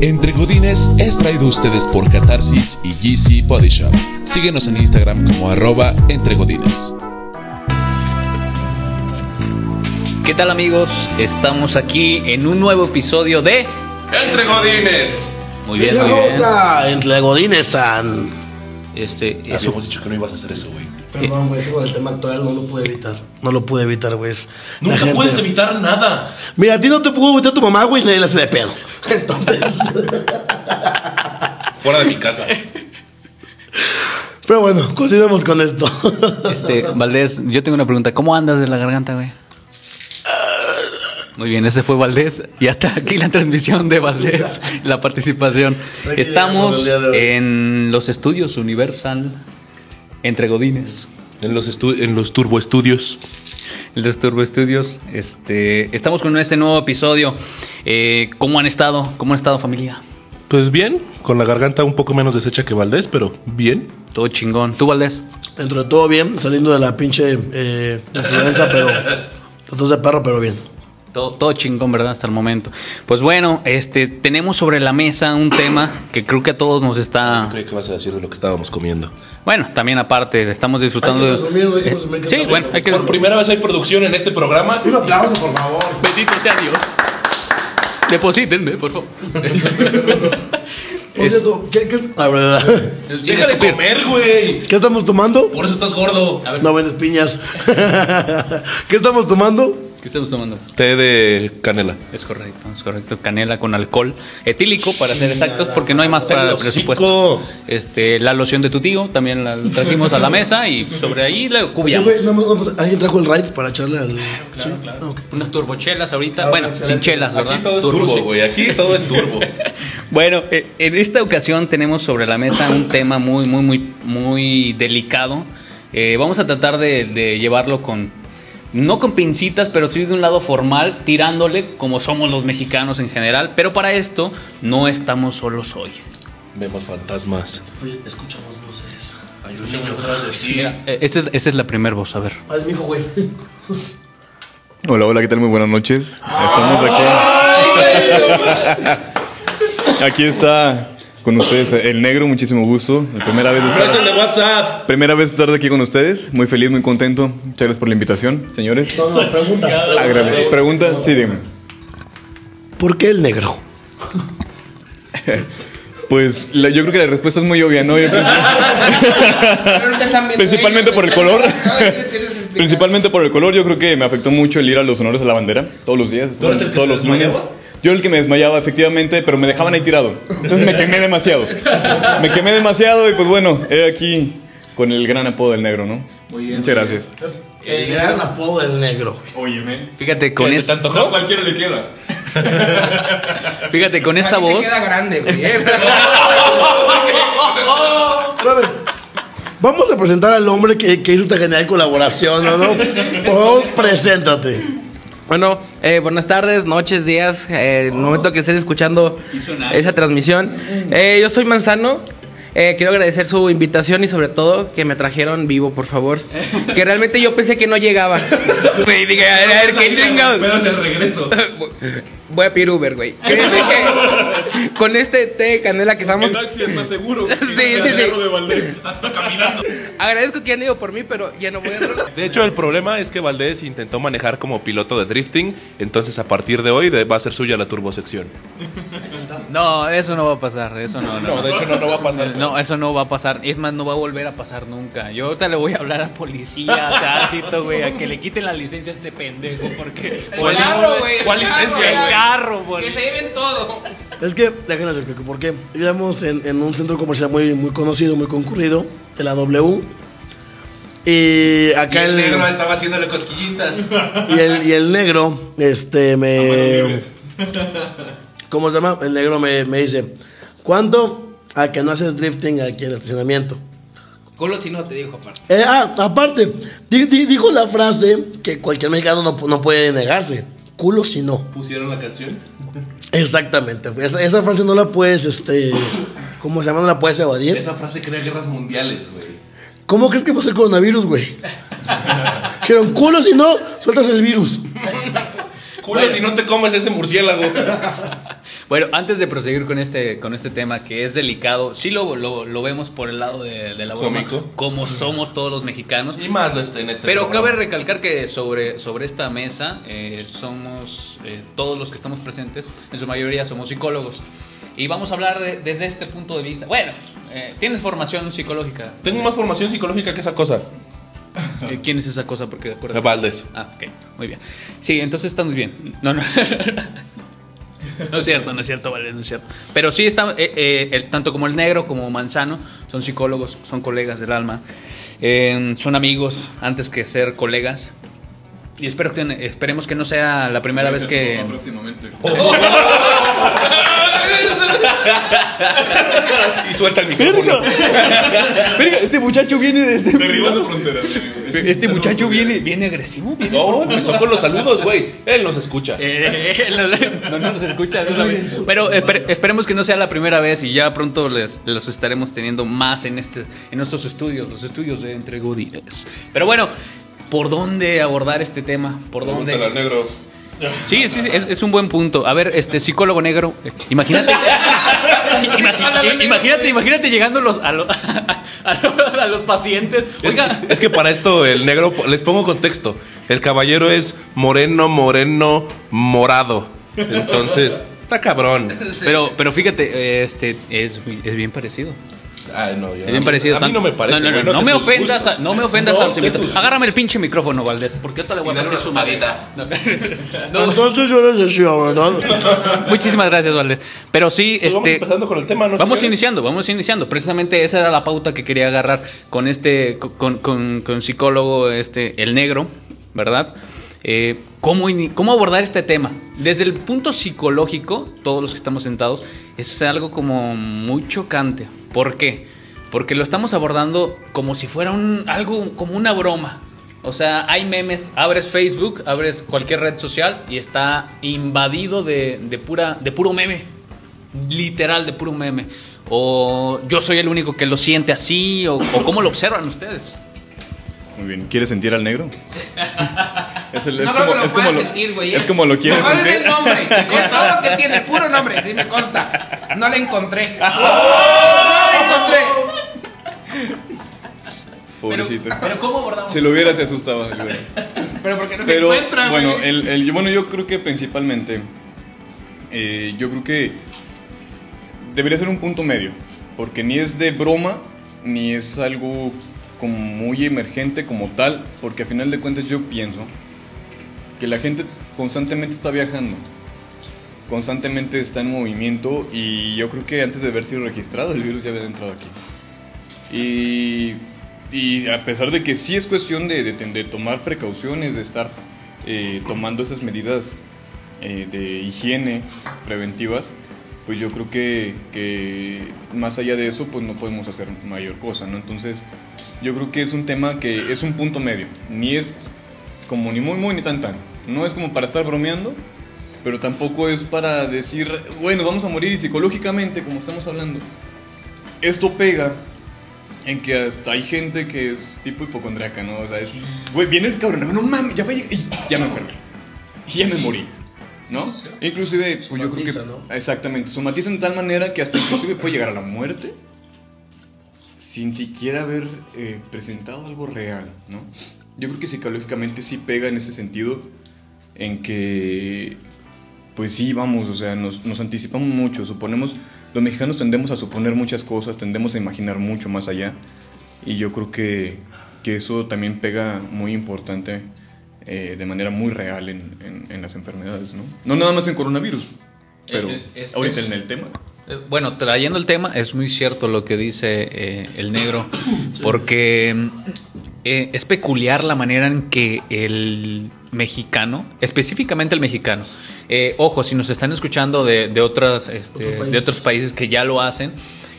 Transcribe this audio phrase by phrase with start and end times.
[0.00, 3.90] Entre Godines es traído a ustedes por Catarsis y GC Body Shop.
[4.24, 6.92] Síguenos en Instagram como arroba Entre Godines.
[10.22, 11.08] ¿Qué tal amigos?
[11.18, 13.66] Estamos aquí en un nuevo episodio de...
[14.12, 15.38] Entre Godines.
[15.66, 16.42] Muy bien, muy bien.
[16.88, 18.28] Entre Godines San.
[18.94, 20.85] Este, es Habíamos dicho que no ibas a hacer eso, güey.
[21.20, 23.16] Perdón, güey, con el tema actual no lo pude evitar.
[23.42, 24.32] No lo pude evitar, güey.
[24.32, 24.38] la
[24.80, 26.36] Nunca gente- puedes evitar nada.
[26.56, 28.70] Mira, a ti no te pudo evitar tu mamá, güey, nadie le hace de pedo.
[29.10, 29.58] Entonces.
[31.82, 32.46] Fuera de mi casa.
[34.46, 35.90] Pero bueno, continuemos con esto.
[36.50, 38.12] Este, Valdés, yo tengo una pregunta.
[38.14, 39.30] ¿Cómo andas de la garganta, güey?
[41.36, 42.42] Muy bien, ese fue Valdés.
[42.60, 45.76] Y hasta aquí la transmisión de Valdés, la participación.
[46.16, 49.30] Estamos en los estudios Universal
[50.22, 51.08] entre Godines.
[51.40, 53.18] En los, en los Turbo Estudios.
[53.94, 55.00] En los Turbo Estudios.
[55.12, 57.34] Este, estamos con este nuevo episodio.
[57.84, 59.12] Eh, ¿Cómo han estado?
[59.16, 60.00] ¿Cómo han estado, familia?
[60.48, 63.88] Pues bien, con la garganta un poco menos deshecha que Valdés, pero bien.
[64.14, 64.74] Todo chingón.
[64.74, 65.24] ¿Tú, Valdés?
[65.56, 68.88] Dentro de todo bien, saliendo de la pinche eh, influenza, pero.
[69.70, 70.54] Entonces de perro, pero bien.
[71.16, 72.10] Todo, todo chingón, ¿verdad?
[72.10, 72.70] Hasta el momento.
[73.06, 76.98] Pues bueno, este, tenemos sobre la mesa un tema que creo que a todos nos
[76.98, 77.48] está...
[77.50, 79.10] Creo que vas a decir de lo que estábamos comiendo.
[79.46, 82.20] Bueno, también aparte, estamos disfrutando Hay que de...
[82.20, 82.90] que sí, bueno, hay que...
[82.92, 84.82] Por primera vez hay producción en este programa.
[84.84, 85.82] Un aplauso, por favor.
[86.02, 86.76] Bendito sea Dios.
[88.10, 89.08] Deposítenme, por favor.
[91.16, 93.70] Por cierto, ¿qué, qué, es- a ver, Sin Deja de escupir.
[93.70, 94.62] comer, güey.
[94.66, 95.48] ¿qué estamos tomando?
[95.50, 96.42] Por eso estás gordo.
[96.60, 97.40] No vendes piñas.
[98.88, 99.85] ¿Qué estamos tomando?
[100.06, 100.56] ¿Qué estamos tomando?
[100.76, 101.96] Té de canela.
[102.12, 103.18] Es correcto, es correcto.
[103.20, 107.42] Canela con alcohol etílico, para ser exactos, porque no hay más para el presupuesto.
[107.66, 111.48] Este, la loción de tu tío también la trajimos a la mesa y sobre ahí
[111.48, 112.22] la Oye, cubiamos.
[112.22, 114.10] güey, no, ¿Alguien trajo el raid para echarle al.
[114.12, 114.70] ¿Sí?
[114.86, 115.20] Ah, ok.
[115.32, 116.50] Unas turbochelas ahorita.
[116.50, 117.54] bueno, sin chelas, ¿verdad?
[117.54, 118.42] Aquí todo es Turbo, güey.
[118.42, 119.40] Aquí todo es turbo.
[120.12, 124.72] Bueno, eh, en esta ocasión tenemos sobre la mesa un tema muy, muy, muy, muy
[124.74, 125.44] delicado.
[125.92, 128.12] Eh, vamos a tratar de, de llevarlo con,
[128.72, 133.10] no con pincitas, pero sí de un lado formal, tirándole como somos los mexicanos en
[133.10, 133.52] general.
[133.56, 134.32] Pero para esto
[134.62, 135.92] no estamos solos hoy.
[136.54, 137.62] Vemos fantasmas.
[137.82, 139.16] Oye, escuchamos voces.
[139.44, 140.60] Hay un niño atrás de ti.
[140.60, 142.32] Eh, esa, es, esa es la primera voz, a ver.
[142.48, 143.02] Ah, es mi hijo, güey.
[144.88, 145.40] Hola, hola, ¿qué tal?
[145.40, 146.14] Muy buenas noches.
[146.44, 147.02] Estamos aquí.
[150.04, 150.95] Aquí está
[151.26, 153.04] con ustedes el negro, muchísimo gusto.
[153.18, 154.86] La primera vez de estar, de WhatsApp.
[154.86, 156.32] primera vez de estar aquí con ustedes.
[156.32, 157.26] Muy feliz, muy contento.
[157.44, 158.96] Muchas gracias por la invitación, señores.
[158.96, 159.86] No, no, pregunta.
[160.52, 161.34] Pregunta, sí, dime.
[162.78, 163.56] ¿Por qué el negro?
[166.08, 167.96] Pues la- yo creo que la respuesta es muy obvia, ¿no?
[170.36, 171.40] Principalmente por el color.
[172.54, 175.20] Principalmente por el color, yo creo que me afectó mucho el ir a los honores
[175.22, 177.34] a la bandera todos los días, ¿Tú eres el que todos los lunes.
[177.86, 180.12] Yo el que me desmayaba, efectivamente, pero me dejaban ahí tirado.
[180.28, 181.46] Entonces me quemé demasiado.
[182.20, 184.32] Me quemé demasiado y pues bueno, he aquí
[184.74, 186.04] con el gran apodo del negro, ¿no?
[186.30, 187.04] Muchas gracias.
[187.64, 189.16] El gran apodo del negro.
[189.36, 189.88] Óyeme.
[189.98, 191.10] Fíjate, con, ¿Qué, es- se te antojó?
[191.10, 191.84] cualquiera le queda.
[193.70, 194.64] fíjate, con esa te voz...
[194.66, 195.44] queda grande, güey.
[195.44, 195.64] eh.
[199.60, 202.56] Vamos a presentar al hombre que, que hizo esta genial colaboración, ¿no?
[202.58, 202.74] ¿no?
[203.24, 204.60] Por favor, preséntate.
[205.28, 209.18] Bueno, eh, buenas tardes, noches, días, eh, el momento que estén escuchando
[209.72, 210.54] esa transmisión.
[210.92, 212.00] Eh, yo soy Manzano.
[212.54, 216.20] Eh, quiero agradecer su invitación y sobre todo que me trajeron vivo, por favor.
[216.74, 218.18] Que realmente yo pensé que no llegaba.
[218.86, 220.38] Dije, a ver, a ver, qué chingados.
[220.40, 221.28] Pero es el regreso.
[222.30, 223.12] Voy a pedir Uber, güey.
[223.14, 226.32] Créeme que Con este té de canela que estamos.
[226.32, 227.26] taxi está seguro.
[227.56, 228.02] Sí, sí, sí.
[228.02, 228.76] de Valdés.
[228.84, 229.62] Hasta caminando.
[229.98, 231.78] Agradezco que han ido por mí, pero ya no voy a.
[232.14, 236.24] De hecho, el problema es que Valdés intentó manejar como piloto de drifting, entonces a
[236.24, 238.26] partir de hoy va a ser suya la turbosección.
[239.50, 241.36] No, eso no va a pasar, eso no, no.
[241.36, 242.36] No, de hecho no, no va a pasar.
[242.36, 243.40] No, eso no va a pasar.
[243.42, 245.10] Es más, no va a volver a pasar nunca.
[245.12, 248.44] Yo ahorita le voy a hablar a policía, a tránsito, güey, a que le quiten
[248.44, 250.24] la licencia a este pendejo, porque...
[250.32, 252.12] El carro, güey, el ¿Cuál carro, licencia, El güey.
[252.16, 252.84] Carro, güey.
[252.86, 253.82] Que se lleven todo.
[254.20, 255.54] Es que, déjenles explico por qué.
[255.74, 258.86] Vivíamos en, en un centro comercial muy, muy conocido, muy concurrido,
[259.16, 259.82] de la W.
[261.04, 263.78] Y acá el, estaba haciéndole cosquillitas.
[264.28, 266.98] y el, y el negro, este, me...
[268.48, 268.98] ¿Cómo se llama?
[269.02, 270.14] El negro me, me dice,
[270.62, 273.58] ¿cuánto a que no haces drifting aquí en el estacionamiento?
[274.36, 275.40] Culo si no te dijo aparte.
[275.48, 276.52] Eh, ah, aparte,
[276.90, 280.44] di- di- dijo la frase que cualquier mexicano no, no puede negarse.
[280.76, 281.38] Culo si no.
[281.52, 282.38] ¿Pusieron la canción?
[283.12, 283.90] Exactamente.
[283.98, 285.72] Esa, esa frase no la puedes, este...
[286.40, 286.82] ¿Cómo se llama?
[286.82, 287.56] No la puedes evadir.
[287.56, 289.36] Esa frase crea guerras mundiales, güey.
[289.86, 291.24] ¿Cómo crees que pasó el coronavirus, güey?
[292.60, 294.60] Dijeron, culo si no, sueltas el virus.
[295.82, 297.42] Culo si no te comes ese murciélago.
[298.68, 302.44] Bueno, antes de proseguir con este, con este tema que es delicado, sí lo, lo,
[302.44, 304.50] lo vemos por el lado de, de la broma, Cómico.
[304.56, 306.18] como somos todos los mexicanos.
[306.22, 307.48] Y más este- en este Pero programa.
[307.48, 312.70] cabe recalcar que sobre, sobre esta mesa eh, somos eh, todos los que estamos presentes,
[312.92, 314.22] en su mayoría somos psicólogos.
[314.76, 316.66] Y vamos a hablar de- desde este punto de vista.
[316.66, 316.92] Bueno,
[317.32, 318.92] eh, tienes formación psicológica.
[319.02, 320.60] Tengo más formación psicológica que esa cosa.
[321.68, 322.48] Eh, ¿Quién es esa cosa?
[322.48, 323.00] Porque de acuerdo.
[323.02, 323.44] Valdés.
[323.54, 323.84] Ah, ok,
[324.18, 324.38] muy bien.
[324.80, 325.94] Sí, entonces estamos bien.
[326.02, 326.22] No, no.
[328.12, 329.46] No es cierto, no es cierto, vale, no es cierto.
[329.72, 332.58] Pero sí está, eh, eh, el- tanto como el negro como Manzano
[332.90, 334.60] son psicólogos, son colegas del alma,
[335.20, 337.92] eh, son amigos antes que ser colegas.
[338.78, 341.42] Y espero que, esperemos que no sea la primera vez que...
[341.48, 342.10] Próximamente.
[346.70, 347.60] Y suelta el micrófono.
[348.78, 350.16] Verga, este muchacho viene desde...
[350.18, 351.04] Derribando fronteras.
[351.52, 353.56] Este muchacho viene, viene agresivo, viene...
[353.56, 355.06] No, empezó con los saludos, güey.
[355.24, 355.96] Él nos escucha.
[355.98, 356.66] Eh,
[357.30, 358.04] no, no nos escucha.
[358.08, 358.42] no sabe.
[358.66, 362.32] Pero esper- esperemos que no sea la primera vez y ya pronto les, los estaremos
[362.32, 366.06] teniendo más en este en nuestros estudios, los estudios de Entre Goodies.
[366.32, 366.68] Pero bueno,
[367.30, 368.98] ¿por dónde abordar este tema?
[369.10, 369.80] ¿Por Pregúntale al dónde?
[369.82, 370.06] negro.
[370.86, 372.26] Sí, sí, sí, es, es un buen punto.
[372.26, 374.32] A ver, este psicólogo negro, eh, imagínate,
[376.24, 377.86] imagínate, imagínate llegando los, a, lo-
[378.64, 380.04] a lo- a los pacientes.
[380.22, 382.96] Es que, es que para esto el negro, les pongo contexto.
[383.28, 386.68] El caballero es moreno, moreno, morado.
[386.96, 388.72] Entonces, está cabrón.
[389.04, 391.92] pero, pero fíjate, este es, es bien parecido.
[392.54, 393.56] Ay, no, yo- bien parecido.
[393.56, 394.20] A mí no me parece.
[394.20, 396.92] No, no, no, no me ofendas, a- no me ofendas No al tus- Agárrame el
[396.92, 398.92] pinche micrófono, Valdés, porque ahorita le voy a partir su
[400.52, 402.12] no, Entonces yo les decía, ¿verdad?
[402.88, 403.80] Muchísimas gracias, Valdés.
[404.10, 404.94] Pero sí, Pues vamos este.
[404.96, 405.76] empezando con el tema, ¿no?
[405.76, 407.08] Vamos iniciando, vamos iniciando.
[407.08, 412.20] Precisamente esa era la pauta que quería agarrar con este, con, con, con psicólogo, este,
[412.22, 412.66] el negro,
[413.14, 413.54] ¿verdad?
[414.08, 416.12] Eh, ¿cómo, ¿Cómo abordar este tema?
[416.38, 419.24] Desde el punto psicológico, todos los que estamos sentados,
[419.56, 421.66] es algo como muy chocante.
[421.92, 422.46] ¿Por qué?
[422.92, 426.62] Porque lo estamos abordando como si fuera un, algo, como una broma.
[427.02, 432.58] O sea, hay memes, abres Facebook, abres cualquier red social y está invadido de, de
[432.60, 433.64] pura, de puro meme
[434.50, 435.66] literal de puro meme.
[436.08, 440.16] O yo soy el único que lo siente así, o, o cómo lo observan ustedes.
[441.18, 441.46] Muy bien.
[441.48, 442.28] ¿Quieres sentir al negro?
[443.72, 445.34] Es, el- es No creo como, que lo es como puedas lo, sentir, güey.
[445.34, 446.42] es como lo quieres Nomás es sentir.
[446.42, 446.72] el nombre.
[447.20, 448.62] Es todo lo que tiene, puro nombre.
[448.62, 449.60] Sí, me consta.
[449.76, 450.56] No le encontré.
[450.60, 452.38] No le encontré.
[455.00, 455.50] Pobrecito.
[455.60, 456.32] Pero ¿cómo abordamos?
[456.32, 457.28] Si lo viera se asustaba.
[457.28, 457.56] güey.
[458.22, 459.44] Pero porque no Pero se encuentra, güey.
[459.44, 461.60] bueno, el, el- bueno, yo creo que principalmente,
[462.70, 463.72] eh, yo creo que
[465.14, 466.12] debería ser un punto medio,
[466.56, 467.78] porque ni es de broma,
[468.24, 469.32] ni es algo
[469.80, 473.26] como muy emergente como tal, porque a final de cuentas yo pienso
[474.40, 474.84] que la gente
[475.16, 476.36] constantemente está viajando,
[477.48, 481.62] constantemente está en movimiento y yo creo que antes de haber sido registrado el virus
[481.62, 482.28] ya había entrado aquí.
[483.32, 484.14] Y,
[484.72, 488.50] y a pesar de que sí es cuestión de, de, de tomar precauciones, de estar
[489.06, 490.58] eh, tomando esas medidas
[491.20, 492.42] eh, de higiene
[492.84, 493.52] preventivas,
[494.04, 498.46] pues yo creo que, que más allá de eso, pues no podemos hacer mayor cosa,
[498.46, 498.56] ¿no?
[498.56, 499.02] Entonces,
[499.62, 502.34] yo creo que es un tema que es un punto medio, ni es
[503.08, 504.16] como ni muy muy ni tan tan.
[504.46, 505.74] No es como para estar bromeando,
[506.44, 508.08] pero tampoco es para decir,
[508.40, 510.78] bueno, vamos a morir y psicológicamente, como estamos hablando,
[511.82, 512.52] esto pega
[513.44, 516.18] en que hasta hay gente que es tipo hipocondriaca, ¿no?
[516.18, 516.54] O sea, es,
[516.92, 519.32] güey, viene el cabrón, no mames, ya y ya me enfermé,
[520.06, 520.66] y ya me morí,
[521.30, 521.52] ¿no?
[521.80, 523.34] Inclusive, pues yo creo que, Somatiza, ¿no?
[523.34, 526.54] exactamente, somatizan de tal manera que hasta inclusive puede llegar a la muerte
[528.06, 531.24] sin siquiera haber eh, presentado algo real, ¿no?
[531.76, 534.00] Yo creo que psicológicamente sí pega en ese sentido,
[534.76, 535.96] en que,
[536.76, 539.56] pues sí, vamos, o sea, nos, nos anticipamos mucho, suponemos,
[539.92, 543.34] los mexicanos tendemos a suponer muchas cosas, tendemos a imaginar mucho más allá,
[544.04, 544.98] y yo creo que,
[545.42, 547.62] que eso también pega muy importante,
[548.24, 551.02] eh, de manera muy real en, en- en las enfermedades, ¿no?
[551.24, 552.30] No nada más en coronavirus,
[552.86, 554.28] pero Eh, eh, es- ahorita es- en el tema.
[554.68, 558.46] Eh, Bueno, trayendo el tema, es muy cierto lo que dice eh, el negro,
[559.02, 559.74] porque
[560.64, 565.84] eh, es peculiar la manera en que el mexicano, específicamente el mexicano,
[566.28, 570.24] eh, ojo, si nos están escuchando de, de otras, este, de otros países que ya
[570.24, 570.72] lo hacen,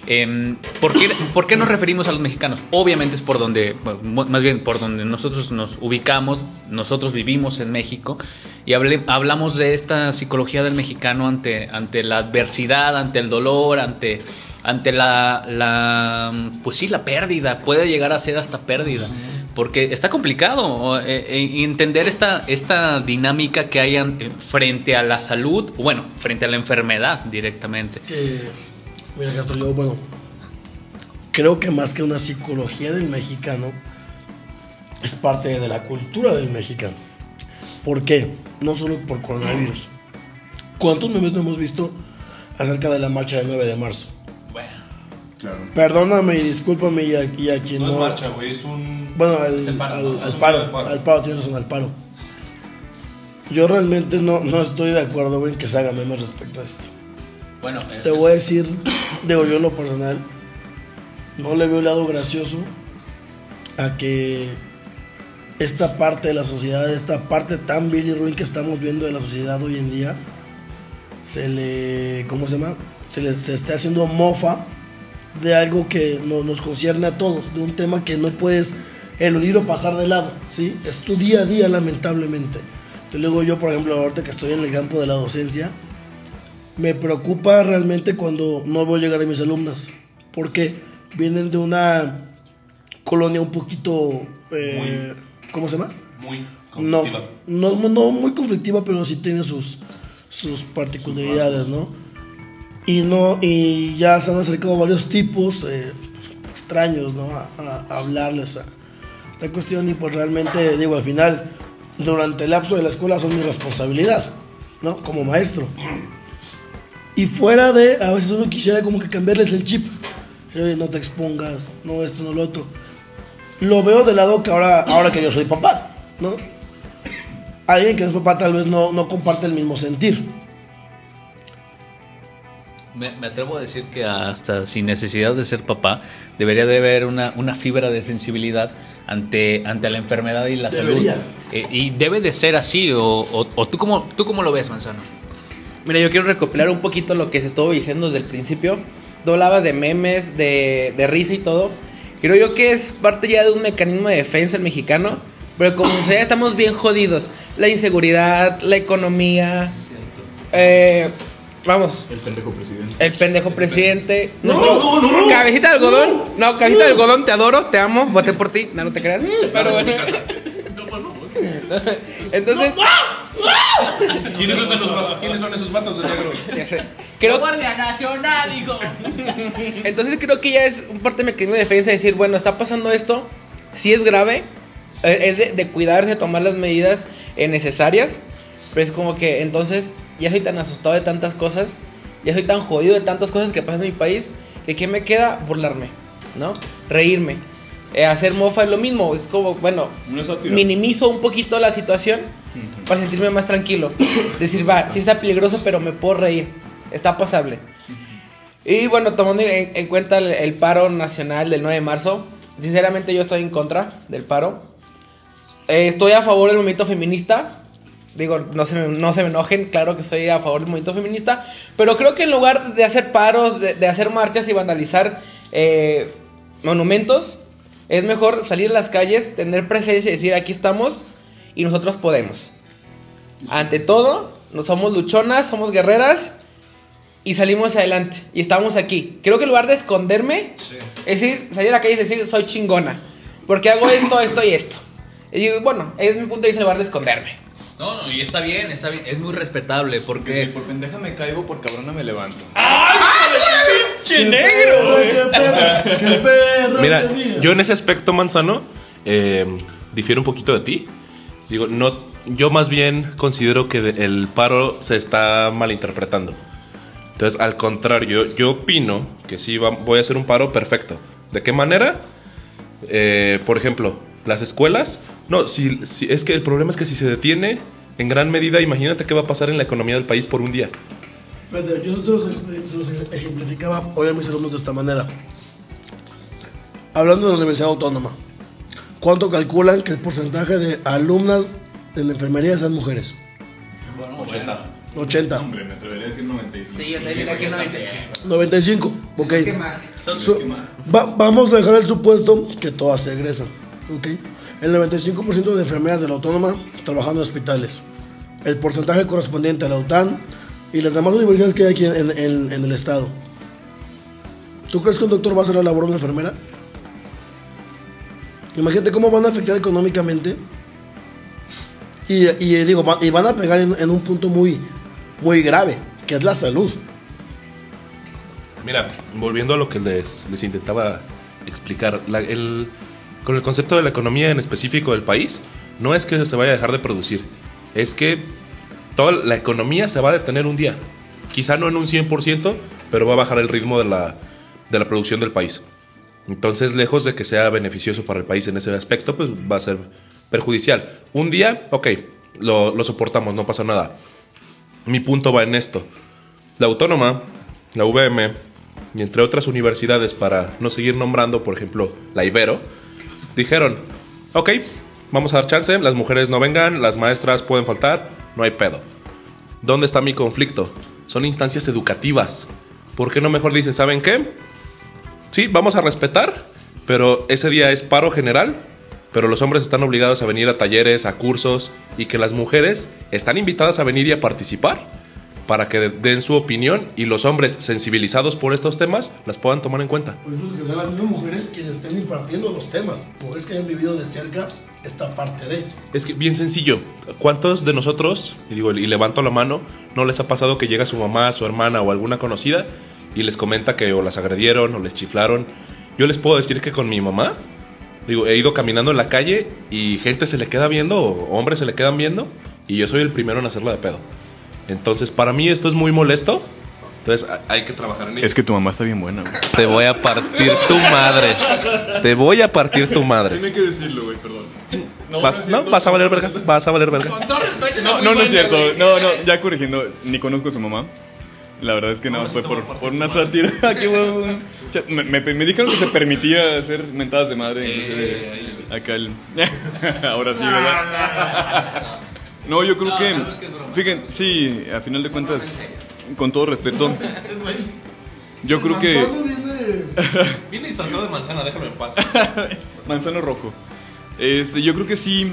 [0.08, 2.64] em, ¿por, qué, por qué nos referimos a los mexicanos?
[2.72, 8.18] Obviamente es por donde, más bien por donde nosotros nos ubicamos, nosotros vivimos en México
[8.66, 13.80] y hable- hablamos de esta psicología del mexicano ante, ante la adversidad, ante el dolor,
[13.80, 14.22] ante,
[14.64, 19.10] ante la, la, pues sí, la pérdida, puede llegar a ser hasta pérdida.
[19.56, 25.20] porque está complicado eh, eh, entender esta, esta dinámica que hay eh, frente a la
[25.20, 28.00] salud, bueno, frente a la enfermedad directamente.
[28.08, 28.42] que,
[29.18, 29.96] mira, Castro, yo, bueno,
[31.32, 33.72] creo que más que una psicología del mexicano,
[35.04, 36.96] es parte de la cultura del mexicano.
[37.84, 38.36] ¿Por qué?
[38.62, 39.88] No solo por coronavirus.
[40.80, 41.92] ¿Cuántos memes no hemos visto
[42.58, 44.08] acerca de la marcha del 9 de marzo?
[44.52, 44.70] Bueno,
[45.76, 47.94] Perdóname y discúlpame y a, y a quien No no...
[47.94, 49.14] es marcha, güey, es un...
[49.18, 50.90] Bueno, al, el paro, al- paro, al paro.
[50.90, 51.90] al paro, tienes razón, al paro.
[53.52, 56.64] Yo realmente no, no estoy de acuerdo güey, en que se haga memes respecto a
[56.64, 56.88] esto.
[57.62, 58.66] Bueno es- Te voy a decir,
[59.28, 60.18] digo yo en lo personal,
[61.42, 62.58] no le veo el lado gracioso
[63.78, 64.50] a que
[65.60, 69.12] esta parte de la sociedad, esta parte tan vil y ruin que estamos viendo de
[69.12, 70.16] la sociedad hoy en día,
[71.22, 72.76] se le, ¿cómo se llama?
[73.08, 74.60] Se le se esté haciendo mofa
[75.42, 78.74] de algo que no- nos concierne a todos, de un tema que no puedes
[79.20, 80.76] eludir o pasar de lado, ¿sí?
[80.86, 82.60] Es tu día a día, lamentablemente.
[82.98, 85.72] Entonces luego yo, por ejemplo, ahorita que estoy en el campo de la docencia,
[86.78, 89.94] me preocupa realmente cuando no veo llegar a mis alumnas,
[90.32, 90.76] porque
[91.16, 92.30] vienen de una
[93.04, 95.14] colonia un poquito, eh,
[95.52, 95.92] ¿cómo se llama?
[96.22, 96.46] Muy
[96.78, 97.24] No, conflictiva.
[97.48, 99.80] no, no muy conflictiva, pero sí tiene sus,
[100.30, 101.90] sus particularidades, ¿no?
[102.86, 105.92] Y no y ya se han acercado varios tipos eh,
[106.50, 107.24] extraños, ¿no?
[107.32, 108.66] A, a- a hablarles a
[109.32, 111.52] esta cuestión y pues realmente digo al final
[111.98, 114.32] durante el lapso de la escuela son mi responsabilidad,
[114.82, 115.04] ¿no?
[115.04, 115.68] Como maestro.
[117.18, 119.86] Y fuera de, a veces uno quisiera como que cambiarles el chip.
[120.78, 122.66] No te expongas, no esto, no lo otro.
[123.60, 126.36] Lo veo de lado que ahora, ahora que yo soy papá, ¿no?
[127.68, 130.24] Alguien que es papá tal vez no, no comparte el mismo sentir.
[132.96, 136.02] Me, me atrevo a decir que hasta sin necesidad de ser papá,
[136.40, 138.72] debería de haber una, una fibra de sensibilidad
[139.06, 141.14] ante, ante la enfermedad y la Debería.
[141.14, 141.26] salud.
[141.52, 144.70] Eh, y debe de ser así, o, o- o tú, cómo, tú cómo lo ves,
[144.70, 145.00] Manzano.
[145.88, 148.80] Mira, yo quiero recopilar un poquito lo que se estuvo diciendo desde el principio.
[149.26, 151.72] Tú hablabas de memes, de, de risa y todo.
[152.22, 155.18] Creo yo que es parte ya de un mecanismo de defensa el mexicano.
[155.58, 157.30] Pero como sea, estamos bien jodidos.
[157.58, 159.68] La inseguridad, la economía.
[160.52, 161.10] eh,
[161.66, 163.06] vamos, El pendejo presidente.
[163.06, 164.30] el pendejo presidente.
[164.44, 166.22] No, Cabecita de algodón.
[166.38, 168.70] No, cabecita de algodón, te adoro, te amo, voté por ti.
[168.74, 169.24] No, no te creas.
[169.54, 169.92] Pero bueno.
[172.32, 172.74] Entonces,
[174.38, 176.32] ¿Quiénes son esos, ¿quiénes son esos vatos de negro?
[176.56, 176.84] ya sé.
[177.20, 178.80] Creo, Guardia Nacional, hijo.
[179.84, 182.92] Entonces creo que ya es un parte de mecanismo de defensa decir, bueno, está pasando
[182.92, 183.28] esto,
[183.74, 184.44] si es grave,
[185.04, 188.20] eh, es de, de cuidarse, tomar las medidas eh, necesarias,
[188.74, 191.78] pero es como que entonces ya soy tan asustado de tantas cosas,
[192.24, 194.30] ya soy tan jodido de tantas cosas que pasan en mi país,
[194.66, 195.40] que ¿qué me queda?
[195.48, 195.88] Burlarme,
[196.36, 196.54] ¿no?
[196.90, 197.38] Reírme.
[197.94, 199.88] Eh, hacer mofa es lo mismo, es como, bueno,
[200.44, 202.20] minimizo un poquito la situación
[202.88, 203.92] para sentirme más tranquilo.
[204.40, 206.50] Decir, va, sí está peligroso, pero me puedo reír,
[206.92, 207.60] está pasable.
[208.66, 212.26] Y bueno, tomando en, en cuenta el, el paro nacional del 9 de marzo,
[212.58, 214.62] sinceramente yo estoy en contra del paro.
[215.68, 217.64] Eh, estoy a favor del movimiento feminista.
[218.16, 220.94] Digo, no se, me, no se me enojen, claro que estoy a favor del movimiento
[220.94, 221.46] feminista.
[221.78, 226.12] Pero creo que en lugar de hacer paros, de, de hacer marchas y vandalizar eh,
[226.64, 227.40] monumentos,
[227.90, 231.04] es mejor salir a las calles, tener presencia y decir, aquí estamos
[231.56, 232.52] y nosotros podemos.
[233.50, 236.34] Ante todo, no somos luchonas, somos guerreras
[237.24, 239.20] y salimos adelante y estamos aquí.
[239.24, 240.54] Creo que en lugar de esconderme,
[241.06, 243.00] es decir, salir a la calle y decir soy chingona,
[243.46, 244.78] porque hago esto, esto y esto.
[245.32, 247.48] Y digo, bueno, es mi punto de vista en lugar de esconderme.
[247.78, 250.48] No, no, y está bien, está bien, es muy respetable, porque...
[250.48, 252.44] por pendeja me caigo, por cabrona me levanto.
[254.08, 254.98] ¡Qué perro!
[256.00, 256.82] ¡Qué perro!
[256.82, 257.10] Mira,
[257.42, 258.62] yo en ese aspecto, Manzano,
[259.06, 259.46] eh,
[259.94, 260.88] difiero un poquito de ti.
[261.50, 266.34] Digo, no, yo más bien considero que de- el paro se está malinterpretando.
[267.14, 271.00] Entonces, al contrario, yo, yo opino que sí va- voy a hacer un paro perfecto.
[271.32, 272.02] ¿De qué manera?
[272.90, 275.00] Eh, por ejemplo, las escuelas.
[275.30, 277.58] No, si, si- es que el problema es que si se detiene,
[277.98, 280.52] en gran medida, imagínate qué va a pasar en la economía del país por un
[280.52, 280.70] día.
[281.52, 285.08] Espérate, yo se los, se los ejemplificaba hoy a mis alumnos de esta manera.
[286.94, 288.12] Hablando de la Universidad Autónoma,
[289.00, 291.60] ¿cuánto calculan que el porcentaje de alumnas
[291.96, 293.16] de la enfermería sean mujeres?
[293.98, 294.22] Bueno,
[294.96, 295.40] 80.
[295.40, 296.76] Hombre, me atrevería a decir 95.
[296.84, 298.04] Sí, yo te diría que 95.
[298.26, 298.94] 95.
[299.18, 299.30] Ok.
[299.46, 299.78] ¿Qué más?
[300.22, 300.40] So-
[300.94, 303.48] va- vamos a dejar el supuesto que todas se egresan.
[303.96, 304.08] Ok.
[304.62, 307.84] El 95% de enfermeras de la autónoma trabajando en hospitales.
[308.44, 310.20] El porcentaje correspondiente a la UTAN
[310.74, 313.08] y las demás universidades que hay aquí en, el estado.
[314.72, 316.34] ¿Tú crees que un doctor va a hacer la labor de una enfermera?
[318.58, 320.36] Imagínate cómo van a afectar económicamente.
[322.10, 324.60] Y, eh, digo, y van a pegar en, un punto muy,
[325.22, 326.72] muy grave, que es la salud.
[328.66, 331.02] Mira, volviendo a lo que les, les intentaba
[331.46, 332.68] explicar, el-
[333.24, 335.42] con el concepto de la economía en específico del país,
[335.80, 337.24] no es que se vaya a dejar de producir,
[337.76, 338.20] es que
[338.98, 340.76] toda la economía se va a detener un día.
[341.32, 342.56] Quizá no en un 100%,
[342.92, 344.16] pero va a bajar el ritmo de la,
[344.72, 345.64] de la producción del país.
[346.28, 349.62] Entonces, lejos de que sea beneficioso para el país en ese aspecto, pues va a
[349.62, 349.78] ser
[350.32, 351.00] perjudicial.
[351.14, 351.88] Un día, ok,
[352.40, 353.96] lo, lo soportamos, no pasa nada.
[354.86, 355.86] Mi punto va en esto.
[356.58, 357.22] La autónoma,
[357.76, 358.32] la UVM,
[358.96, 362.60] y entre otras universidades, para no seguir nombrando, por ejemplo, la Ibero,
[363.36, 363.78] dijeron,
[364.34, 364.50] ok,
[365.12, 368.80] vamos a dar chance, las mujeres no vengan, las maestras pueden faltar, no hay pedo.
[369.62, 370.72] ¿Dónde está mi conflicto?
[371.08, 372.48] Son instancias educativas.
[372.96, 374.32] ¿Por qué no mejor dicen, ¿saben qué?
[375.32, 376.48] Sí, vamos a respetar,
[376.86, 378.56] pero ese día es paro general,
[379.12, 382.90] pero los hombres están obligados a venir a talleres, a cursos, y que las mujeres
[383.12, 385.07] están invitadas a venir y a participar
[385.48, 389.82] para que den su opinión y los hombres sensibilizados por estos temas las puedan tomar
[389.82, 390.18] en cuenta.
[390.28, 393.08] O incluso que sean las mismas mujeres quienes estén impartiendo los temas.
[393.22, 394.50] Mujeres que hayan vivido de cerca
[394.84, 395.64] esta parte de.
[395.94, 396.80] Es que bien sencillo.
[397.20, 399.62] ¿Cuántos de nosotros, y digo, y levanto la mano,
[399.96, 402.66] no les ha pasado que llega su mamá, su hermana o alguna conocida
[403.16, 405.46] y les comenta que o las agredieron o les chiflaron?
[405.98, 407.34] Yo les puedo decir que con mi mamá,
[408.08, 411.60] digo, he ido caminando en la calle y gente se le queda viendo, o hombres
[411.60, 412.28] se le quedan viendo,
[412.68, 413.98] y yo soy el primero en hacerla de pedo.
[414.68, 416.42] Entonces, para mí esto es muy molesto.
[417.00, 418.28] Entonces, hay que trabajar en ello.
[418.28, 419.34] Es que tu mamá está bien buena, güey.
[419.56, 421.36] Te voy a partir tu madre.
[422.02, 423.38] Te voy a partir tu madre.
[423.38, 424.46] Tiene que decirlo, güey, perdón.
[425.22, 426.30] Vas, no, vas a valer verga.
[426.46, 427.10] Vas a valer verga.
[427.10, 428.58] Con todo respeto, No, no, no es cierto.
[428.78, 430.86] No, no, ya corrigiendo, ni conozco a su mamá.
[431.62, 433.52] La verdad es que nada más fue por, por una sátira.
[434.90, 437.68] Me, me, me dijeron que se permitía hacer mentadas de madre.
[437.74, 439.12] inclusive acá el.
[440.06, 442.00] Ahora sí, ¿verdad?
[442.48, 443.10] No, yo creo No, que.
[443.12, 443.40] es.
[443.76, 445.44] Fíjense, sí, a final de cuentas,
[446.18, 446.96] con todo respeto,
[448.44, 449.06] yo creo que.
[450.52, 451.96] Viene- disfrazado de manzana, déjalo en paz.
[452.88, 453.54] Manzano rojo.
[454.20, 455.32] Este, yo creo que sí.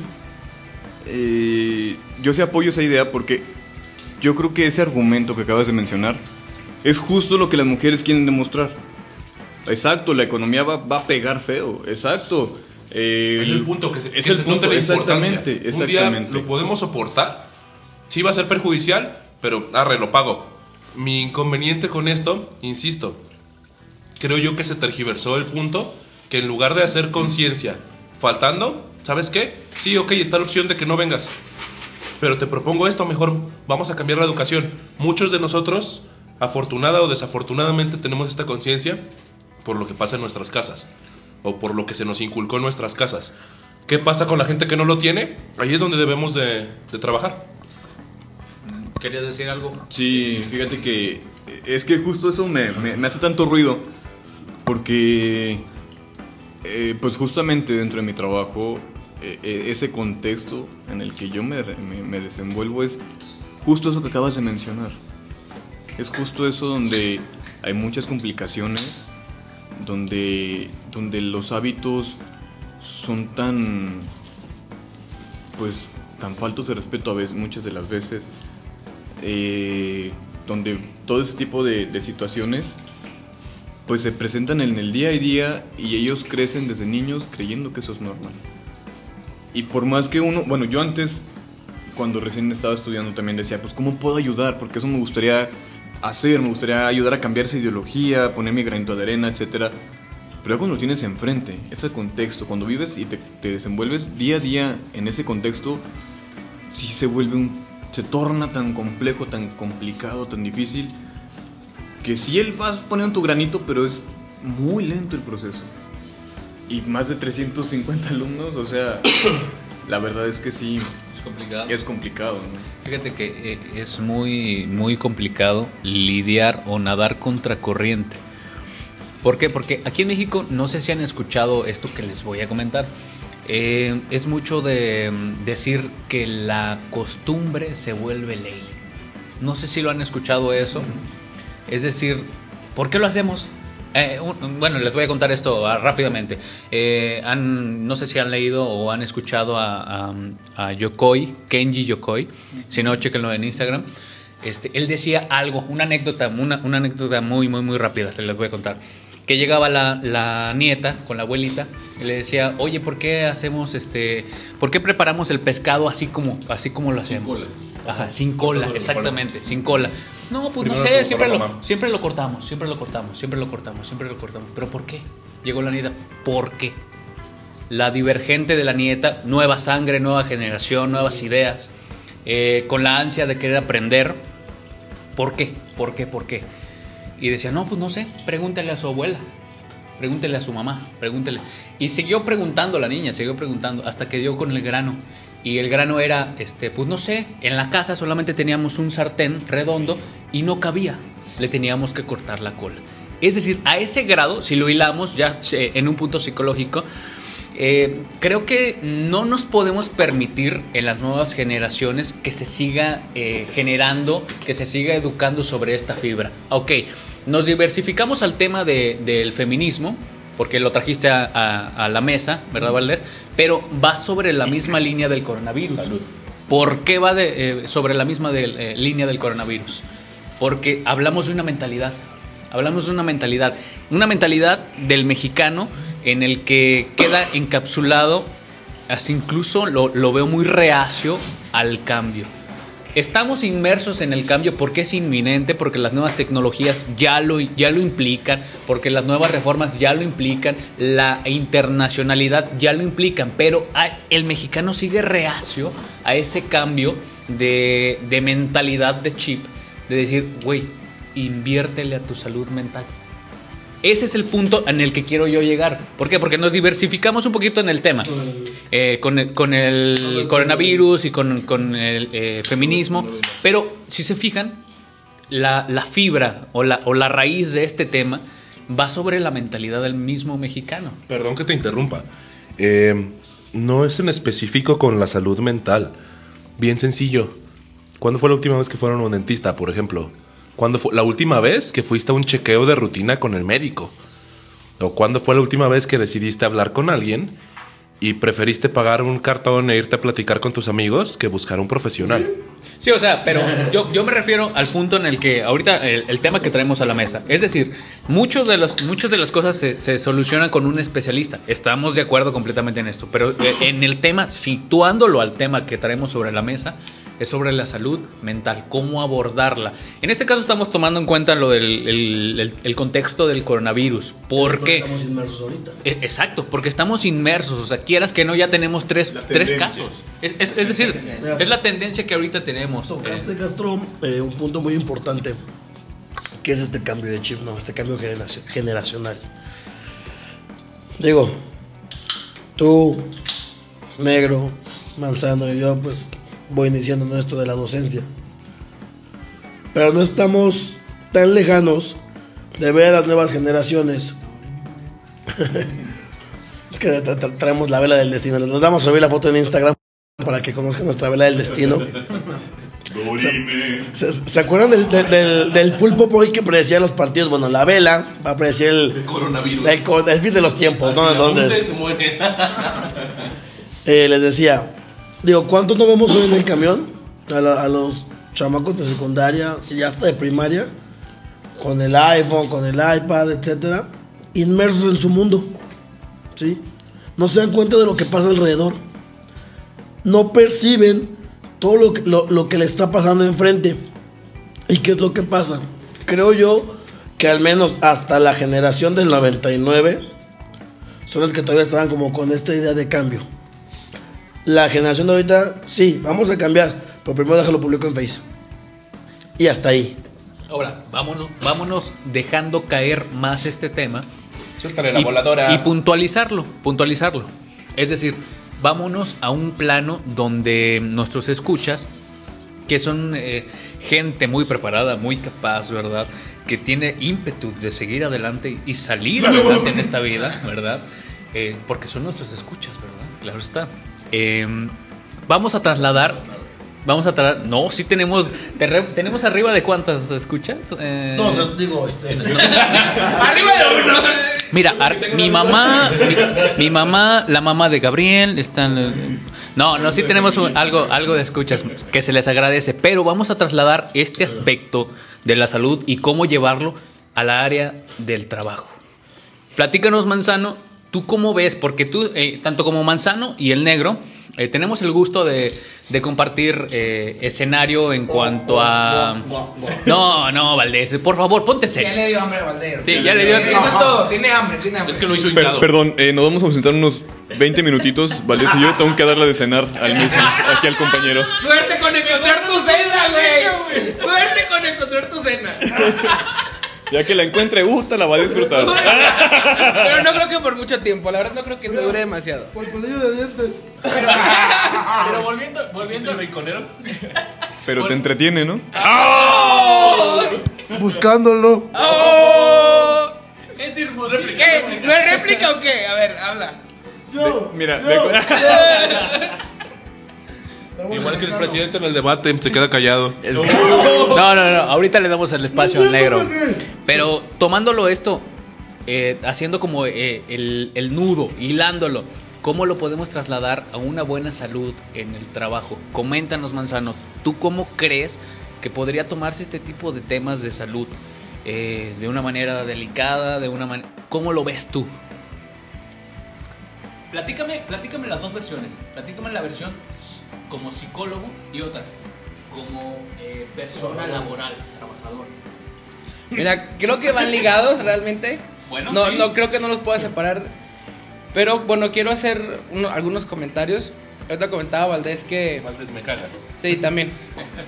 [1.07, 3.43] eh, yo sí apoyo esa idea porque
[4.21, 6.17] yo creo que ese argumento que acabas de mencionar
[6.83, 8.71] es justo lo que las mujeres quieren demostrar.
[9.67, 11.83] Exacto, la economía va, va a pegar feo.
[11.87, 12.59] Exacto.
[12.97, 15.41] Eh, Es el punto que, que es el se punto, note la importancia.
[15.41, 17.49] exactamente, Un día lo podemos soportar.
[18.09, 20.47] Sí va a ser perjudicial, pero arre, lo pago.
[20.95, 23.17] Mi inconveniente con esto, insisto,
[24.21, 25.93] creo yo que se tergiversó el punto
[26.29, 27.77] que en lugar de hacer conciencia
[28.21, 29.55] faltando, ¿sabes qué?
[29.77, 31.31] Sí, ok, está la opción de que no vengas.
[32.21, 34.71] Pero te propongo esto, mejor vamos a cambiar la educación.
[34.99, 36.05] Muchos de nosotros,
[36.39, 39.01] afortunada o desafortunadamente, tenemos esta conciencia
[39.65, 40.89] por lo que pasa en nuestras casas
[41.45, 43.35] o por lo que se nos inculcó en nuestras casas.
[43.87, 45.37] ¿Qué pasa con la gente que no lo tiene?
[45.59, 47.47] Ahí es donde debemos de, de trabajar.
[49.01, 49.73] ¿Querías decir algo?
[49.91, 51.21] Sí, fíjate que
[51.67, 53.79] es que justo eso me, me- me hace tanto ruido
[54.65, 55.59] porque
[56.65, 58.79] eh, pues justamente dentro de mi trabajo
[59.21, 62.99] eh, ese contexto en el que yo me, me- me desenvuelvo es
[63.67, 64.91] justo eso que acabas de mencionar.
[65.99, 67.21] Es justo eso donde
[67.63, 69.05] hay muchas complicaciones,
[69.87, 72.19] donde, donde los hábitos
[72.81, 74.01] son tan
[75.59, 75.89] pues
[76.21, 78.29] tan faltos de respeto a veces, muchas de las veces
[79.23, 80.11] eh,
[80.47, 82.75] donde todo ese tipo de, de situaciones
[83.87, 87.81] pues se presentan en el día a día y ellos crecen desde niños creyendo que
[87.81, 88.33] eso es normal.
[89.53, 91.23] Y por más que uno, bueno, yo antes,
[91.95, 94.59] cuando recién estaba estudiando también decía, pues ¿cómo puedo ayudar?
[94.59, 95.49] Porque eso me gustaría
[96.09, 99.71] hacer, me gustaría ayudar a cambiar esa ideología, poner mi granito de arena, etcétera.
[100.43, 104.41] Pero cuando lo tienes enfrente, ese contexto, cuando vives y te, te desenvuelves día a
[104.41, 105.79] día en ese contexto,
[106.69, 107.65] sí se vuelve un.
[107.93, 110.91] se torna tan complejo, tan complicado, tan difícil,
[112.03, 114.05] que sí él vas poniendo tu granito, pero es
[114.43, 115.61] muy lento el proceso.
[116.69, 119.01] Y más de 350 alumnos, o sea,
[119.89, 120.77] la verdad es que sí,
[121.15, 121.71] Es complicado.
[121.71, 122.74] es complicado, ¿no?
[122.85, 128.17] Fíjate que eh, es muy, muy complicado lidiar o nadar contracorriente.
[129.23, 129.49] ¿Por qué?
[129.49, 132.85] Porque aquí en México, no sé si han escuchado esto que les voy a comentar.
[133.49, 138.61] Eh, es mucho de mm, decir que la costumbre se vuelve ley.
[139.41, 140.83] No sé si lo han escuchado eso.
[141.71, 142.23] Es decir,
[142.75, 143.49] ¿por qué lo hacemos?
[143.95, 146.37] Eh, un- bueno, les voy a contar esto ah, rápidamente.
[146.71, 150.13] Eh, han- no sé si han leído o han escuchado a,
[150.57, 152.27] a, Yokoi, Kenji Yokoi.
[152.69, 153.85] Si no, chequenlo en Instagram.
[154.45, 158.37] Este, él decía algo, una anécdota, una, una anécdota muy, muy, muy rápida, se les
[158.37, 158.77] voy a contar.
[159.27, 161.67] que llegaba la nieta con la abuelita
[161.99, 164.27] y le decía, oye, ¿por qué hacemos este,
[164.61, 167.49] por qué preparamos el pescado así como, así como lo hacemos?
[167.87, 169.91] Ajá, sin cola, exactamente, sin cola.
[170.31, 171.63] No, pues no sé, lo siempre lo, mamá.
[171.63, 174.51] siempre lo cortamos, siempre lo cortamos, siempre lo cortamos, siempre lo cortamos.
[174.55, 175.01] ¿Pero por qué?
[175.45, 175.93] Llegó la nieta,
[176.25, 176.73] ¿por qué?
[177.69, 181.71] La divergente de la nieta, nueva sangre, nueva generación, nuevas ideas,
[182.25, 184.15] eh, con la ansia de querer aprender.
[185.17, 185.53] ¿Por qué?
[185.77, 186.07] ¿Por qué?
[186.07, 186.43] ¿Por qué?
[187.21, 189.19] Y decía, no, pues no sé, pregúntele a su abuela,
[189.99, 191.41] pregúntele a su mamá, pregúntele.
[191.79, 194.97] Y siguió preguntando la niña, siguió preguntando, hasta que dio con el grano.
[195.45, 199.47] Y el grano era, este, pues no sé, en la casa solamente teníamos un sartén
[199.47, 199.99] redondo
[200.33, 200.99] y no cabía,
[201.39, 202.77] le teníamos que cortar la cola.
[203.21, 206.83] Es decir, a ese grado, si lo hilamos ya eh, en un punto psicológico,
[207.57, 213.47] eh, creo que no nos podemos permitir en las nuevas generaciones que se siga eh,
[213.53, 216.33] generando, que se siga educando sobre esta fibra.
[216.49, 216.73] Ok,
[217.27, 219.97] nos diversificamos al tema de- del feminismo,
[220.37, 223.01] porque lo trajiste a, a- a la mesa, ¿verdad, Valdés?
[223.37, 225.77] Pero va sobre la misma línea del coronavirus.
[226.49, 229.83] ¿Por qué va de- eh, sobre la misma eh, línea del coronavirus?
[230.39, 231.93] Porque hablamos de una mentalidad.
[232.51, 233.55] Hablamos de una mentalidad.
[233.91, 235.69] Una mentalidad del mexicano
[236.05, 238.25] en el que queda encapsulado,
[238.89, 241.19] hasta incluso lo, lo veo muy reacio
[241.53, 242.27] al cambio.
[242.95, 247.71] Estamos inmersos en el cambio porque es inminente, porque las nuevas tecnologías ya lo, ya
[247.73, 253.67] lo implican, porque las nuevas reformas ya lo implican, la internacionalidad ya lo implican, pero
[254.11, 255.73] el mexicano sigue reacio
[256.05, 256.95] a ese cambio
[257.27, 259.45] de, de mentalidad de chip,
[259.89, 260.63] de decir, güey,
[261.17, 262.85] inviértele a tu salud mental.
[263.85, 265.79] Ese es el punto en el que quiero yo llegar.
[265.99, 266.19] ¿Por qué?
[266.19, 268.03] Porque nos diversificamos un poquito en el tema.
[268.73, 273.07] Eh, con, el, con el coronavirus y con, con el eh, feminismo.
[273.43, 274.55] Pero si se fijan,
[275.29, 278.23] la, la fibra o la, o la raíz de este tema
[278.71, 280.91] va sobre la mentalidad del mismo mexicano.
[281.07, 282.05] Perdón que te interrumpa.
[282.57, 283.11] Eh,
[283.53, 285.93] no es en específico con la salud mental.
[286.57, 287.37] Bien sencillo.
[287.99, 290.11] ¿Cuándo fue la última vez que fueron a un dentista, por ejemplo?
[290.57, 293.91] ¿Cuándo fue la última vez que fuiste a un chequeo de rutina con el médico?
[294.81, 297.31] ¿O cuándo fue la última vez que decidiste hablar con alguien
[298.01, 301.69] y preferiste pagar un cartón e irte a platicar con tus amigos que buscar un
[301.69, 302.29] profesional?
[302.79, 303.41] Sí, o sea, pero
[303.73, 306.81] yo, yo me refiero al punto en el que ahorita el, el tema que traemos
[306.81, 307.23] a la mesa.
[307.29, 307.73] Es decir,
[308.09, 311.41] muchos de las, muchas de las cosas se, se solucionan con un especialista.
[311.47, 313.09] Estamos de acuerdo completamente en esto.
[313.11, 316.77] Pero eh, en el tema, situándolo al tema que traemos sobre la mesa,
[317.25, 319.73] es sobre la salud mental, cómo abordarla.
[320.01, 324.15] En este caso estamos tomando en cuenta lo del el, el- el contexto del coronavirus.
[324.29, 324.79] ¿Por Porque qué?
[324.79, 325.71] Estamos inmersos ahorita.
[325.85, 330.05] E- Exacto, porque estamos inmersos, o sea, quieras que no, ya tenemos tres, tres casos.
[330.23, 330.95] Es, es- es decir,
[331.39, 332.91] es la tendencia que ahorita tenemos.
[332.91, 335.35] Eh, Tocaste, Castro, eh, un punto muy importante,
[336.43, 339.17] que es este cambio de chip, no, este cambio generaci- generacional.
[340.99, 341.31] Digo,
[342.57, 342.97] tú,
[343.99, 344.51] negro,
[344.97, 346.09] manzano y yo, pues
[346.51, 348.03] voy iniciando en esto de la docencia.
[349.73, 350.77] Pero no estamos
[351.13, 351.97] tan lejanos
[352.59, 354.15] de ver a las nuevas generaciones.
[356.73, 358.39] es que tra- tra- traemos la vela del destino.
[358.39, 359.75] Les vamos a subir la foto en Instagram
[360.25, 361.79] para que conozcan nuestra vela del destino.
[363.93, 367.29] ¿Se, se acuerdan del, del, del- del pulpo boy que predecía los partidos?
[367.29, 369.67] Bueno, la vela va a predecir el, Coronavirus.
[369.67, 371.11] el, co- el fin de los tiempos, ¿no?
[371.11, 371.71] Entonces,
[373.87, 374.71] eh, les decía,
[375.25, 376.87] digo, ¿cuántos no vemos hoy en el camión?
[377.35, 380.67] A, los chamacos de secundaria y hasta de primaria,
[381.63, 383.89] con el iPhone, con el iPad, etcétera,
[384.35, 385.43] inmersos en su mundo,
[386.35, 386.61] ¿sí?
[387.17, 388.75] No se dan cuenta de lo que pasa alrededor.
[390.03, 391.09] No perciben
[391.61, 393.77] todo lo que, lo, lo que le está pasando enfrente.
[394.69, 395.61] ¿Y qué es lo que pasa?
[396.05, 396.67] Creo yo
[397.17, 400.01] que al menos hasta la generación del 99
[401.07, 403.21] son los que todavía estaban como con esta idea de cambio.
[404.45, 408.21] La generación de ahorita, sí, vamos a cambiar, pero primero déjalo público en Face.
[409.39, 409.97] Y hasta ahí.
[410.49, 414.05] Ahora, vámonos, vámonos dejando caer más este tema
[414.61, 415.53] Suéltale la y, voladora.
[415.53, 417.25] y puntualizarlo, puntualizarlo.
[417.77, 418.15] Es decir,
[418.63, 421.87] vámonos a un plano donde nuestros escuchas,
[422.69, 423.45] que son eh,
[423.81, 426.07] gente muy preparada, muy capaz, ¿verdad?
[426.47, 430.81] Que tiene ímpetu de seguir adelante y salir adelante en esta vida, ¿verdad?
[431.35, 433.07] Eh, porque son nuestros escuchas, ¿verdad?
[433.23, 433.69] Claro está.
[434.13, 434.47] Eh,
[435.29, 436.15] vamos a trasladar.
[436.87, 437.47] Vamos a trasladar.
[437.47, 438.33] No, sí tenemos.
[438.59, 440.75] terre- ¿Tenemos arriba de cuántas escuchas?
[440.79, 442.09] Eh, No, digo, este.
[442.11, 443.99] ¡Arriba de uno!
[444.53, 448.79] Mira, ar- mi mamá, mi, mi mamá, la mamá de Gabriel, están...
[448.79, 449.19] eh,
[449.57, 453.31] No, no, sí tenemos un- algo, algo de escuchas que se les agradece, pero vamos
[453.31, 454.89] a trasladar este aspecto
[455.25, 456.75] de la salud y cómo llevarlo
[457.17, 458.69] a la área del trabajo.
[459.57, 460.57] Platícanos, Manzano,
[460.95, 461.57] ¿tú cómo ves?
[461.57, 463.99] Porque tú, eh, tanto como Manzano y el negro,
[464.37, 465.53] eh, tenemos el gusto de,
[465.89, 469.21] de compartir eh, escenario en cuanto a...
[469.87, 471.95] No, no, Valdés, por favor, ponte Ya serio.
[471.97, 472.83] le dio hambre a Valdeiro.
[472.87, 474.93] Sí, ya le dio- Eso es todo, tiene hambre, tiene hambre.
[474.93, 475.59] Es que lo hizo Per- hinchado.
[475.59, 477.03] perdón, eh, nos vamos a ausentar unos
[477.39, 478.25] 20 minutitos.
[478.25, 480.23] Valdés y yo tengo que darle de cenar al mismo,
[480.57, 481.23] aquí al compañero.
[481.43, 483.85] Suerte con encontrar tu cena, güey.
[484.01, 485.57] Suerte con encontrar tu cena.
[486.93, 488.67] Ya que la encuentre, gusta, la va a disfrutar.
[489.75, 492.45] Pero no creo que por mucho tiempo, la verdad no creo que te dure demasiado.
[492.53, 493.65] Por el palillo de dientes.
[493.83, 496.17] Pero volviendo, volviendo,
[497.67, 498.61] Pero te entretiene, ¿no?
[500.79, 501.71] Buscándolo.
[501.75, 503.13] ¡Oh!
[503.59, 504.29] es hermosísimo.
[504.29, 504.81] ¿Qué?
[504.83, 505.87] ¿No es réplica o qué?
[505.87, 506.53] A ver, habla.
[507.13, 507.51] Yo.
[507.55, 509.27] Mira, yo, ve- yo.
[510.93, 513.15] Igual que el presidente en el debate, se queda callado.
[513.23, 516.27] Es que- No, no, no, ahorita le damos el espacio al negro.
[516.87, 518.21] Pero tomándolo esto,
[518.87, 522.05] eh, haciendo como eh, el, el nudo, hilándolo,
[522.43, 525.79] ¿cómo lo podemos trasladar a una buena salud en el trabajo?
[525.93, 528.19] Coméntanos, Manzano, ¿tú cómo crees
[528.61, 530.87] que podría tomarse este tipo de temas de salud
[531.45, 533.89] eh, de una manera delicada, de una manera...
[534.09, 534.85] ¿Cómo lo ves tú?
[537.11, 538.77] Platícame, platícame las dos versiones.
[538.95, 539.71] Platícame la versión
[540.55, 541.83] como psicólogo y otra
[542.55, 545.27] como eh, persona laboral, trabajador.
[546.31, 548.39] Mira, creo que van ligados realmente.
[548.71, 549.17] Bueno, no, sí.
[549.19, 550.43] no creo que no los pueda separar.
[551.35, 553.93] Pero bueno, quiero hacer uno- algunos comentarios.
[554.29, 555.61] Ahorita comentaba Valdés que.
[555.65, 556.41] Valdés, me cagas.
[556.63, 557.11] Sí, también.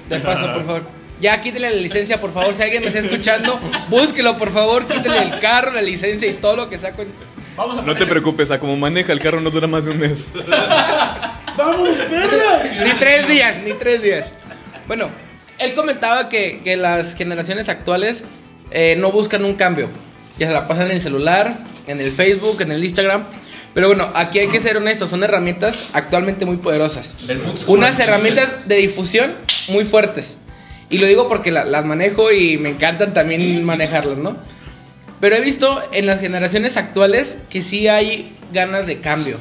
[0.09, 0.83] De paso, por favor.
[1.21, 2.55] Ya quítele la licencia, por favor.
[2.55, 4.87] Si alguien me está escuchando, búsquelo, por favor.
[4.87, 7.03] Quítele el carro, la licencia y todo lo que saco.
[7.03, 7.13] en-
[7.57, 9.99] Vamos a No te preocupes, a como maneja el carro no dura más de un
[9.99, 10.29] mes.
[11.57, 12.63] ¡Vamos, perra!
[12.85, 14.33] Ni tres días, ni tres días.
[14.87, 15.09] Bueno,
[15.59, 18.25] él comentaba que, que las generaciones actuales
[18.71, 19.89] eh, no buscan un cambio.
[20.39, 23.25] Ya se la pasan en el celular, en el Facebook, en el Instagram.
[23.73, 27.15] Pero bueno, aquí hay que ser honestos, son herramientas actualmente muy poderosas.
[27.67, 29.35] Unas herramientas de difusión
[29.69, 30.39] muy fuertes.
[30.89, 34.37] Y lo digo porque la- las manejo y me encantan también manejarlas, ¿no?
[35.21, 39.39] Pero he visto en las generaciones actuales que sí hay ganas de cambio.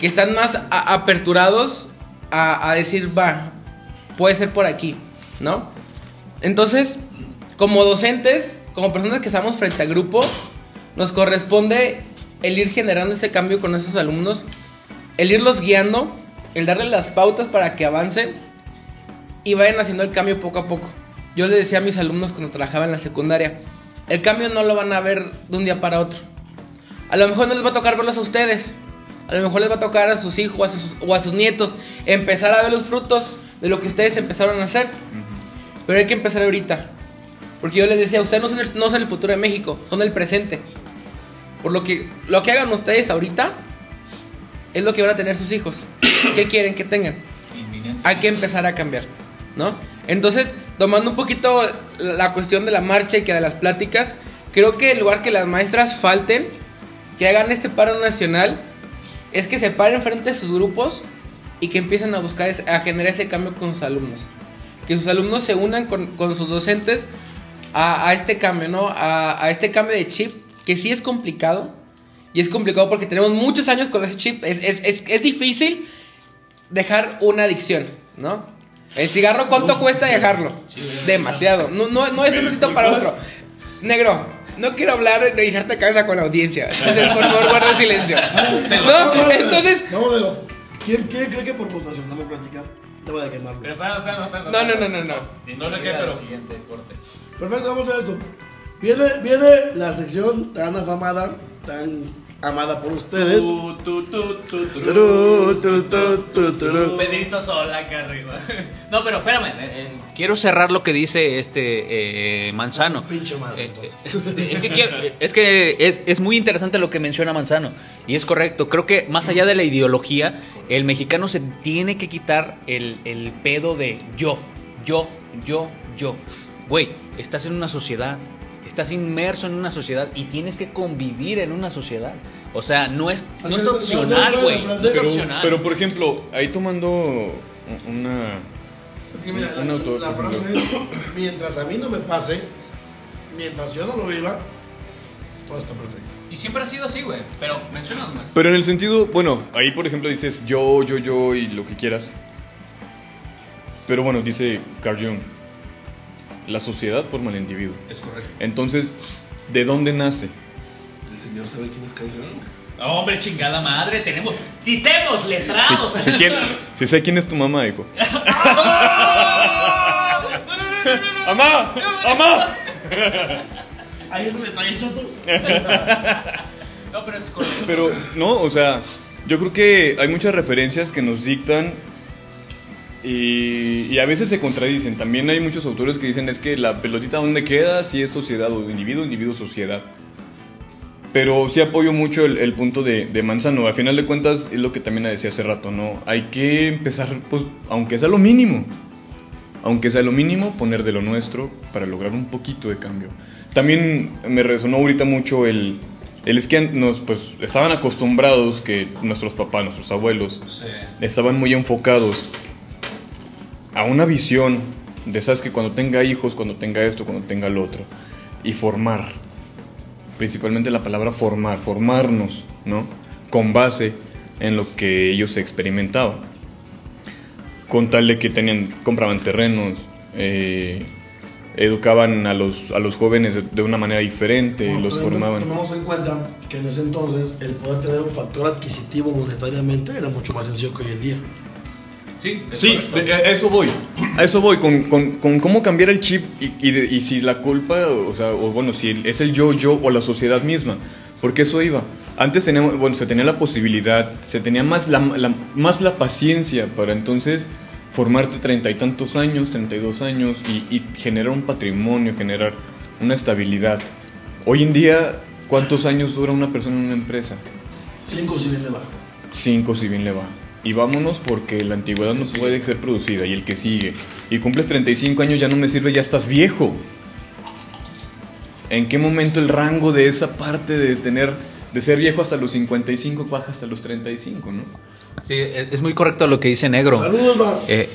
[0.00, 1.88] Que están más a- aperturados
[2.30, 3.52] a, a decir, va,
[4.16, 4.96] puede ser por aquí,
[5.40, 5.68] ¿no?
[6.40, 6.98] Entonces,
[7.56, 10.22] como docentes, como personas que estamos frente al grupo,
[10.96, 12.02] nos corresponde
[12.42, 14.44] el ir generando ese cambio con esos alumnos,
[15.18, 16.16] el irlos guiando,
[16.54, 18.30] el darle las pautas para que avancen
[19.44, 20.88] y vayan haciendo el cambio poco a poco.
[21.36, 23.60] Yo les decía a mis alumnos cuando trabajaba en la secundaria,
[24.08, 26.18] el cambio no lo van a ver de un día para otro.
[27.10, 28.74] A lo mejor no les va a tocar verlos a ustedes.
[29.30, 31.32] A lo mejor les va a tocar a sus hijos a sus- o a sus
[31.32, 34.88] nietos empezar a ver los frutos de lo que ustedes empezaron a hacer.
[35.86, 36.86] Pero hay que empezar ahorita.
[37.60, 40.02] Porque yo les decía, ustedes no son, el, no son el futuro de México, son
[40.02, 40.60] el presente.
[41.62, 43.52] Por lo que lo que hagan ustedes ahorita
[44.74, 45.78] es lo que van a tener sus hijos.
[46.34, 47.14] ¿Qué quieren que tengan?
[48.02, 49.04] hay que empezar a cambiar,
[49.56, 49.74] ¿no?
[50.08, 51.62] Entonces, tomando un poquito
[51.98, 54.16] la cuestión de la marcha y que de las pláticas,
[54.52, 56.48] creo que en lugar que las maestras falten,
[57.18, 58.58] que hagan este paro nacional,
[59.32, 61.02] es que se paren frente a sus grupos
[61.60, 64.26] y que empiecen a buscar, a generar ese cambio con sus alumnos.
[64.86, 67.06] Que sus alumnos se unan con, con sus docentes
[67.72, 68.88] a, a este cambio, ¿no?
[68.88, 71.74] A, a este cambio de chip, que sí es complicado.
[72.32, 74.44] Y es complicado porque tenemos muchos años con ese chip.
[74.44, 75.88] Es, es, es, es difícil
[76.70, 78.44] dejar una adicción, ¿no?
[78.96, 80.52] El cigarro, ¿cuánto cuesta dejarlo?
[81.06, 81.68] Demasiado.
[81.68, 83.16] No, no, no es de un para otro.
[83.82, 84.26] Negro,
[84.58, 86.70] no quiero hablar de echarte cabeza con la audiencia.
[86.70, 88.16] Entonces, por favor, guarda silencio.
[88.86, 89.30] ¿No?
[89.30, 90.36] Entonces, Leo.
[90.84, 92.62] ¿Quién, ¿Quién cree que por votación democrática
[93.04, 93.60] debe de quemarlo?
[93.60, 95.14] Pero espera, espera, espera, No, no, no, no, no.
[95.58, 96.94] No sé qué, pero- Siguiente corte.
[97.38, 98.18] Perfecto, vamos a ver esto.
[98.80, 101.36] Viene, viene la sección tan afamada,
[101.66, 102.04] tan
[102.42, 103.44] amada por ustedes.
[106.98, 108.38] Pedrito Sola acá arriba.
[108.90, 109.46] No, pero espérame.
[109.46, 113.04] eh, eh, quiero cerrar lo que dice este eh, Manzano.
[113.04, 113.70] Pinche madre, Eh,
[114.04, 117.72] eh, es que, quiero- es, que es, es muy interesante lo que menciona Manzano.
[118.08, 118.68] Y es correcto.
[118.68, 120.32] Creo que más allá de la ideología,
[120.68, 124.38] el mexicano se tiene que quitar el, el pedo de yo,
[124.84, 125.08] yo,
[125.44, 126.16] yo, yo.
[126.68, 128.18] Güey, estás en una sociedad.
[128.80, 132.14] Estás inmerso en una sociedad y tienes que convivir en una sociedad.
[132.54, 134.64] O sea, no es, no es opcional, güey.
[134.64, 135.40] No es Pero, opcional.
[135.42, 137.30] pero, por ejemplo, ahí tomando
[137.86, 138.38] una...
[139.18, 140.62] Es que mira, Un la, auto, la frase es,
[141.14, 142.40] mientras a mí no me pase,
[143.36, 144.38] mientras yo no lo viva,
[145.46, 146.14] todo está perfecto.
[146.30, 147.20] Y siempre ha sido así, güey.
[147.38, 148.24] Pero mencionas, güey.
[148.32, 151.74] Pero en el sentido, bueno, ahí por ejemplo dices yo, yo, yo y lo que
[151.74, 152.12] quieras.
[153.86, 155.18] Pero bueno, dice Carl Jung,
[156.50, 157.74] la sociedad forma al individuo.
[157.88, 158.28] Es correcto.
[158.40, 158.94] Entonces,
[159.52, 160.28] ¿de dónde nace?
[161.16, 162.40] señor sabe quién es Kylo Ren?
[162.82, 165.92] Hombre, chingada madre, tenemos sistemas letrados.
[166.02, 166.32] Si, quién-
[166.78, 167.84] si sé quién es tu mamá, hijo.
[171.26, 171.74] ¡Amá!
[172.06, 172.48] ¡Amá!
[174.10, 175.02] Ahí es donde está el chato.
[176.92, 177.64] No, pero es correcto.
[177.66, 178.80] Pero, no, o sea,
[179.26, 181.72] yo creo que hay muchas referencias que nos dictan
[183.02, 184.96] y, y a veces se contradicen.
[184.96, 188.52] También hay muchos autores que dicen es que la pelotita dónde queda si es sociedad
[188.52, 189.82] o individuo, individuo, sociedad.
[191.12, 193.66] Pero sí apoyo mucho el, el punto de, de Manzano.
[193.66, 196.00] Al final de cuentas es lo que también decía hace rato, ¿no?
[196.06, 198.64] Hay que empezar, pues, aunque sea lo mínimo,
[199.64, 203.08] aunque sea lo mínimo, poner de lo nuestro para lograr un poquito de cambio.
[203.54, 205.78] También me resonó ahorita mucho el,
[206.26, 210.62] el es que nos, pues, estaban acostumbrados que nuestros papás, nuestros abuelos,
[211.00, 212.30] estaban muy enfocados
[213.74, 214.58] a una visión
[215.06, 217.84] de, sabes que cuando tenga hijos, cuando tenga esto, cuando tenga lo otro,
[218.44, 219.08] y formar,
[220.18, 222.86] principalmente la palabra formar, formarnos, ¿no?
[223.30, 223.92] Con base
[224.40, 226.30] en lo que ellos experimentaban
[227.70, 230.84] con tal de que tenían, compraban terrenos, eh,
[231.56, 235.40] educaban a los, a los jóvenes de, de una manera diferente, Bueno, los formaban.
[235.40, 240.08] Tomamos en cuenta que en ese entonces el poder tener un factor adquisitivo monetariamente era
[240.08, 241.16] mucho más sencillo que hoy en día.
[242.20, 243.68] Sí, es Sí, de- a eso voy.
[244.16, 247.20] A eso voy, con, con- con cómo cambiar el chip y, y de- y si
[247.22, 250.76] la culpa, o sea, o bueno, si es el yo, yo o la sociedad misma.
[251.20, 251.82] Porque eso iba.
[252.18, 256.66] Antes teníamos, bueno, se tenía la posibilidad, se tenía más la, la- más la paciencia
[256.66, 257.46] para entonces
[257.92, 262.52] formarte treinta y tantos años, treinta y dos años y, y generar un patrimonio, generar
[263.00, 263.80] una estabilidad.
[264.44, 265.16] Hoy en día,
[265.48, 267.36] ¿cuántos años dura una persona en una empresa?
[268.06, 268.80] Cinco si bien le va.
[269.32, 270.22] Cinco si bien le va.
[270.62, 273.94] Y vámonos porque la antigüedad no puede ser producida y el que sigue.
[274.28, 276.74] Y cumples 35 años ya no me sirve, ya estás viejo.
[278.68, 281.32] ¿En qué momento el rango de esa parte de tener
[281.72, 284.64] de ser viejo hasta los 55 baja hasta los 35, ¿no?
[285.26, 286.98] Sí, es es muy correcto lo que dice Negro.
[286.98, 287.62] Saludos, va.
[287.68, 287.88] Eh,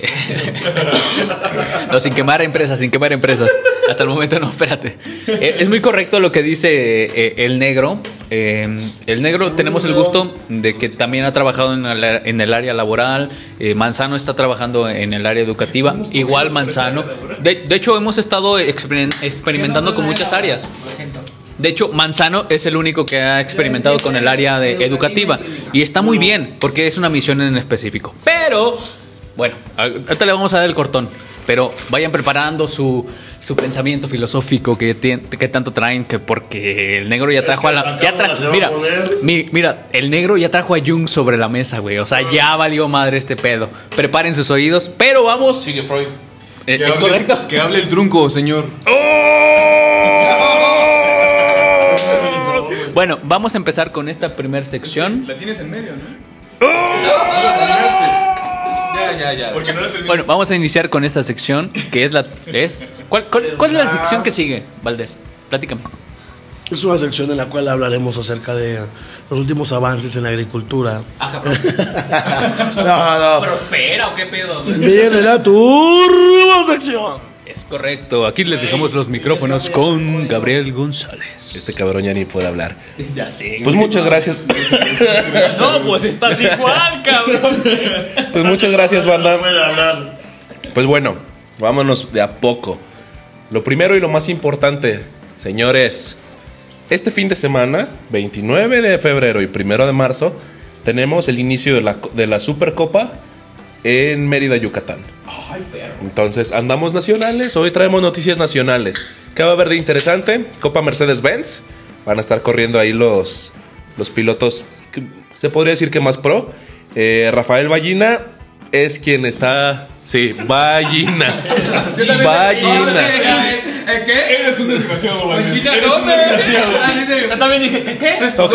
[1.91, 3.49] no, sin quemar empresas, sin quemar empresas.
[3.89, 4.97] Hasta el momento no, espérate.
[5.27, 7.99] Eh, es muy correcto lo que dice eh, el negro.
[8.31, 12.53] Eh, el negro tenemos el gusto de que también ha trabajado en el, en el
[12.53, 13.29] área laboral.
[13.59, 15.95] Eh, Manzano está trabajando en el área educativa.
[16.11, 17.03] Igual Manzano.
[17.39, 20.67] De, hecho, hemos estado experim- experimentando con muchas áreas.
[21.57, 25.39] De hecho, Manzano es el único que ha experimentado con el área de educativa
[25.71, 28.13] y está muy bien porque es una misión en específico.
[28.25, 28.77] Pero,
[29.37, 31.07] bueno, ahorita le vamos a dar el cortón,
[31.45, 33.05] pero vayan preparando su,
[33.37, 37.71] su pensamiento filosófico que, tien- que tanto traen, que porque el negro ya trajo a
[37.71, 37.99] la...
[38.01, 38.71] Ya tra- mira,
[39.21, 41.97] mi- mira, el negro ya trajo a Jung sobre la mesa, güey.
[41.99, 43.69] O sea, ya valió madre este pedo.
[43.95, 45.61] Preparen sus oídos, pero vamos...
[45.61, 46.07] Sigue Freud.
[46.67, 47.37] Eh, Que ¿Es hable- correcto?
[47.47, 48.65] Que hable el trunco, señor.
[52.93, 55.25] Bueno, vamos a empezar con esta primera sección.
[55.27, 56.25] La tienes en medio, ¿no?
[56.67, 57.34] Ya,
[59.17, 59.53] ya, ya.
[59.53, 60.07] Porque no la terminé.
[60.07, 63.77] Bueno, vamos a iniciar con esta sección que es la es ¿cuál, cuál, cuál es
[63.77, 65.17] la sección que sigue, Valdés?
[65.49, 65.81] Platícame.
[66.71, 68.79] Es una sección en la cual hablaremos acerca de
[69.29, 71.03] los últimos avances en la agricultura.
[72.75, 73.41] no, no.
[73.41, 74.63] ¿Prospera o qué pedo?
[74.63, 77.34] Viene la turbo sección.
[77.45, 78.25] Es correcto.
[78.25, 81.55] Aquí les dejamos los micrófonos con Gabriel González.
[81.55, 82.75] Este cabrón ya ni puede hablar.
[83.15, 83.61] Ya sé.
[83.63, 84.41] Pues muchas gracias.
[85.59, 87.63] No, pues estás igual, cabrón.
[88.33, 89.39] Pues muchas gracias, banda.
[90.73, 91.15] Pues bueno,
[91.59, 92.79] vámonos de a poco.
[93.51, 95.01] Lo primero y lo más importante,
[95.35, 96.17] señores,
[96.89, 100.35] este fin de semana, 29 de febrero y 1 de marzo,
[100.83, 103.13] tenemos el inicio de la, de la Supercopa
[103.83, 105.14] en Mérida, Yucatán.
[106.01, 109.15] Entonces, andamos nacionales, hoy traemos noticias nacionales.
[109.35, 110.45] ¿Qué va a haber de interesante?
[110.59, 111.61] Copa Mercedes-Benz.
[112.05, 113.53] Van a estar corriendo ahí los,
[113.97, 115.03] los pilotos, que
[115.33, 116.51] se podría decir que más pro.
[116.95, 118.21] Eh, Rafael Ballina
[118.71, 119.87] es quien está...
[120.03, 121.43] Sí, Ballina.
[122.23, 123.09] Ballina.
[123.85, 124.41] ¿Qué?
[124.41, 126.13] Eres un desgraciado, Conchita, Eres un ¿dónde?
[126.17, 126.71] desgraciado.
[127.29, 127.97] Yo también dije, ¿qué?
[127.97, 128.13] qué?
[128.41, 128.53] Ok.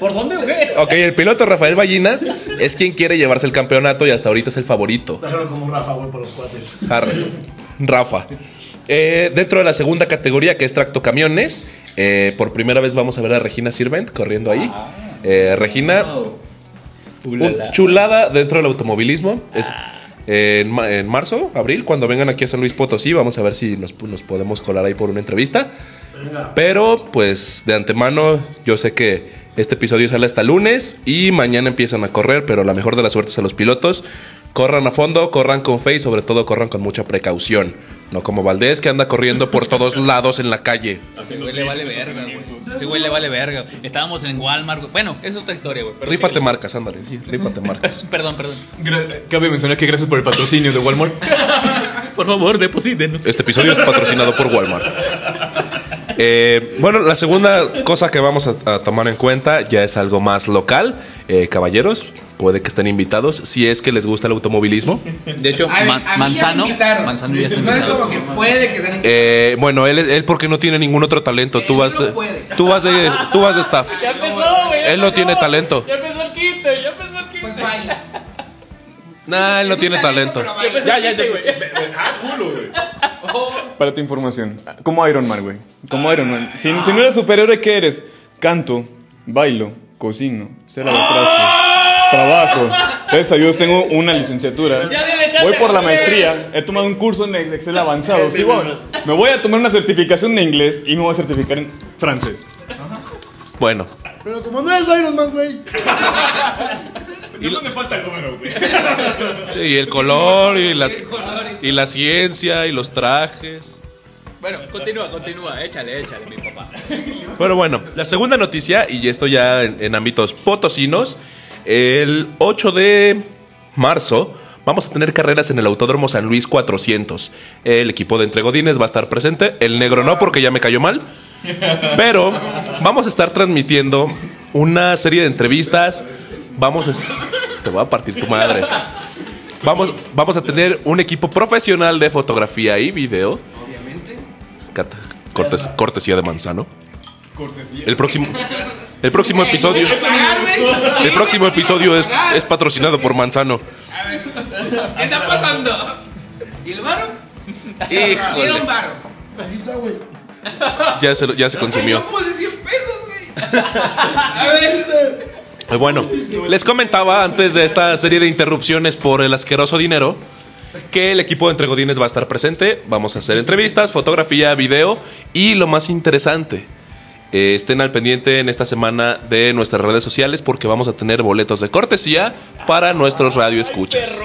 [0.00, 0.72] ¿Por dónde o qué?
[0.76, 2.18] Ok, el piloto Rafael Ballina
[2.58, 5.18] es quien quiere llevarse el campeonato y hasta ahorita es el favorito.
[5.22, 6.76] Déjalo como Rafa, güey, por los cuates.
[6.90, 7.12] Arre.
[7.78, 8.26] Rafa.
[8.88, 13.22] Eh, dentro de la segunda categoría, que es tractocamiones, eh, por primera vez vamos a
[13.22, 14.70] ver a Regina Sirvent corriendo ahí.
[15.22, 16.04] Eh, Regina,
[17.24, 19.40] un chulada dentro del automovilismo.
[19.54, 19.72] Es, eh,
[20.26, 23.76] en, en marzo, abril, cuando vengan aquí a San Luis Potosí, vamos a ver si
[23.76, 25.70] nos, nos podemos colar ahí por una entrevista.
[26.54, 32.02] Pero, pues, de antemano, yo sé que este episodio sale hasta lunes y mañana empiezan
[32.04, 34.04] a correr, pero la mejor de las suertes a los pilotos.
[34.52, 37.74] Corran a fondo, corran con fe y sobre todo corran con mucha precaución.
[38.14, 41.00] No como Valdés que anda corriendo por todos lados en la calle.
[41.20, 42.36] Ese güey le vale verga, güey.
[42.72, 43.64] Ese güey le vale verga.
[43.82, 44.92] Estábamos en Walmart, güey.
[44.92, 45.96] Bueno, es otra historia, güey.
[45.98, 46.44] pero Rífate síguele.
[46.44, 48.06] marcas, ándale, sí, rífate marcas.
[48.12, 48.54] Perdón, perdón.
[48.84, 51.12] Gra- Cabe mencionar que gracias por el patrocinio de Walmart.
[52.14, 53.16] Por favor, depositen.
[53.24, 54.86] Este episodio es patrocinado por Walmart.
[56.18, 60.20] Eh, bueno, la segunda cosa que vamos a, a tomar en cuenta ya es algo
[60.20, 60.96] más local.
[61.28, 62.06] Eh, caballeros,
[62.36, 65.00] puede que estén invitados si es que les gusta el automovilismo.
[65.24, 66.66] De hecho, A, a ya Manzano.
[67.06, 70.48] Manzano ya está No es como que puede que sean Eh, bueno, él, él porque
[70.48, 71.62] no tiene ningún otro talento.
[71.62, 72.42] Tú vas, no puede.
[72.56, 73.90] tú vas de, tú vas de staff.
[74.86, 75.84] Él no tiene talento.
[75.88, 76.82] Ya empezó el quite,
[79.26, 80.42] Nah, él no tiene talento.
[80.84, 81.24] Ya, ya, ya.
[81.96, 82.70] Ah, culo, güey.
[83.78, 85.58] Para tu información, como Iron Man, güey.
[85.88, 86.50] Como Iron Man.
[86.54, 88.02] Si, si no eres superhéroe, ¿qué eres?
[88.38, 88.84] Canto,
[89.26, 92.70] bailo, cocino, sé lavar trastes, trabajo.
[93.10, 94.88] A Dios tengo una licenciatura.
[95.42, 96.50] Voy por la maestría.
[96.52, 98.30] He tomado un curso en Excel avanzado.
[98.30, 98.66] Sí, voy.
[99.06, 102.44] Me voy a tomar una certificación de inglés y me voy a certificar en francés.
[103.58, 103.86] Bueno,
[104.24, 105.60] Pero como no eres Iron Man, güey.
[107.44, 108.52] Y no me falta el número, güey.
[109.68, 110.90] y el color y la,
[111.62, 113.80] y la ciencia y los trajes.
[114.40, 115.62] Bueno, continúa, continúa.
[115.62, 116.70] Échale, échale, mi papá.
[117.38, 121.18] Pero bueno, la segunda noticia, y esto ya en, en ámbitos potosinos,
[121.64, 123.22] el 8 de
[123.76, 124.34] marzo
[124.64, 127.32] vamos a tener carreras en el Autódromo San Luis 400.
[127.64, 130.80] El equipo de Entregodines va a estar presente, el negro no porque ya me cayó
[130.80, 131.02] mal,
[131.96, 132.32] pero
[132.82, 134.08] vamos a estar transmitiendo
[134.52, 136.04] una serie de entrevistas.
[136.56, 136.92] Vamos a...
[137.62, 138.64] Te voy a partir tu madre.
[139.62, 143.40] Vamos, vamos a tener un equipo profesional de fotografía y video.
[143.64, 144.18] Obviamente.
[144.72, 144.98] Cata-
[145.32, 146.66] cortes- cortesía de manzano.
[147.86, 148.28] El próximo,
[149.02, 149.88] el próximo episodio.
[150.00, 151.06] Pagar, güey.
[151.06, 153.60] El próximo episodio es, es patrocinado por Manzano.
[153.92, 154.22] A ver,
[154.96, 155.70] ¿Qué está pasando?
[156.64, 157.08] ¿Y el varo?
[157.88, 158.90] Dieron varo.
[159.38, 159.94] Ahí está, güey.
[161.02, 162.04] Ya se, lo- ya se consumió.
[162.06, 163.62] ¿Cómo de 100 pesos, güey?
[163.64, 165.33] A ver.
[165.70, 166.04] Eh, Bueno,
[166.48, 170.16] les comentaba antes de esta serie de interrupciones por el asqueroso dinero
[170.90, 172.82] que el equipo de Entregodines va a estar presente.
[172.88, 174.98] Vamos a hacer entrevistas, fotografía, video
[175.32, 176.66] y lo más interesante.
[177.32, 181.22] eh, estén al pendiente en esta semana de nuestras redes sociales porque vamos a tener
[181.22, 182.32] boletos de cortesía
[182.66, 184.20] para nuestros radioescuchas.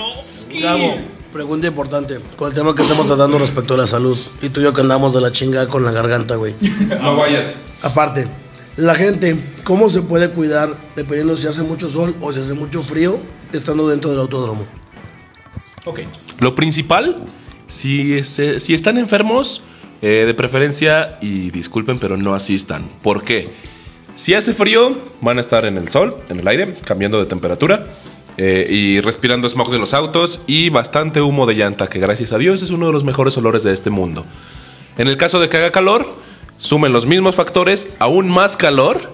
[0.62, 0.96] Gabo,
[1.34, 2.20] pregunta importante.
[2.36, 4.18] Con el tema que estamos tratando respecto a la salud.
[4.44, 6.54] Y tú y yo que andamos de la chingada con la garganta, güey.
[7.02, 7.56] No vayas.
[7.82, 8.28] Aparte,
[8.80, 12.82] la gente, ¿cómo se puede cuidar dependiendo si hace mucho sol o si hace mucho
[12.82, 13.20] frío
[13.52, 14.66] estando dentro del autódromo?
[15.86, 16.02] Ok.
[16.40, 17.26] Lo principal,
[17.68, 19.62] si, eh, si están enfermos,
[20.02, 22.90] eh, de preferencia, y disculpen, pero no asistan.
[23.02, 23.50] ¿Por qué?
[24.14, 27.86] Si hace frío, van a estar en el sol, en el aire, cambiando de temperatura.
[28.42, 32.38] eh, y respirando smog de los autos y bastante humo de llanta, que gracias a
[32.38, 34.26] Dios es uno de los mejores olores de este mundo.
[34.98, 36.08] En el caso de que haga calor,
[36.60, 39.12] sumen los mismos factores, aún más calor,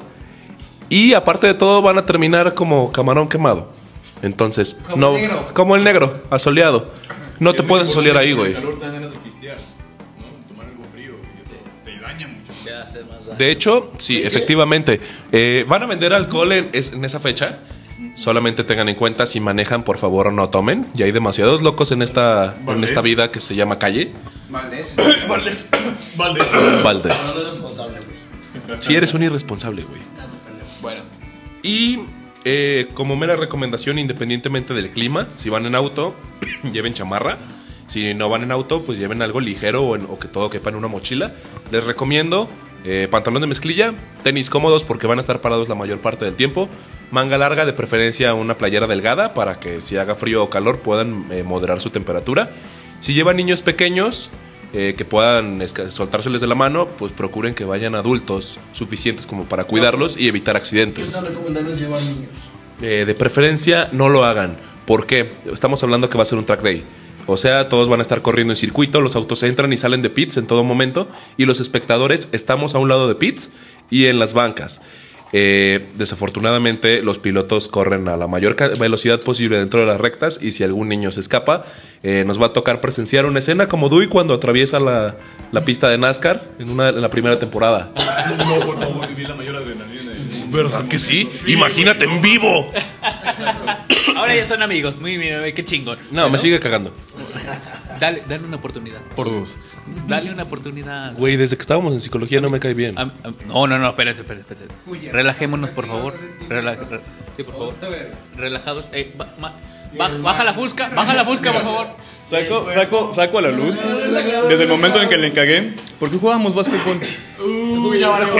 [0.89, 3.71] y aparte de todo van a terminar como camarón quemado.
[4.21, 5.45] Entonces, Como no, el negro.
[5.53, 6.91] como el negro, asoleado.
[7.39, 8.55] No te puedes asolear ahí, güey.
[13.37, 14.99] De hecho, sí, efectivamente.
[15.31, 17.59] Eh, van a vender alcohol en, es- en esa fecha.
[18.15, 20.85] Solamente tengan en cuenta si manejan, por favor, no tomen.
[20.93, 24.11] Ya hay demasiados locos en esta, en esta vida que se llama calle.
[25.27, 25.69] Valdés.
[26.83, 27.33] Valdés.
[28.79, 30.01] Si eres un irresponsable, güey.
[30.81, 31.01] Bueno,
[31.63, 31.99] Y
[32.43, 36.15] eh, como mera recomendación, independientemente del clima, si van en auto,
[36.71, 37.37] lleven chamarra.
[37.87, 40.69] Si no van en auto, pues lleven algo ligero o, en- o que todo quepa
[40.69, 41.31] en una mochila.
[41.71, 42.49] Les recomiendo
[42.83, 43.93] eh, pantalón de mezclilla,
[44.23, 46.67] tenis cómodos porque van a estar parados la mayor parte del tiempo.
[47.11, 51.25] Manga larga, de preferencia una playera delgada para que si haga frío o calor puedan
[51.31, 52.51] eh, moderar su temperatura.
[52.99, 54.29] Si llevan niños pequeños,
[54.73, 59.63] eh, que puedan soltárseles de la mano, pues procuren que vayan adultos suficientes como para
[59.63, 61.11] cuidarlos y evitar ¿Qué accidentes.
[61.11, 62.27] tan recomendable es llevar niños?
[62.81, 64.57] Eh, de preferencia no lo hagan.
[64.85, 65.31] ¿Por qué?
[65.51, 66.83] Estamos hablando que va a ser un track day.
[67.27, 70.09] O sea, todos van a estar corriendo en circuito, los autos entran y salen de
[70.09, 73.51] pits en todo momento y los espectadores estamos a un lado de pits
[73.89, 74.81] y en las bancas.
[75.37, 80.53] Eh, desafortunadamente los pilotos corren a la mayor velocidad posible dentro de las rectas y
[80.53, 81.65] si algún niño se escapa
[82.03, 85.17] eh, nos va a tocar presenciar una escena como Dewey cuando atraviesa la,
[85.51, 87.91] la pista de NASCAR en, una, en la primera temporada.
[88.37, 89.55] No, por favor, viví la mayor.
[90.55, 91.29] ¿Verdad que sí?
[91.47, 92.71] Imagínate en vivo.
[94.15, 94.97] ahora ya son amigos.
[94.99, 95.97] Muy bien, qué chingón.
[96.11, 96.93] No, me sigue cagando.
[97.99, 99.01] Dale, dale una oportunidad.
[99.15, 99.57] Por dos.
[100.07, 101.13] Dale una oportunidad.
[101.15, 102.97] Güey, desde que estábamos en psicología no me cae bien.
[102.97, 105.11] Am- am- no, no, no, espérate, espérate, espérate.
[105.11, 106.15] Relajémonos, por favor.
[106.49, 107.01] Rela- re-
[107.37, 107.73] sí, por favor.
[108.37, 108.85] Relajados.
[108.93, 109.53] Eh, va- ma-
[109.97, 111.87] Ba- baja la fusca, baja la fusca, por favor.
[112.29, 113.79] Saco, saco, saco a la luz
[114.49, 115.73] desde el momento en que le encagué.
[115.99, 116.99] ¿Por qué jugábamos básquetbol?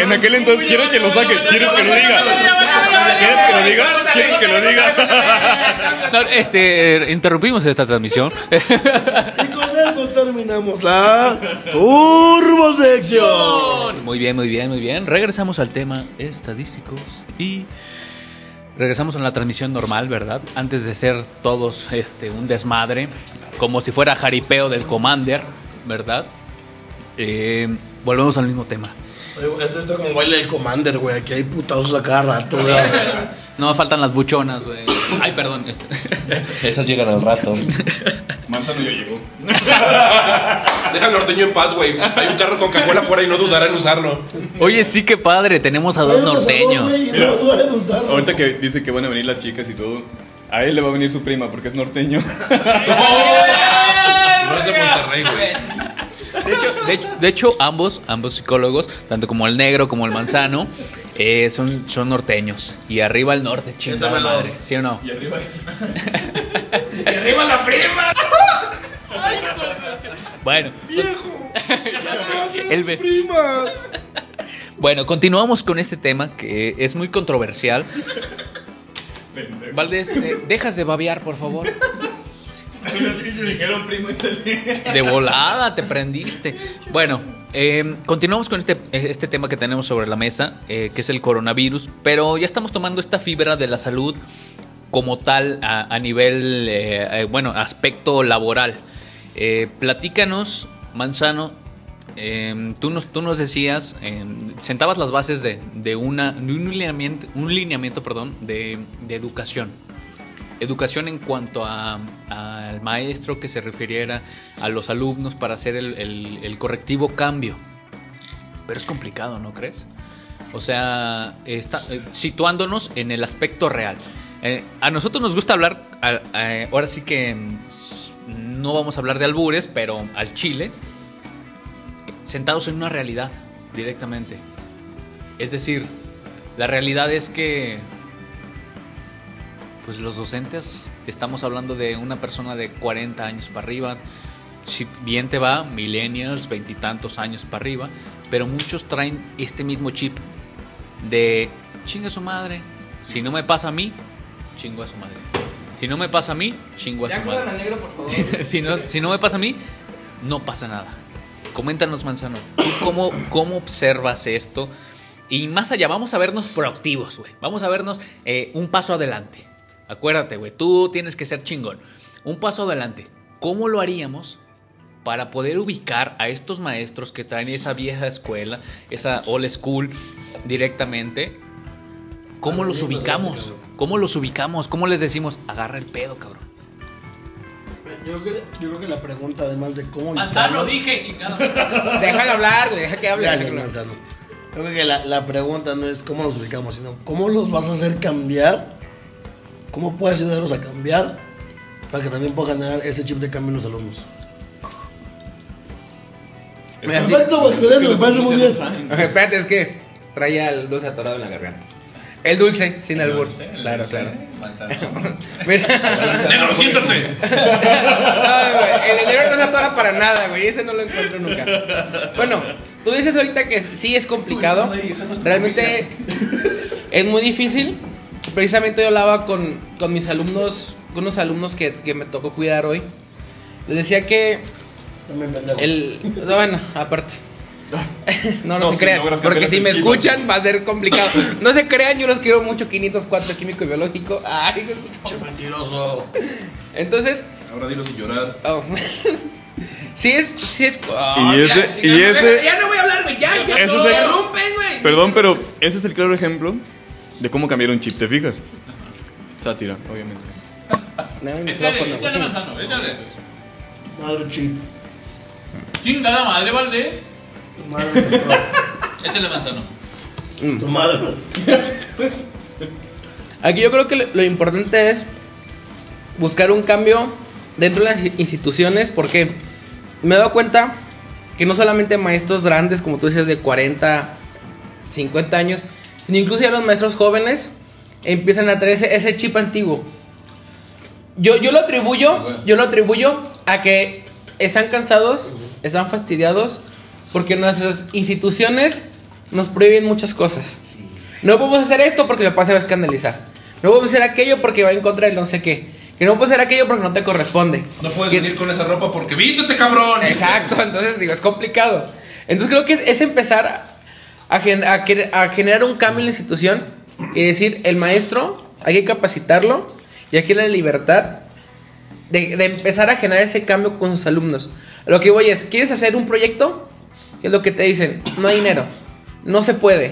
[0.01, 1.35] En aquel entonces, ¿quieres que lo saque?
[1.49, 2.23] ¿Quieres que lo diga?
[3.19, 3.85] ¿Quieres que lo diga?
[4.13, 6.09] ¿Quieres que lo diga?
[6.13, 8.31] No, este, interrumpimos esta transmisión.
[8.51, 11.39] Y con esto terminamos la
[11.71, 14.03] Turbo Sección.
[14.03, 15.05] Muy bien, muy bien, muy bien.
[15.05, 16.99] Regresamos al tema estadísticos
[17.37, 17.65] y
[18.77, 20.41] regresamos a la transmisión normal, ¿verdad?
[20.55, 23.07] Antes de ser todos este un desmadre,
[23.57, 25.41] como si fuera jaripeo del Commander,
[25.85, 26.25] ¿verdad?
[27.17, 27.69] Eh,
[28.03, 28.89] volvemos al mismo tema.
[29.37, 31.17] Oye, Esto está como baile del Commander, güey.
[31.17, 32.73] Aquí hay putazos a cada rato, güey.
[33.57, 34.79] No faltan las buchonas, güey.
[35.21, 35.65] Ay, perdón.
[35.67, 35.85] este.
[36.67, 37.53] Esas llegan al rato.
[38.49, 39.17] Manzano ya llegó.
[40.93, 41.95] Deja al norteño en paz, güey.
[41.99, 44.21] Hay un carro con cajuela afuera y no dudará en usarlo.
[44.59, 46.99] Oye, sí que padre, tenemos a dos norteños.
[46.99, 48.11] Mira, No dudes en usarlo.
[48.11, 50.01] Ahorita que dice que van a venir las chicas y todo,
[50.51, 52.19] a él le va a venir su prima porque es norteño.
[54.47, 56.45] No es de Monterrey, güey.
[56.45, 60.11] De hecho, de hecho, de hecho, ambos, ambos psicólogos, tanto como el negro como el
[60.11, 60.67] manzano,
[61.17, 62.77] eh, son, son norteños.
[62.89, 64.51] Y arriba el norte, chingada madre.
[64.59, 64.99] ¿Sí o no?
[65.03, 65.37] Y arriba.
[66.95, 68.13] Y arriba la prima.
[70.43, 70.71] Bueno.
[72.69, 73.33] el vecino.
[74.77, 77.83] Bueno, continuamos con este tema que es muy controversial.
[79.73, 81.67] Valdés, eh, dejas de babear, por favor.
[84.93, 86.55] De volada, te prendiste.
[86.91, 87.19] Bueno,
[87.53, 91.21] eh, continuamos con este, este tema que tenemos sobre la mesa, eh, que es el
[91.21, 94.15] coronavirus, pero ya estamos tomando esta fibra de la salud
[94.91, 98.75] como tal a, a nivel, eh, eh, bueno, aspecto laboral.
[99.79, 101.51] Platícanos, Manzano,
[102.15, 104.23] eh, tú, nos, tú nos decías, eh,
[104.59, 109.69] sentabas las bases de, de una, un lineamiento, un lineamiento perdón, de, de educación.
[110.59, 114.21] Educación en cuanto al maestro que se refiriera
[114.61, 117.55] a los alumnos para hacer el, el- correctivo cambio.
[118.67, 119.87] Pero es complicado, ¿no crees?
[120.53, 123.95] O sea, está, eh, situándonos en el aspecto real.
[124.41, 125.83] Eh, a nosotros nos gusta hablar,
[126.71, 130.71] ahora sí que mm, no vamos a hablar de albures, pero al chile,
[132.23, 133.31] sentados en una realidad
[133.75, 134.37] directamente.
[135.37, 135.85] Es decir,
[136.57, 137.77] la realidad es que
[139.85, 143.97] pues los docentes estamos hablando de una persona de 40 años para arriba.
[144.65, 147.89] Si bien te va, millennials, veintitantos años para arriba,
[148.31, 150.17] pero muchos traen este mismo chip
[151.09, 151.49] de
[151.85, 152.61] chinga su madre.
[153.03, 153.93] Si no me pasa a mí,
[154.57, 155.15] chingo a su madre.
[155.79, 157.49] Si no me pasa a mí, chingo a Ya su madre.
[157.49, 158.09] al negro, por favor.
[158.09, 159.55] Si, si no, si no me pasa a mí,
[160.27, 160.87] no pasa nada.
[161.53, 164.67] Coméntanos, Manzano, ¿tú cómo, cómo observas esto?
[165.29, 167.33] Y más allá, vamos a vernos proactivos, güey.
[167.39, 169.47] Vamos a vernos eh, un paso adelante.
[169.87, 171.79] Acuérdate, güey, tú tienes que ser chingón.
[172.23, 173.07] Un paso adelante.
[173.39, 174.39] ¿Cómo lo haríamos
[175.03, 178.59] para poder ubicar a estos maestros que traen esa vieja escuela,
[178.89, 179.91] esa old school
[180.45, 181.39] directamente?
[182.39, 183.53] ¿Cómo los ubicamos?
[183.75, 184.67] ¿Cómo los ubicamos?
[184.67, 186.45] ¿Cómo les decimos, agarra el pedo, cabrón?
[188.05, 191.37] Yo creo, que, yo creo que la pregunta, además de cómo Manzano, ubicarlos- dije, chingado.
[191.99, 192.81] Déjalo hablar, güey.
[192.81, 193.23] Deja que hable.
[193.25, 193.53] Gracias.
[193.53, 193.91] Manzano.
[194.55, 197.65] Yo creo que la, la pregunta no es cómo los ubicamos, sino cómo los vas
[197.67, 198.74] a hacer cambiar,
[199.75, 201.17] cómo puedes ayudarlos a cambiar
[201.91, 204.05] para que también puedan ganar ese chip de cambio en los alumnos.
[206.79, 208.57] Perfecto, excelente, me parece muy bien.
[208.89, 209.75] Espérate, es que
[210.13, 211.59] traía el dulce atorado en la garganta.
[212.23, 213.27] El dulce, sin albur.
[213.27, 214.11] Claro, claro.
[215.45, 215.67] Mira.
[216.29, 217.09] Negro, siéntate.
[217.21, 220.47] No, güey, el dinero no se atora para nada, güey.
[220.47, 222.13] Ese no lo encuentro nunca.
[222.15, 222.41] Bueno,
[222.85, 224.71] tú dices ahorita que sí es complicado.
[225.21, 225.87] Realmente
[226.91, 227.77] es muy difícil.
[228.35, 232.65] Precisamente yo hablaba con, con mis alumnos, con unos alumnos que, que me tocó cuidar
[232.65, 232.81] hoy.
[233.67, 234.39] Les decía que
[235.57, 235.99] el.
[236.25, 237.13] no, bueno, aparte.
[238.43, 241.09] No, no, No, se sí, crean, porque si me escuchan va a ser complicado.
[241.41, 244.21] No se crean, yo los quiero mucho, 504 químico y biológico.
[244.25, 244.67] Ay,
[245.03, 246.05] Che, mentiroso.
[246.75, 248.37] Entonces, Ahora dilo sin llorar.
[248.43, 248.61] Oh.
[249.95, 250.77] Sí es, sí es.
[251.33, 253.17] Y ese- ya, y ya, ese- Ya no voy a hablar, güey.
[253.17, 253.55] Ya, ya.
[253.55, 254.83] Ese no es el- interrumpen, güey.
[254.83, 256.53] Perdón, pero ese es el claro ejemplo
[257.19, 258.37] de cómo cambiar un chip, ¿te fijas?
[259.43, 260.21] Sátira, obviamente.
[261.21, 262.67] No, mi micrófono, güey.
[264.01, 264.51] Madre chip.
[265.83, 267.01] Chingada madre, Valdés.
[267.57, 268.31] Tu madre nuestro.
[269.05, 269.63] Échale manzano.
[270.39, 270.99] Tu madre.
[273.41, 275.03] Aquí yo creo que lo, lo importante es
[276.17, 277.07] buscar un cambio
[277.57, 279.31] dentro de las instituciones porque
[280.01, 280.73] me he dado cuenta
[281.37, 284.09] que no solamente maestros grandes, como tú dices, de 40,
[284.89, 285.63] 50 años,
[286.09, 287.49] incluso ya los maestros jóvenes
[288.03, 289.83] empiezan a traer ese, ese chip antiguo.
[291.17, 294.03] Yo, yo lo atribuyo, yo lo atribuyo a que
[294.37, 296.61] están cansados, están fastidiados,
[297.13, 298.81] porque nuestras instituciones
[299.31, 300.57] nos prohíben muchas cosas.
[301.21, 303.19] No podemos hacer esto porque lo pase a escandalizar.
[303.63, 305.67] No podemos hacer aquello porque va en contra del no sé qué.
[305.97, 307.63] Que no puedes hacer aquello porque no te corresponde.
[307.81, 310.03] No puedes Que- venir con esa ropa porque vístete, cabrón.
[310.03, 311.85] Exacto, entonces digo, es complicado.
[312.27, 313.74] Entonces creo que es, es empezar
[314.29, 316.63] a, gen- a a generar un cambio en la institución
[317.13, 319.67] y decir, el maestro hay que capacitarlo
[320.11, 321.19] y aquí la libertad
[322.09, 324.49] de, de empezar a generar ese cambio con sus alumnos.
[324.85, 326.63] Lo que voy es, ¿quieres hacer un proyecto?
[327.21, 328.01] ¿Qué es lo que te dicen?
[328.17, 328.65] No hay dinero,
[329.23, 329.91] no se puede.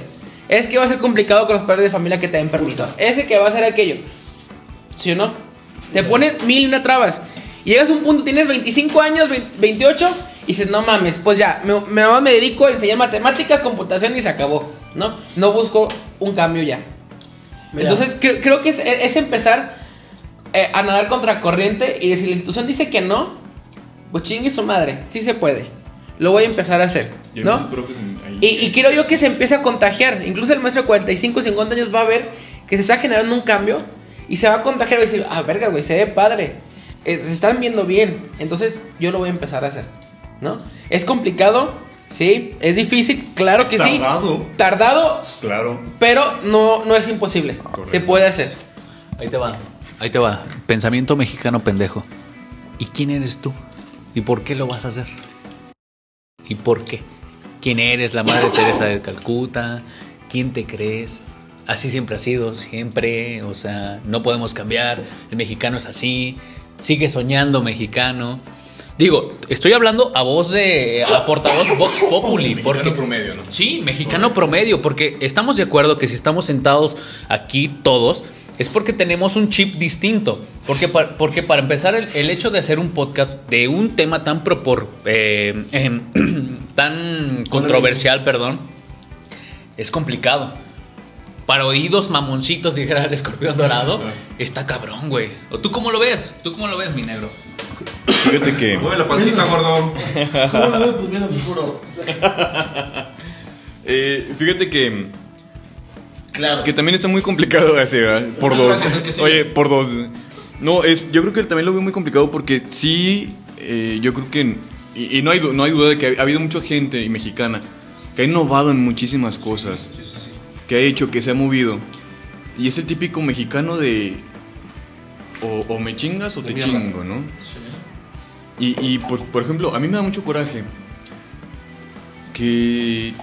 [0.50, 2.88] Es que va a ser complicado con los padres de familia que te den permiso.
[2.98, 3.96] Ese que va a hacer aquello.
[4.98, 5.34] ¿Sí o no?
[5.94, 7.22] Te ponen mil y una trabas.
[7.66, 10.10] Y llegas a un punto, tienes 25 años, 20 28,
[10.44, 11.80] y dices, no mames, pues ya, me,
[12.22, 14.72] me, dedico a enseñar matemáticas, computación y se acabó.
[14.96, 15.18] ¿No?
[15.36, 15.88] No busco
[16.20, 16.80] un cambio ya.
[17.72, 17.90] Mira.
[17.90, 19.78] Entonces, creo, creo que es, es empezar
[20.54, 23.34] eh, a nadar contra corriente y si la institución dice que no,
[24.12, 25.66] pues chingue su madre, sí se puede.
[26.20, 27.70] Lo voy a empezar a hacer, ¿no?
[28.40, 30.22] Y, y creo yo que se empieza a contagiar.
[30.24, 32.30] Incluso el maestro de 45, 50 años va a ver
[32.68, 33.80] que se está generando un cambio
[34.30, 36.54] y se va a contagiar y va a decir, ah, verga, güey, se ve padre.
[37.04, 38.22] Se están viendo bien.
[38.38, 39.86] Entonces yo lo voy a empezar a hacer,
[40.44, 40.62] ¿no?
[40.90, 41.74] Es complicado,
[42.10, 42.54] sí.
[42.60, 43.98] Es difícil, claro Es que sí.
[44.00, 44.46] tardado.
[44.58, 45.80] Tardado, Claro.
[46.00, 47.58] pero no, no es imposible.
[47.58, 47.90] Correcto.
[47.90, 48.54] Se puede hacer.
[49.20, 49.56] Ahí te va,
[50.00, 50.42] ahí te va.
[50.68, 52.04] Pensamiento mexicano pendejo.
[52.80, 53.54] ¿Y quién eres tú?
[54.16, 55.06] ¿Y por qué lo vas a hacer?
[56.48, 57.02] ¿Y por qué?
[57.62, 58.14] ¿Quién eres?
[58.14, 59.82] ¿La madre Teresa de Calcuta?
[60.30, 61.22] ¿Quién te crees?
[61.68, 63.42] Así siempre ha sido, siempre.
[63.44, 65.02] O sea, no podemos cambiar.
[65.32, 66.38] El mexicano es así.
[66.78, 68.40] Sigue soñando mexicano.
[69.04, 73.42] Digo, estoy hablando a voz de a portavoz Vox Populi, porque promedio, ¿no?
[73.50, 76.96] Sí, mexicano promedio, porque estamos de acuerdo que si estamos sentados
[77.28, 78.24] aquí todos,
[78.60, 80.40] es porque tenemos un chip distinto.
[80.66, 84.24] Porque, pa- porque para empezar, el, el hecho de hacer un podcast de un tema
[84.24, 86.00] tan propor, eh, em,
[86.76, 88.58] tan controversial, perdón,
[89.76, 90.54] es complicado.
[91.46, 94.00] Para oídos mamoncitos, dijera el escorpión dorado,
[94.40, 95.28] está cabrón, güey.
[95.52, 96.38] ¿O tú cómo lo ves?
[96.42, 97.30] ¿Tú cómo lo ves, mi negro?
[98.06, 98.78] Fíjate que.
[98.78, 99.94] Mueve la pancita, gordo.
[100.52, 100.92] ¿Cómo lo ves?
[100.92, 101.82] Pues bien oscuro.
[103.86, 105.08] Eh, fíjate que.
[106.32, 106.64] Claro.
[106.64, 108.30] Que también está muy complicado ese, ¿verdad?
[108.40, 108.80] Por dos.
[109.20, 109.90] Oye, por dos.
[110.62, 114.32] No, es, yo creo que también lo veo muy complicado porque sí, eh, yo creo
[114.32, 114.56] que.
[114.96, 117.62] Y, y no, hay, no hay duda de que ha, habido mucha gente y mexicana
[118.16, 119.90] que ha innovado en muchísimas cosas.
[120.68, 121.80] Que ha hecho, que se ha movido.
[122.58, 124.16] Y es el típico mexicano de.
[125.42, 127.16] O, o me chingas o te chingo, ¿no?
[128.60, 130.64] Y, por, ejemplo, a mí me da mucho coraje
[132.34, 133.14] que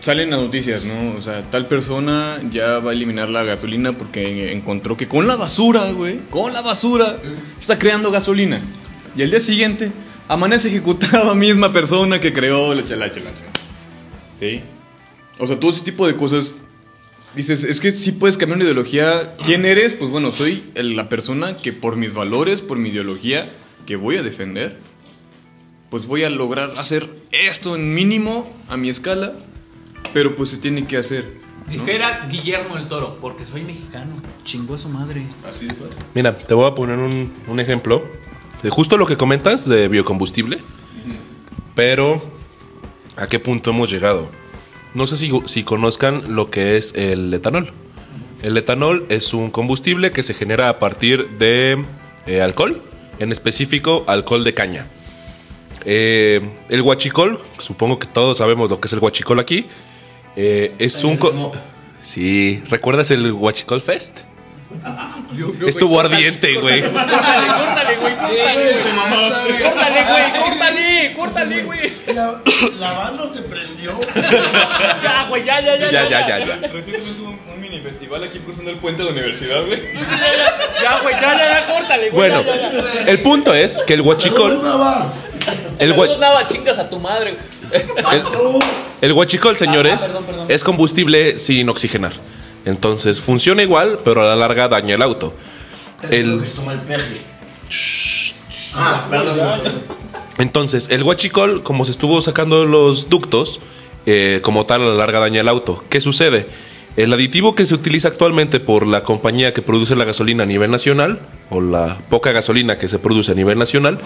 [0.00, 1.14] salen las noticias, ¿no?
[1.16, 5.36] O sea, tal persona ya va a eliminar la gasolina porque encontró que con la
[5.36, 7.18] basura, güey, con la basura,
[7.58, 8.60] está creando gasolina.
[9.16, 9.92] Y al día siguiente
[10.28, 13.10] amanece ejecutado a misma persona que creó la chela.
[14.38, 14.60] ¿Sí?
[15.38, 16.54] O sea, todo ese tipo de cosas.
[17.36, 19.34] Dices, es que si puedes cambiar una ideología.
[19.42, 19.94] ¿Quién eres?
[19.94, 23.46] Pues bueno, soy el- la persona que por mis valores, por mi ideología
[23.86, 24.78] que voy a defender,
[25.90, 29.34] pues voy a lograr hacer esto en mínimo a mi escala,
[30.12, 31.36] pero pues se tiene que hacer.
[31.66, 31.72] ¿no?
[31.72, 34.14] Dijera Guillermo el Toro, porque soy mexicano.
[34.44, 35.26] Chingó a su madre.
[35.48, 35.88] Así fue.
[36.14, 38.02] Mira, te voy a poner un, un ejemplo
[38.62, 40.58] de justo lo que comentas de biocombustible,
[41.74, 42.22] pero
[43.16, 44.28] ¿a qué punto hemos llegado?
[44.94, 47.72] No sé si, si conozcan lo que es el etanol.
[48.42, 51.84] El etanol es un combustible que se genera a partir de
[52.26, 52.80] eh, alcohol,
[53.18, 54.86] en específico alcohol de caña.
[55.84, 56.40] Eh,
[56.70, 59.66] el huachicol, supongo que todos sabemos lo que es el huachicol aquí,
[60.36, 61.16] eh, es un...
[61.16, 61.52] co-
[62.02, 64.20] Sí, ¿recuerdas el Huachicol Fest?
[65.66, 66.82] Estuvo ardiente, güey.
[66.82, 69.62] Córtale, córtale, güey, córtale.
[69.62, 71.92] Córtale, güey, córtale, córtale, güey.
[72.14, 72.40] La,
[72.78, 73.40] la banda se
[75.02, 75.90] Ya, güey, ya, ya, ya.
[75.90, 76.56] Ya, ya, ya, ya.
[76.68, 79.80] Recientemente hubo un, un mini festival aquí cruzando el puente de la universidad, güey.
[80.82, 82.30] Ya, güey, ya, ya, ya, córtale, güey.
[82.30, 83.00] Bueno, ya, ya, ya.
[83.10, 84.52] el punto es que el huachicol,
[85.78, 87.36] el, Saludos, gua- Nava, chingas a tu madre.
[87.72, 87.86] el,
[89.00, 90.46] el huachicol, señores, Ah, perdón, perdón.
[90.50, 92.12] es combustible sin oxigenar.
[92.64, 95.34] Entonces funciona igual, pero a la larga daña el auto.
[96.10, 96.44] El- El...
[96.46, 97.20] Se toma el peje.
[98.74, 99.60] Ah, perdón.
[100.38, 103.60] Entonces, el huachicol, como se estuvo sacando los ductos,
[104.06, 105.82] eh, como tal a la larga daña el auto.
[105.88, 106.46] ¿Qué sucede?
[106.96, 110.70] El aditivo que se utiliza actualmente por la compañía que produce la gasolina a nivel
[110.70, 111.20] nacional,
[111.50, 113.98] o la poca gasolina que se produce a nivel nacional,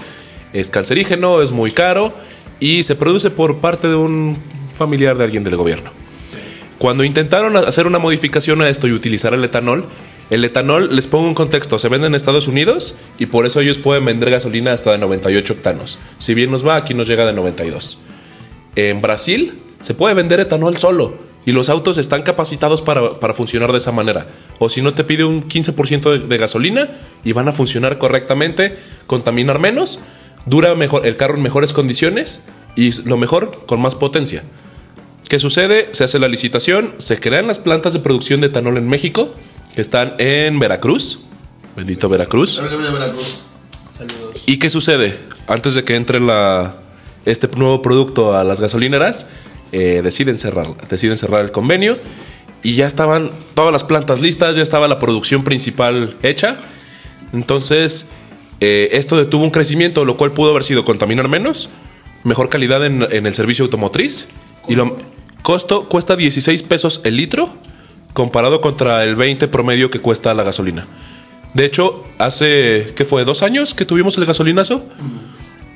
[0.52, 2.14] es cancerígeno, es muy caro
[2.60, 4.38] y se produce por parte de un
[4.72, 5.90] familiar de alguien del gobierno.
[6.78, 9.84] Cuando intentaron hacer una modificación a esto y utilizar el etanol,
[10.30, 13.78] El etanol, les pongo un contexto, se vende en Estados Unidos y por eso ellos
[13.78, 15.98] pueden vender gasolina hasta de 98 octanos.
[16.18, 17.98] Si bien nos va, aquí nos llega de 92.
[18.76, 21.16] En Brasil se puede vender etanol solo
[21.46, 24.26] y los autos están capacitados para, para funcionar de esa manera.
[24.58, 26.88] O si no, te pide un 15% de, de gasolina
[27.24, 28.76] y van a funcionar correctamente,
[29.06, 29.98] contaminar menos,
[30.44, 32.42] dura mejor el carro en mejores condiciones
[32.76, 34.42] y lo mejor, con más potencia.
[35.28, 35.88] ¿Qué sucede?
[35.92, 39.34] Se hace la licitación, se crean las plantas de producción de etanol en México,
[39.78, 41.20] que están en Veracruz.
[41.76, 42.60] Bendito Veracruz.
[44.44, 45.16] ¿Y qué sucede?
[45.46, 46.74] Antes de que entre la,
[47.24, 49.28] este nuevo producto a las gasolineras,
[49.70, 51.96] eh, deciden, cerrar, deciden cerrar el convenio
[52.60, 56.56] y ya estaban todas las plantas listas, ya estaba la producción principal hecha.
[57.32, 58.08] Entonces,
[58.58, 61.70] eh, esto detuvo un crecimiento, lo cual pudo haber sido contaminar menos,
[62.24, 64.26] mejor calidad en, en el servicio automotriz
[64.66, 64.96] y lo
[65.42, 67.54] costo cuesta 16 pesos el litro
[68.18, 70.88] comparado contra el 20 promedio que cuesta la gasolina.
[71.54, 73.24] De hecho, hace, ¿qué fue?
[73.24, 74.84] ¿Dos años que tuvimos el gasolinazo?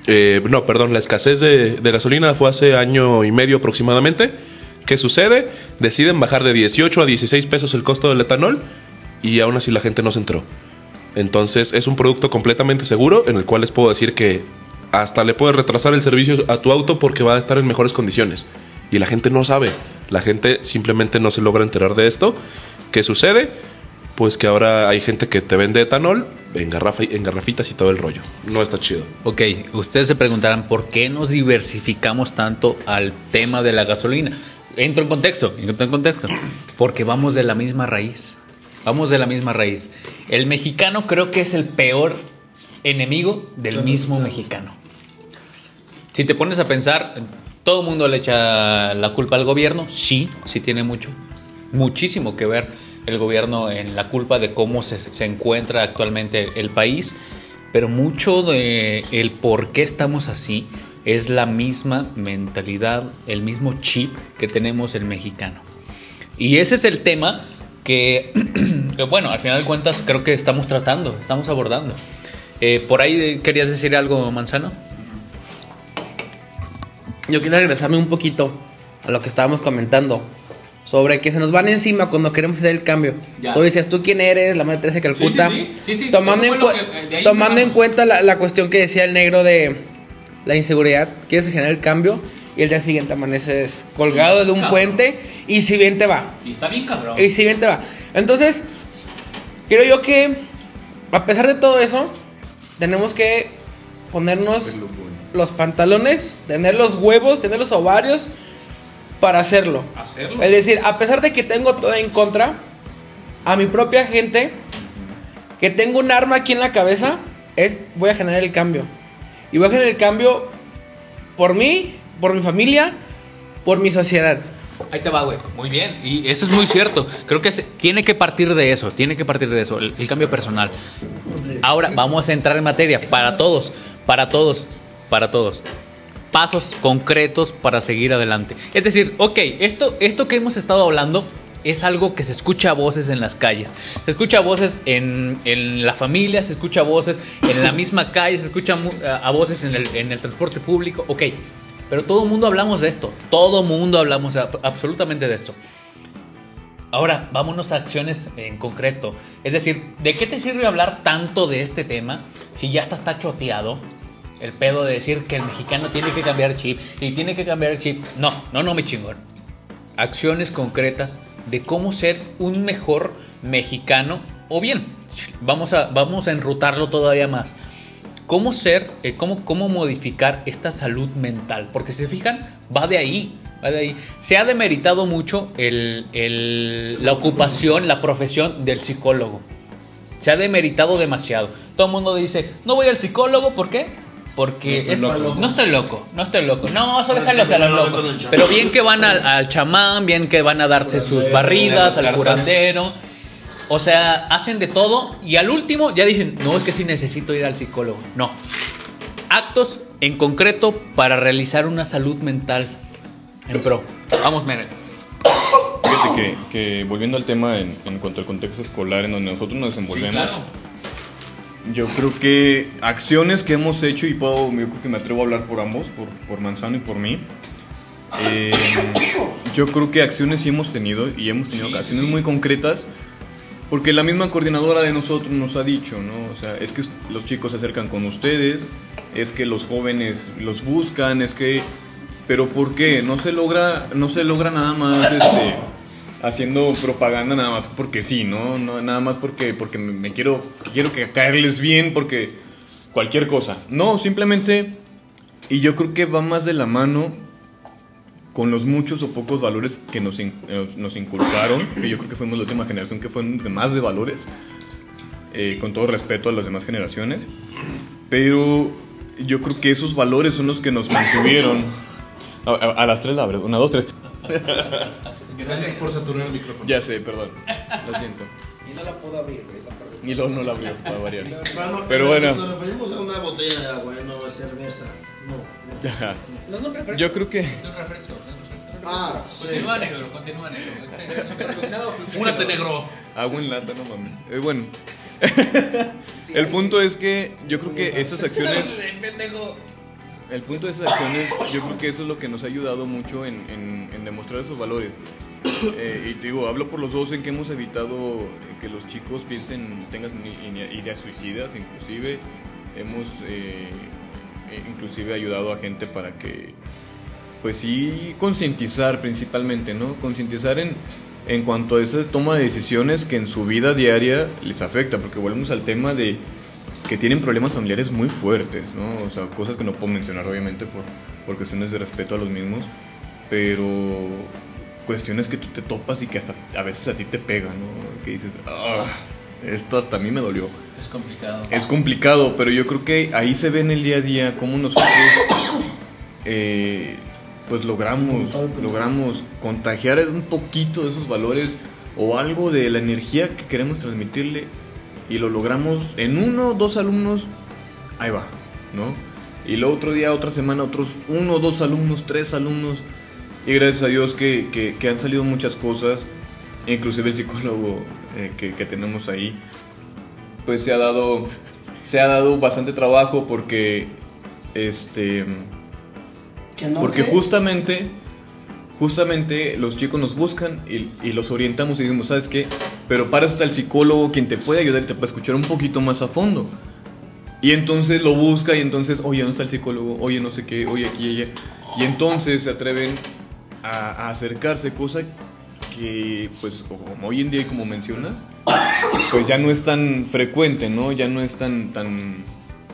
[0.09, 4.33] Eh, no, perdón, la escasez de, de gasolina fue hace año y medio aproximadamente.
[4.87, 5.51] ¿Qué sucede?
[5.79, 8.61] Deciden bajar de 18 a 16 pesos el costo del etanol
[9.23, 10.43] y aún así la gente no se entró.
[11.15, 14.43] Entonces es un producto completamente seguro en el cual les puedo decir que
[14.91, 17.93] hasta le puedes retrasar el servicio a tu auto porque va a estar en mejores
[17.93, 18.49] condiciones.
[18.93, 19.71] Y la gente no sabe,
[20.11, 22.37] la gente simplemente no se logra enterar de esto.
[22.93, 23.49] ¿Qué sucede?
[24.15, 27.91] Pues que ahora hay gente que te vende etanol en, garrafa, en garrafitas y todo
[27.91, 28.21] el rollo.
[28.45, 29.03] No está chido.
[29.25, 29.41] Ok,
[29.73, 34.37] ustedes se preguntarán por qué nos diversificamos tanto al tema de la gasolina.
[34.77, 36.29] Entro en contexto, entro en contexto.
[36.77, 38.37] Porque vamos de la misma raíz.
[38.85, 39.89] Vamos de la misma raíz.
[40.29, 42.15] El mexicano creo que es el peor
[42.85, 44.75] enemigo del mismo mexicano.
[46.13, 47.15] Si te pones a pensar,
[47.65, 49.87] todo el mundo le echa la culpa al gobierno.
[49.89, 51.11] Sí, sí tiene mucho,
[51.73, 52.69] muchísimo que ver
[53.07, 57.17] el gobierno en la culpa de cómo se, encuentra actualmente el país.
[57.73, 60.67] Pero mucho de el por qué estamos así
[61.05, 65.61] es la misma mentalidad, el mismo chip que tenemos el mexicano.
[66.37, 67.41] Y ese es el tema
[67.83, 68.33] que,
[68.97, 71.95] que, bueno, al final de cuentas creo que estamos tratando, estamos abordando.
[72.61, 74.73] Eh, por ahí querías decir algo, Manzano.
[77.33, 78.53] Yo quiero regresarme un poquito
[79.05, 80.23] a lo que estábamos comentando.
[80.85, 83.15] Sobre que se nos van encima cuando queremos hacer el cambio.
[83.41, 83.53] Ya.
[83.53, 84.57] Tú decías, ¿tú quién eres?
[84.57, 85.49] La madre Teresa de Calcuta.
[85.49, 85.83] Sí, sí, sí.
[85.99, 86.69] Sí, sí, tomando en, cu-
[87.09, 89.77] que- tomando en cuenta la, la cuestión que decía el negro de
[90.45, 92.21] la inseguridad, quieres generar el cambio
[92.57, 94.71] y el día siguiente amaneces colgado de un cabrón.
[94.97, 96.35] puente y si bien te va.
[96.45, 97.17] Y está bien cabrón.
[97.17, 97.81] Y si bien te va.
[98.15, 98.65] Entonces,
[99.69, 100.35] creo yo que
[101.13, 102.13] a pesar de todo eso,
[102.81, 103.47] tenemos que
[104.11, 104.79] ponernos
[105.33, 108.29] los pantalones, tener los huevos, tener los ovarios
[109.21, 109.83] para hacerlo.
[109.97, 110.43] Hacerlo.
[110.43, 112.55] Es decir, a pesar de que tengo todo en contra,
[113.45, 114.53] a mi propia gente,
[115.61, 117.19] que tengo un arma aquí en la cabeza,
[117.57, 118.85] es voy a generar el cambio.
[119.53, 120.49] Y voy a generar el cambio
[121.37, 122.93] por mí, por mi familia,
[123.65, 124.39] por mi sociedad.
[124.91, 125.39] Ahí te va, güey.
[125.57, 126.01] Muy bien.
[126.03, 127.07] Y eso es muy cierto.
[127.27, 128.91] Creo que se- tiene que partir de eso.
[128.91, 129.79] Tiene que partir de eso.
[129.79, 130.71] El, el cambio personal.
[131.63, 133.01] Ahora vamos a entrar en materia.
[133.09, 133.73] Para todos.
[134.07, 134.67] Para todos.
[135.13, 135.63] Para todos.
[136.31, 138.57] Pasos concretos para seguir adelante.
[138.73, 141.27] Es decir, ok, esto, esto que hemos estado hablando
[141.65, 143.75] es algo que se escucha a voces en las calles.
[144.07, 148.11] Se escucha a voces en, en la familia, se escucha a voces en la misma
[148.11, 148.79] calle, se escucha
[149.23, 151.05] a, voces en el, en el transporte público.
[151.09, 151.25] Ok,
[151.91, 153.13] pero todo el mundo hablamos de esto.
[153.29, 155.55] Todo mundo hablamos absolutamente de esto.
[156.91, 159.15] Ahora, vámonos a acciones en concreto.
[159.45, 162.21] Es decir, ¿de qué te sirve hablar tanto de este tema
[162.55, 163.79] si ya está, está choteado?
[164.43, 167.79] El pedo de decir que el mexicano tiene que cambiar chip y tiene que cambiar
[167.79, 168.05] chip.
[168.19, 169.17] No, no, no, mi chingón.
[169.97, 174.21] Acciones concretas de cómo ser un mejor mexicano.
[174.49, 174.85] O bien,
[175.41, 177.57] vamos a, vamos a enrutarlo todavía más.
[178.27, 181.69] ¿Cómo ser, eh, cómo, cómo modificar esta salud mental?
[181.73, 183.97] Porque si se fijan, va de ahí, va de ahí.
[184.19, 189.41] Se ha demeritado mucho el- el- la ocupación, la profesión del psicólogo.
[190.19, 191.51] Se ha demeritado demasiado.
[191.77, 193.87] Todo el mundo dice, no voy al psicólogo, ¿por qué?
[194.35, 195.41] Porque No estoy es- loco.
[195.41, 196.67] no estoy loco, no estoy loco.
[196.73, 198.17] No, eso déjalo que a los locos.
[198.17, 198.31] chamán.
[198.31, 202.15] Pero bien que van al, al chamán, bien que van a darse sus barridas, al
[202.15, 202.95] curandero.
[203.69, 207.35] O sea, hacen de todo y al último ya dicen, no, es que sí necesito
[207.35, 207.99] ir al psicólogo.
[208.17, 208.31] No.
[209.29, 212.67] Actos en concreto para realizar una salud mental
[213.49, 213.83] en pro.
[214.23, 214.67] Vamos, Mere.
[215.85, 219.59] Fíjate que, que volviendo al tema en, en cuanto al contexto escolar en donde nosotros
[219.59, 220.39] nos desenvolvemos,
[221.73, 225.25] yo creo que acciones que hemos hecho, y puedo, yo creo que me atrevo a
[225.25, 227.19] hablar por ambos, por, por Manzano y por mí,
[228.25, 228.53] eh,
[229.55, 232.11] yo creo que acciones sí hemos tenido, y hemos tenido Sí, acciones sí.
[232.11, 232.89] muy concretas
[233.71, 236.31] Porque la misma coordinadora de nosotros nos ha dicho, ¿no?
[236.31, 238.71] O sea, es que los chicos se acercan con ustedes,
[239.15, 241.63] es que los jóvenes los buscan, es que...
[242.27, 243.03] Pero ¿por qué?
[243.03, 245.55] No se logra, no se logra nada más este,
[246.23, 248.59] haciendo propaganda nada más porque sí, ¿no?
[248.59, 250.43] no nada más porque, porque me, quiero,
[250.73, 252.31] quiero que caerles bien, porque
[252.93, 253.59] cualquier cosa.
[253.69, 254.75] No, simplemente...
[255.49, 257.13] Y yo creo que va más de la mano
[258.33, 260.33] con los muchos o pocos valores que nos, in-
[260.79, 264.27] nos, inculcaron, que yo creo que fuimos la última generación que fue más de valores,
[265.35, 267.19] eh, con todo respeto a las demás generaciones,
[268.09, 268.71] pero
[269.19, 271.65] yo creo que esos valores son los que nos mantuvieron.
[272.47, 273.87] A, a- las tres la abres, una, dos, tres.
[275.39, 276.69] Gracias por saturar el micrófono.
[276.69, 277.31] Ya sé, perdón,
[277.87, 278.25] lo siento.
[278.71, 280.13] Y no la puedo abrir, güey.
[280.13, 281.25] Y luego no la abrió, para variar.
[281.25, 282.35] Pero, Pero bueno.
[282.35, 284.85] Nos referimos a una botella de agua, no a cerveza.
[285.27, 285.37] No,
[286.51, 286.59] no.
[286.59, 286.99] No refresco.
[286.99, 287.41] Yo creo que...
[287.41, 288.15] Es un refresco.
[288.85, 289.47] Ah, sí.
[289.47, 290.73] Continúa, negro, continúa, negro.
[290.85, 292.19] Este-.
[292.19, 292.85] Fúrate, negro.
[293.15, 294.13] Agua en lata, no mames.
[294.31, 294.67] Eh, bueno,
[296.35, 298.77] el punto es que yo creo que esas acciones...
[300.33, 302.87] El punto de esas acciones, yo creo que eso es lo que nos ha ayudado
[302.87, 304.91] mucho en, en- en demostrar esos valores.
[305.77, 308.27] Eh, y te digo, hablo por los dos en que hemos evitado
[308.61, 310.11] que los chicos piensen, tengan
[310.73, 312.19] ideas suicidas, inclusive
[312.77, 313.69] hemos eh,
[314.51, 316.55] eh, inclusive ayudado a gente para que,
[317.43, 319.95] pues sí, concientizar principalmente, ¿no?
[319.97, 320.73] Concientizar en,
[321.29, 325.19] en cuanto a esa toma de decisiones que en su vida diaria les afecta, porque
[325.19, 326.17] volvemos al tema de
[326.89, 329.05] que tienen problemas familiares muy fuertes, ¿no?
[329.05, 330.83] O sea, cosas que no puedo mencionar obviamente por,
[331.27, 332.65] por cuestiones de respeto a los mismos,
[333.31, 333.67] pero
[334.87, 338.05] cuestiones que tú te topas y que hasta a veces a ti te pegan, ¿no?
[338.05, 338.85] Que dices, ah,
[339.47, 340.49] esto hasta a mí me dolió.
[340.79, 341.43] Es complicado.
[341.51, 344.59] Es complicado, pero yo creo que ahí se ve en el día a día cómo
[344.59, 344.89] nosotros
[346.25, 346.97] eh,
[347.49, 351.57] pues logramos, logramos contagiar un poquito de esos valores
[351.97, 354.47] o algo de la energía que queremos transmitirle
[355.09, 357.27] y lo logramos en uno o dos alumnos,
[357.99, 358.23] ahí va,
[358.75, 358.95] ¿no?
[359.47, 362.83] Y el otro día, otra semana, otros uno o dos alumnos, tres alumnos,
[363.47, 366.05] y gracias a Dios que, que- que han salido muchas cosas,
[366.67, 367.81] inclusive el psicólogo
[368.17, 369.35] eh, que, que tenemos ahí,
[370.47, 371.29] pues se ha dado
[371.83, 373.89] se ha dado bastante trabajo porque
[374.55, 375.25] este
[376.57, 377.89] Que no, porque justamente
[378.83, 382.49] justamente los chicos nos buscan y, y los orientamos y decimos sabes qué
[382.89, 385.43] pero para eso está el psicólogo quien te puede ayudar y te puede escuchar un
[385.43, 386.51] poquito más a fondo.
[387.41, 390.67] Y entonces lo busca y entonces oye no está el psicólogo oye no sé qué
[390.67, 391.29] oye aquí ella
[391.79, 392.97] y entonces se atreven
[393.63, 395.03] a, a acercarse cosa
[395.77, 398.25] que pues como hoy en día como mencionas
[399.13, 400.91] pues ya no es tan frecuente, ¿no?
[400.91, 402.25] Ya no es tan, tan,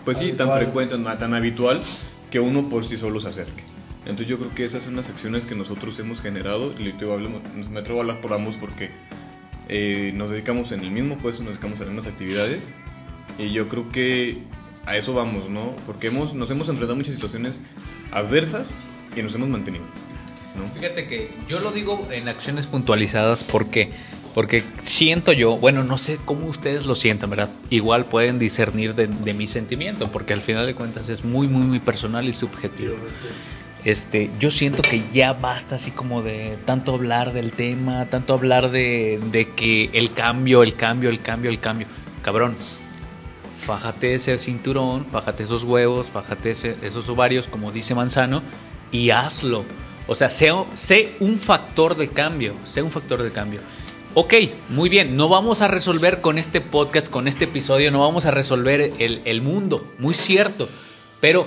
[0.07, 1.83] pues sí, tan frecuente, tan habitual
[2.31, 3.78] que uno por sí solo se acerque.
[4.09, 7.99] Entonces yo creo que esas son las acciones que nosotros hemos generado, y me atrevo
[7.99, 8.91] a hablar por ambos porque
[9.69, 12.71] eh, nos dedicamos en el mismo puesto, nos dedicamos a las mismas actividades,
[13.39, 14.39] y yo creo que
[14.87, 15.77] a eso vamos, ¿no?
[15.85, 17.61] Porque hemos, nos hemos enfrentado a muchas situaciones
[18.11, 18.75] adversas
[19.15, 19.85] y nos hemos mantenido,
[20.57, 20.73] ¿no?
[20.73, 23.91] Fíjate que yo lo digo en acciones puntualizadas porque
[24.35, 27.51] porque siento yo, bueno, no sé cómo ustedes lo sientan, ¿verdad?
[27.71, 31.63] Igual pueden discernir de, de mi sentimiento, porque al final de cuentas es muy, muy,
[31.63, 32.95] muy personal y subjetivo.
[33.85, 38.71] Este, yo siento que ya basta así como de tanto hablar del tema, tanto hablar
[38.71, 41.87] de, de que el cambio, el cambio, el cambio, el cambio.
[42.23, 42.57] Cabrón,
[43.69, 48.43] fájate ese cinturón, fájate esos huevos, fájate esos ovarios, como dice Manzano,
[48.91, 49.65] y hazlo.
[50.07, 53.61] O sea, sé, un factor de cambio, sé un factor de cambio.
[54.15, 54.35] Ok,
[54.71, 58.31] muy bien, no vamos a resolver con este podcast, con este episodio, no vamos a
[58.31, 60.69] resolver el mundo, muy cierto.
[61.21, 61.47] Pero,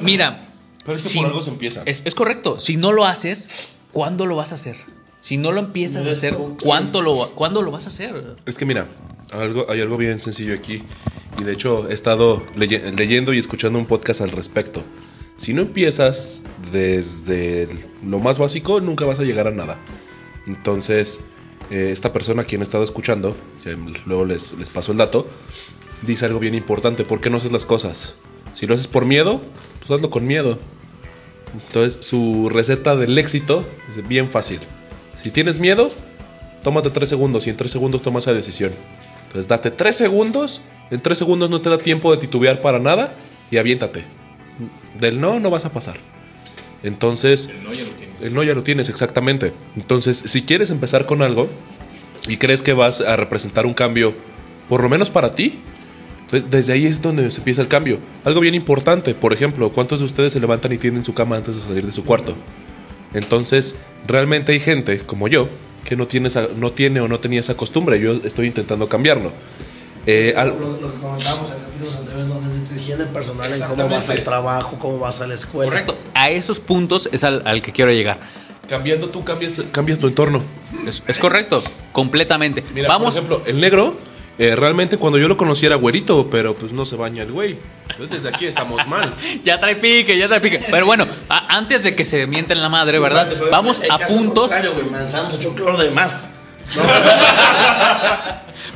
[0.00, 0.45] mira,
[0.86, 1.82] Pero es que si- por algo se empieza.
[1.84, 3.50] es, es correcto, si no lo haces,
[3.92, 4.76] ¿cuándo lo vas a hacer?
[5.20, 8.36] Si no lo empiezas a hacer, ¿cuánto lo, ¿cuándo lo vas a hacer?
[8.46, 8.86] Es que mira,
[9.32, 10.84] algo, hay algo bien sencillo aquí.
[11.38, 14.82] Y de hecho he estado leye- leyendo y escuchando un podcast al respecto.
[15.36, 17.68] Si no empiezas desde
[18.04, 19.78] lo más básico, nunca vas a llegar a nada.
[20.46, 21.22] Entonces,
[21.70, 23.76] eh, esta persona a quien he estado escuchando, que
[24.06, 25.26] luego les, les paso el dato,
[26.02, 27.04] dice algo bien importante.
[27.04, 28.14] ¿Por qué no haces las cosas?
[28.52, 29.42] Si lo haces por miedo,
[29.80, 30.58] pues hazlo con miedo.
[31.54, 34.60] Entonces, su receta del éxito es bien fácil.
[35.16, 35.90] Si tienes miedo,
[36.62, 38.72] tómate tres segundos y en tres segundos tomas esa decisión.
[39.26, 40.62] Entonces, date tres segundos.
[40.90, 43.14] En tres segundos no te da tiempo de titubear para nada
[43.50, 44.04] y aviéntate.
[44.98, 45.96] Del no, no vas a pasar.
[46.82, 48.22] Entonces, El no ya lo tienes.
[48.22, 49.52] el no ya lo tienes, exactamente.
[49.76, 51.48] Entonces, si quieres empezar con algo
[52.28, 54.14] y crees que vas a representar un cambio,
[54.68, 55.60] por lo menos para ti,
[56.26, 57.98] entonces desde ahí es donde se empieza el cambio.
[58.24, 61.54] Algo bien importante, por ejemplo, ¿cuántos de ustedes se levantan y tienden su cama antes
[61.54, 62.36] de salir de su cuarto?
[63.14, 65.48] Entonces, realmente hay gente, como yo,
[65.84, 68.00] que no tiene, esa- no tiene o no tenía esa costumbre.
[68.00, 69.32] Yo estoy intentando cambiarlo.
[70.06, 72.40] Eh, al- Lo, lo que comentábamos en capítulos anteriores, ¿no?
[72.40, 75.70] desde tu higiene personal en cómo vas al trabajo, cómo vas a la escuela.
[75.70, 75.96] Correcto.
[76.14, 78.18] A esos puntos es al, al que quiero llegar.
[78.68, 80.42] cambiando tú cambias, cambias tu entorno.
[80.86, 81.62] Es, es correcto,
[81.92, 82.62] completamente.
[82.74, 83.14] Mira, Vamos.
[83.14, 83.96] por ejemplo, el negro,
[84.38, 87.58] eh, realmente cuando yo lo conocí era güerito, pero pues no se baña el güey.
[87.90, 89.14] Entonces desde aquí estamos mal.
[89.44, 90.60] Ya trae pique, ya trae pique.
[90.70, 93.28] Pero bueno, a- antes de que se mienten la madre, ¿verdad?
[93.50, 94.48] Vamos a puntos.
[94.48, 96.28] contrario, güey, Manzano se echó cloro de más.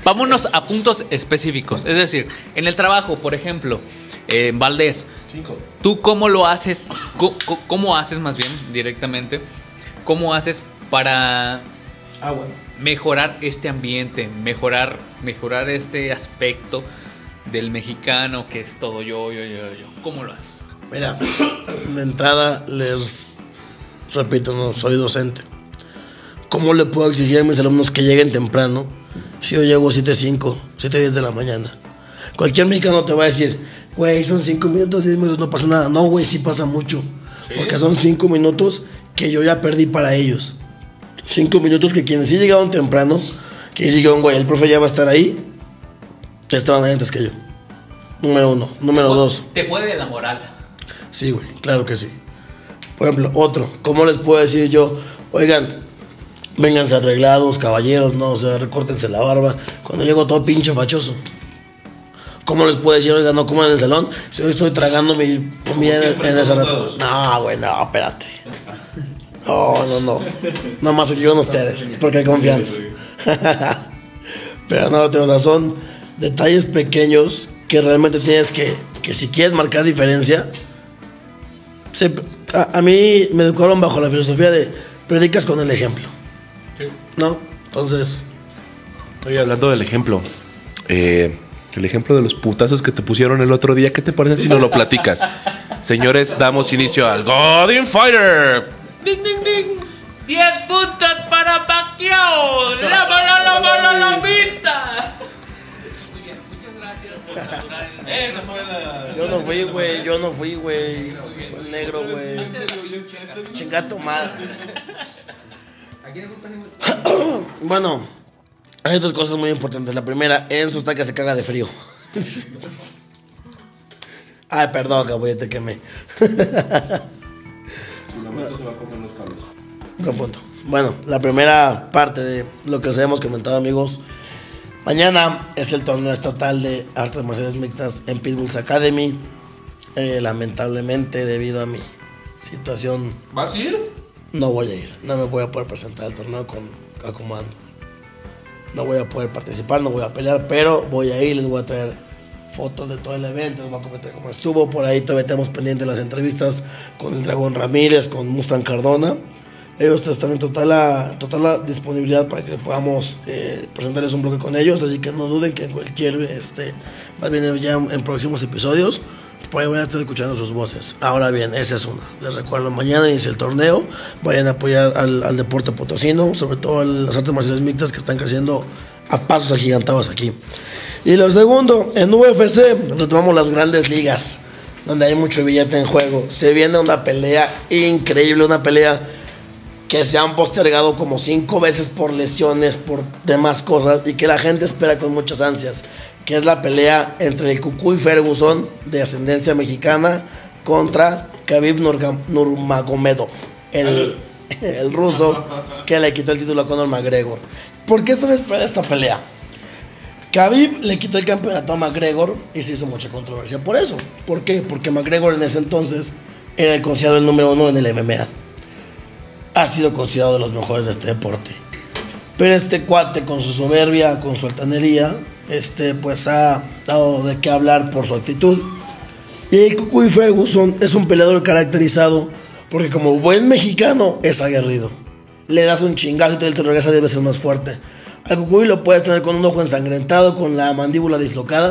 [0.04, 1.84] Vámonos a puntos específicos.
[1.84, 3.80] Es decir, en el trabajo, por ejemplo,
[4.28, 5.56] eh, Valdés, Cinco.
[5.82, 6.88] ¿tú cómo lo haces?
[7.16, 9.40] Co- co- ¿Cómo haces más bien directamente?
[10.04, 11.60] ¿Cómo haces para
[12.22, 12.52] Ah, bueno.
[12.80, 16.82] Mejorar este ambiente, mejorar, mejorar este aspecto
[17.50, 19.86] del mexicano que es todo yo, yo, yo, yo?
[20.02, 20.64] ¿Cómo lo haces?
[20.92, 21.18] Mira,
[21.94, 23.38] de entrada les
[24.14, 25.42] repito, no soy docente.
[26.48, 28.86] ¿Cómo le puedo exigir a mis alumnos que lleguen temprano
[29.38, 31.72] si yo llego 7.05, 7.10 de la mañana?
[32.36, 33.58] Cualquier mexicano te va a decir,
[33.96, 35.88] güey, son 5 minutos, 10 minutos, no pasa nada.
[35.88, 37.02] No, güey, sí pasa mucho.
[37.56, 38.82] Porque son 5 minutos
[39.14, 40.56] que yo ya perdí para ellos.
[41.30, 43.20] 5 minutos que quienes sí llegaron temprano,
[43.72, 45.38] que dijeron, güey, el profe ya va a estar ahí,
[46.48, 47.30] ya estaban ahí antes que yo.
[48.20, 48.68] Número uno.
[48.80, 49.44] Número dos.
[49.54, 50.40] Te puede la moral.
[51.12, 52.10] Sí, güey, claro que sí.
[52.98, 54.98] Por ejemplo, otro, ¿cómo les puedo decir yo?
[55.30, 55.82] Oigan,
[56.56, 59.54] vénganse arreglados, caballeros, no, o sea, recórtense la barba.
[59.84, 61.14] Cuando llego todo pinche fachoso.
[62.44, 64.08] ¿Cómo les puedo decir, oigan, no coman en el salón?
[64.30, 66.54] Si hoy estoy tragando mi comida en, en rato.
[66.56, 66.98] lados.
[66.98, 68.26] No, güey, no, espérate.
[69.50, 70.20] No, no, no.
[70.80, 72.74] Nada más aquí con ustedes, porque hay confianza.
[74.68, 75.74] Pero no, sea, son
[76.16, 78.72] detalles pequeños que realmente tienes que,
[79.02, 80.48] que si quieres marcar diferencia,
[81.92, 82.12] se-
[82.54, 84.72] a, a mí me educaron bajo la filosofía de
[85.08, 86.04] predicas con el ejemplo.
[87.16, 87.38] ¿No?
[87.66, 88.24] Entonces,
[89.26, 90.22] Oye, hablando del ejemplo,
[90.88, 91.36] eh,
[91.76, 94.48] el ejemplo de los putazos que te pusieron el otro día, ¿qué te parece si
[94.48, 95.26] nos lo platicas?
[95.82, 98.79] Señores, damos inicio al Godin Fighter.
[99.04, 99.80] ¡Ding, ding, ding!
[100.26, 102.74] ¡Diez puntos para Pacquiao!
[102.76, 105.14] ¡La mala, la mala, la vista!
[106.12, 108.08] Muy bien, muchas gracias por saturar el...
[108.08, 109.14] Eso fue la...
[109.16, 111.10] yo no fui, güey, yo no fui, güey.
[111.50, 112.38] Fue el negro, güey.
[113.52, 114.30] Chingato más.
[117.62, 118.06] Bueno,
[118.82, 119.94] hay dos cosas muy importantes.
[119.94, 121.68] La primera, Enzo está que se caga de frío.
[124.48, 125.78] Ay, perdón, cabrón, te quemé.
[129.98, 130.38] Buen punto.
[130.66, 134.00] Bueno, la primera parte de lo que os hemos comentado, amigos.
[134.86, 139.18] Mañana es el torneo estatal de artes marciales mixtas en Pitbulls Academy.
[139.96, 141.78] Eh, lamentablemente, debido a mi
[142.36, 143.76] situación, ¿Vas a ir?
[144.32, 144.90] no voy a ir.
[145.02, 146.68] No me voy a poder presentar al torneo con
[147.06, 147.56] acomodando.
[148.74, 151.36] No voy a poder participar, no voy a pelear, pero voy a ir.
[151.36, 151.92] Les voy a traer
[152.60, 153.62] fotos de todo el evento.
[153.62, 154.68] Les voy a comentar cómo estuvo.
[154.68, 156.62] Por ahí todavía tenemos pendientes las entrevistas
[156.98, 159.16] con el Dragón Ramírez, con Mustang Cardona.
[159.78, 164.36] Ellos están en total, a- total a disponibilidad para que podamos eh, presentarles un bloque
[164.38, 164.82] con ellos.
[164.82, 166.74] Así que no duden que en cualquier, este,
[167.18, 169.00] más bien ya en próximos episodios,
[169.50, 170.96] por ahí a estar escuchando sus voces.
[171.00, 172.02] Ahora bien, esa es una.
[172.20, 173.82] Les recuerdo, mañana inicia el torneo.
[174.22, 178.18] Vayan a apoyar al, al deporte potosino, sobre todo las artes marciales mixtas que están
[178.18, 178.66] creciendo
[179.08, 180.30] a pasos agigantados aquí.
[181.04, 182.58] Y lo segundo, en UFC
[182.98, 184.38] retomamos las grandes ligas,
[184.84, 186.24] donde hay mucho billete en juego.
[186.28, 189.00] Se viene una pelea increíble, una pelea
[189.88, 194.38] que se han postergado como cinco veces por lesiones, por demás cosas, y que la
[194.38, 195.84] gente espera con muchas ansias,
[196.26, 200.22] que es la pelea entre el Cucuy Ferguson, de ascendencia mexicana,
[200.64, 201.80] contra Khabib
[202.28, 203.28] Nurmagomedov,
[203.72, 204.16] el,
[204.60, 205.44] el ruso
[205.86, 207.38] que le quitó el título a Conor McGregor.
[207.86, 209.20] ¿Por qué están esperando esta pelea?
[210.32, 213.96] Khabib le quitó el campeonato a McGregor y se hizo mucha controversia por eso.
[214.26, 214.62] ¿Por qué?
[214.62, 216.12] Porque McGregor en ese entonces
[216.56, 218.28] era el considerado el número uno en el MMA.
[219.54, 221.50] Ha sido considerado de los mejores de este deporte.
[222.38, 225.16] Pero este cuate con su soberbia, con su altanería,
[225.48, 228.58] este, pues ha dado de qué hablar por su actitud.
[229.50, 232.30] Y Cucuy Ferguson es un peleador caracterizado
[232.70, 234.90] porque como buen mexicano es aguerrido.
[235.48, 237.76] Le das un chingazo y te regresa 10 veces más fuerte.
[238.24, 241.70] Al Cucuy lo puedes tener con un ojo ensangrentado, con la mandíbula dislocada,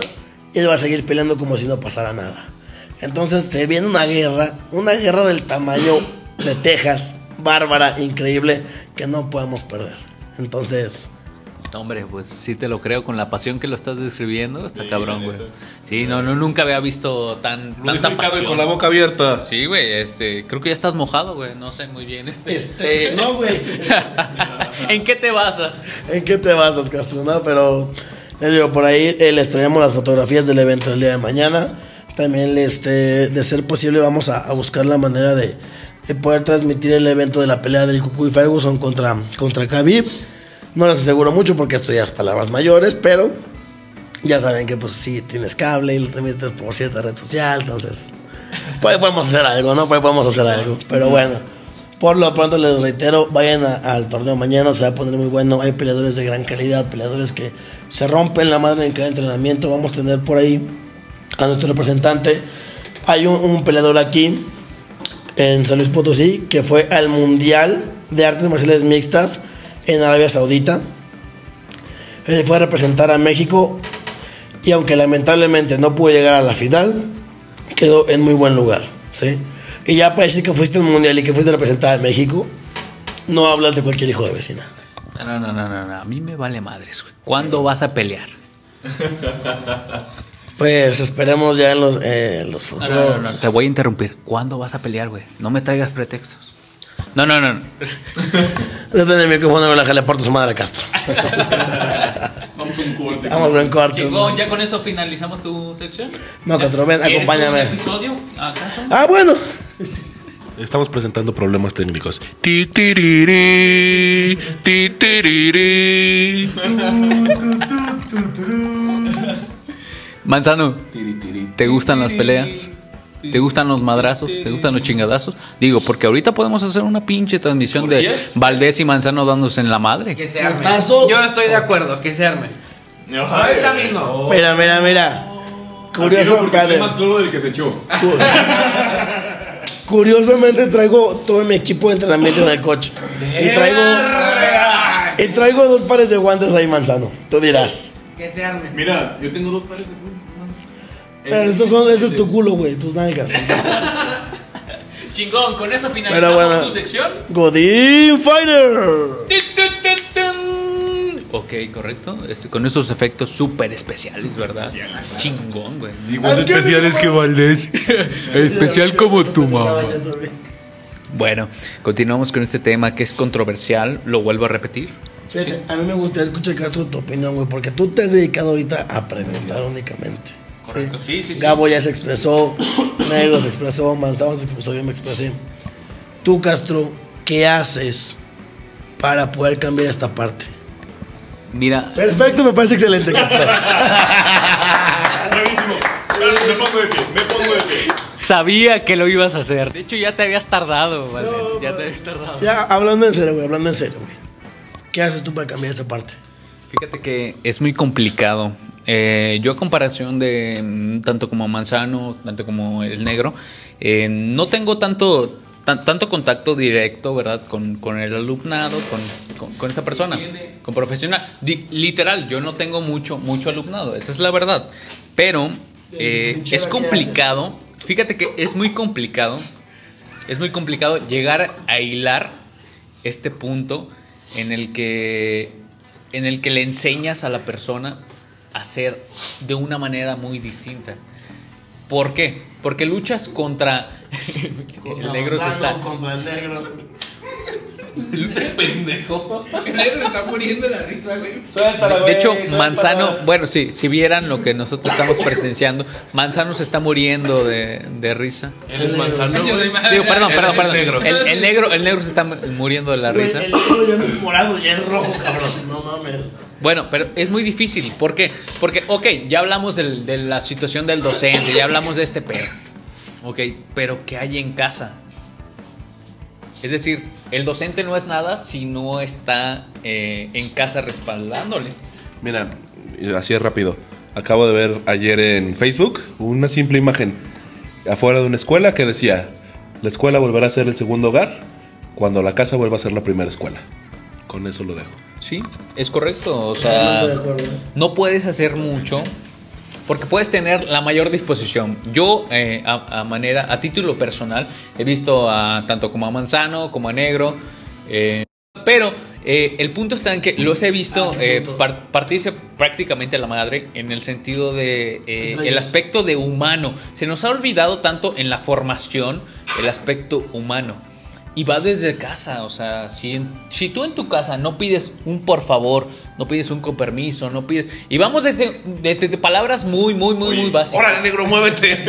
[0.54, 2.46] y él va a seguir peleando como si no pasara nada.
[3.02, 6.00] Entonces se viene una guerra, una guerra del tamaño
[6.44, 8.64] de Texas, bárbara, increíble,
[8.96, 9.96] que no podemos perder.
[10.38, 11.10] Entonces,
[11.78, 14.66] Hombre, pues sí te lo creo con la pasión que lo estás describiendo.
[14.66, 15.38] Está cabrón, güey.
[15.86, 18.46] Sí, no, no, nunca había visto tan, Luis tanta pasión.
[18.46, 19.46] con la boca abierta.
[19.46, 21.56] Sí, güey, este, creo que ya estás mojado, güey.
[21.56, 22.56] No sé muy bien, este.
[22.56, 23.60] este, no, güey.
[24.90, 25.86] ¿En qué te basas?
[26.12, 27.24] ¿En qué te basas, Castro?
[27.24, 27.92] No, pero
[28.40, 31.74] les digo, por ahí eh, les traemos las fotografías del evento del día de mañana.
[32.16, 35.56] También, este, de ser posible, vamos a, a buscar la manera de,
[36.08, 40.06] de poder transmitir el evento de la pelea del Cucu y Ferguson contra, contra Khabib.
[40.76, 43.32] No les aseguro mucho porque esto ya es palabras mayores, pero
[44.24, 48.12] ya saben que pues sí tienes cable y lo transmites por cierta red social, entonces
[48.82, 49.88] pues, podemos hacer algo, ¿no?
[49.88, 51.36] Pues podemos hacer algo, pero bueno.
[52.00, 55.28] Por lo pronto les reitero, vayan a- al torneo mañana, se va a poner muy
[55.28, 55.60] bueno.
[55.60, 57.52] Hay peleadores de gran calidad, peleadores que
[57.90, 59.70] se rompen la madre en cada entrenamiento.
[59.70, 60.66] Vamos a tener por ahí
[61.40, 62.42] a nuestro representante.
[63.06, 64.46] Hay un, un peleador aquí
[65.36, 69.42] en San Luis Potosí que fue al Mundial de Artes Marciales Mixtas
[69.96, 70.82] en Arabia Saudita.
[72.28, 73.80] Él fue a representar a México
[74.64, 77.04] y aunque lamentablemente no pudo llegar a la final,
[77.76, 78.82] quedó en muy buen lugar,
[79.12, 79.40] ¿sí?
[79.86, 82.02] Y ya para decir que fuiste a un mundial y que fuiste a representar a
[82.02, 82.46] México,
[83.28, 84.64] no hablas de cualquier hijo de vecina.
[85.18, 85.96] No, no, no, no, no.
[85.96, 87.14] A mí me vale madres, güey.
[87.24, 88.28] ¿Cuándo vas a pelear?
[90.58, 92.90] Pues esperemos ya en los, eh, los No, futuros.
[92.92, 94.18] no, no, no, Te voy a interrumpir.
[94.26, 95.24] ¿Cuándo vas a pelear, güey?
[95.40, 96.49] No me traigas pretextos.
[97.16, 97.54] No, no, no.
[97.56, 97.62] no.
[98.94, 100.84] Desde el micrófono la jale por tu madre Castro.
[102.58, 103.30] Vamos a un corte.
[103.30, 104.02] Vamos a un corte.
[104.02, 106.10] Chingón, ¿ya con esto finalizamos tu sección?
[106.46, 107.62] No, Castro, ven, ¿Quieres acompáñame.
[107.62, 108.16] un episodio?
[108.40, 108.82] ¿Acaso?
[108.90, 109.34] Ah, bueno.
[110.60, 112.22] Estamos presentando problemas técnicos.
[112.42, 116.54] Ti, tiriri, ti, tiriri.
[120.26, 120.76] Manzano,
[121.56, 122.70] ¿te gustan las peleas?
[123.22, 124.42] ¿Te gustan los madrazos?
[124.44, 125.36] ¿Te gustan los chingadazos?
[125.60, 129.80] Digo, porque ahorita podemos hacer una pinche transmisión de Valdés y Manzano dándose en la
[129.80, 130.16] madre.
[130.16, 130.64] Que se arme.
[130.64, 132.48] Yo estoy de acuerdo, que se arme.
[133.18, 134.30] Ahorita mismo.
[134.30, 135.28] Mira, mira, mira.
[135.96, 136.80] Curioso, espérate.
[136.80, 137.76] más claro del que se echó.
[139.86, 142.92] Curiosamente traigo todo mi equipo de entrenamiento en el coche.
[143.42, 143.82] Y traigo.
[145.18, 147.12] Y traigo dos pares de guantes ahí, manzano.
[147.30, 147.92] Tú dirás.
[148.18, 148.70] Que se arme.
[148.72, 149.96] Mira, yo tengo dos pares de
[151.26, 153.32] Eh, Estos son, ese es tu culo, güey, tus nalgas.
[155.14, 156.62] Chingón, con eso bueno.
[156.62, 157.12] tu sección.
[157.30, 158.80] Godín Fighter.
[161.32, 162.18] Ok, correcto.
[162.28, 164.72] Este, con esos efectos súper especiales, ¿verdad?
[165.18, 165.92] Chingón, güey.
[166.10, 167.70] Igual especiales que Valdés.
[168.34, 169.82] Especial como tu mamá.
[171.18, 171.48] Bueno,
[171.82, 174.00] continuamos con este tema que es controversial.
[174.06, 174.90] Lo vuelvo a repetir.
[175.30, 178.50] Fíjate, a mí me gustaría escuchar Castro tu opinión, güey, porque tú te has dedicado
[178.50, 180.32] ahorita a preguntar únicamente.
[180.66, 181.40] Correcto, sí, sí, sí.
[181.40, 182.56] Gabo ya se expresó,
[183.10, 185.32] Negro se expresó, Manzano se expresó, yo me expresé.
[186.24, 186.92] Tú, Castro,
[187.26, 188.18] ¿qué haces
[189.00, 190.46] para poder cambiar esta parte?
[191.54, 193.40] Mira, Perfecto, me parece excelente, Castro.
[195.30, 195.76] Bravísimo.
[196.48, 197.88] Me pongo de pie, me pongo de pie.
[198.16, 199.72] sabía que lo ibas a hacer.
[199.72, 201.34] De hecho, ya te habías tardado, Valdés.
[201.62, 202.40] ya te habías tardado.
[202.42, 204.14] ya, hablando en serio, güey, hablando en serio, güey.
[204.92, 206.14] ¿Qué haces tú para cambiar esta parte?
[206.70, 208.52] Fíjate que es muy complicado.
[208.92, 213.36] Eh, yo a comparación de mm, tanto como Manzano, tanto como el negro,
[213.80, 217.46] eh, no tengo tanto, tan- tanto contacto directo, ¿verdad?
[217.46, 219.00] Con, con el alumnado, con,
[219.38, 220.18] con- con esta persona,
[220.64, 221.22] con profesional.
[221.40, 224.72] Di- literal, yo no tengo mucho, mucho alumnado, esa es la verdad.
[225.16, 225.52] Pero
[226.00, 229.38] eh, es ¿qué complicado, fíjate que es muy complicado,
[230.28, 232.32] es muy complicado llegar a hilar
[233.04, 233.88] este punto
[234.36, 235.52] en el que
[236.12, 238.00] en el que le enseñas a la persona
[238.54, 239.06] a ser
[239.42, 240.96] de una manera muy distinta.
[241.88, 242.44] ¿Por qué?
[242.62, 243.90] Porque luchas contra
[244.86, 246.64] el negro se está Contra el negro.
[248.56, 249.46] Pendejo.
[249.66, 252.06] El negro se está muriendo de la risa, güey.
[252.06, 256.80] de hecho, Manzano, bueno, sí, si vieran lo que nosotros estamos presenciando, Manzano se está
[256.80, 258.52] muriendo de, de risa.
[258.70, 259.40] ¿Eres manzano?
[259.46, 259.72] Yo güey?
[259.72, 260.74] soy Digo, perdón, perdón, el perdón.
[260.74, 261.02] negro.
[261.02, 263.44] El, el negro, el negro se está muriendo de la risa.
[263.44, 265.52] el negro ya no es morado, ya es rojo, cabrón.
[265.68, 266.18] No mames.
[266.62, 267.92] Bueno, pero es muy difícil.
[267.98, 268.32] ¿Por qué?
[268.60, 272.46] Porque, ok, ya hablamos del- de la situación del docente, ya hablamos de este pedo.
[273.24, 273.40] Ok,
[273.74, 274.96] pero ¿qué hay en casa?
[276.62, 281.70] Es decir, el docente no es nada si no está eh, en casa respaldándole.
[282.22, 282.50] Mira,
[283.16, 283.78] así es rápido.
[284.16, 287.14] Acabo de ver ayer en Facebook una simple imagen
[287.90, 289.30] afuera de una escuela que decía,
[289.82, 291.40] la escuela volverá a ser el segundo hogar
[291.96, 293.60] cuando la casa vuelva a ser la primera escuela.
[294.30, 294.92] Con eso lo dejo.
[295.20, 295.42] Sí,
[295.76, 296.38] es correcto.
[296.40, 297.04] O No sea,
[297.74, 299.02] no puedes hacer mucho
[299.88, 301.76] porque puedes tener la mayor disposición.
[301.92, 304.48] Yo, eh, a, a manera, a título personal,
[304.78, 307.36] he visto a tanto como a Manzano como a Negro,
[307.90, 308.24] eh,
[308.64, 308.94] pero
[309.26, 313.16] eh, el punto está en que los he visto Ah, ¿qué eh, par- partirse prácticamente
[313.16, 316.72] a la madre en el sentido de eh, el aspecto de humano.
[316.94, 319.22] Se nos ha olvidado tanto en la formación
[319.60, 320.76] el aspecto humano.
[321.36, 324.92] Y va desde casa, o sea, si, en- si tú en tu casa no pides
[325.06, 325.88] un por favor,
[326.18, 327.68] no pides un con permiso, no pides...
[327.88, 330.84] Y vamos desde, desde- de palabras muy, muy, muy, muy básicas.
[330.86, 331.86] Órale, negro, muévete.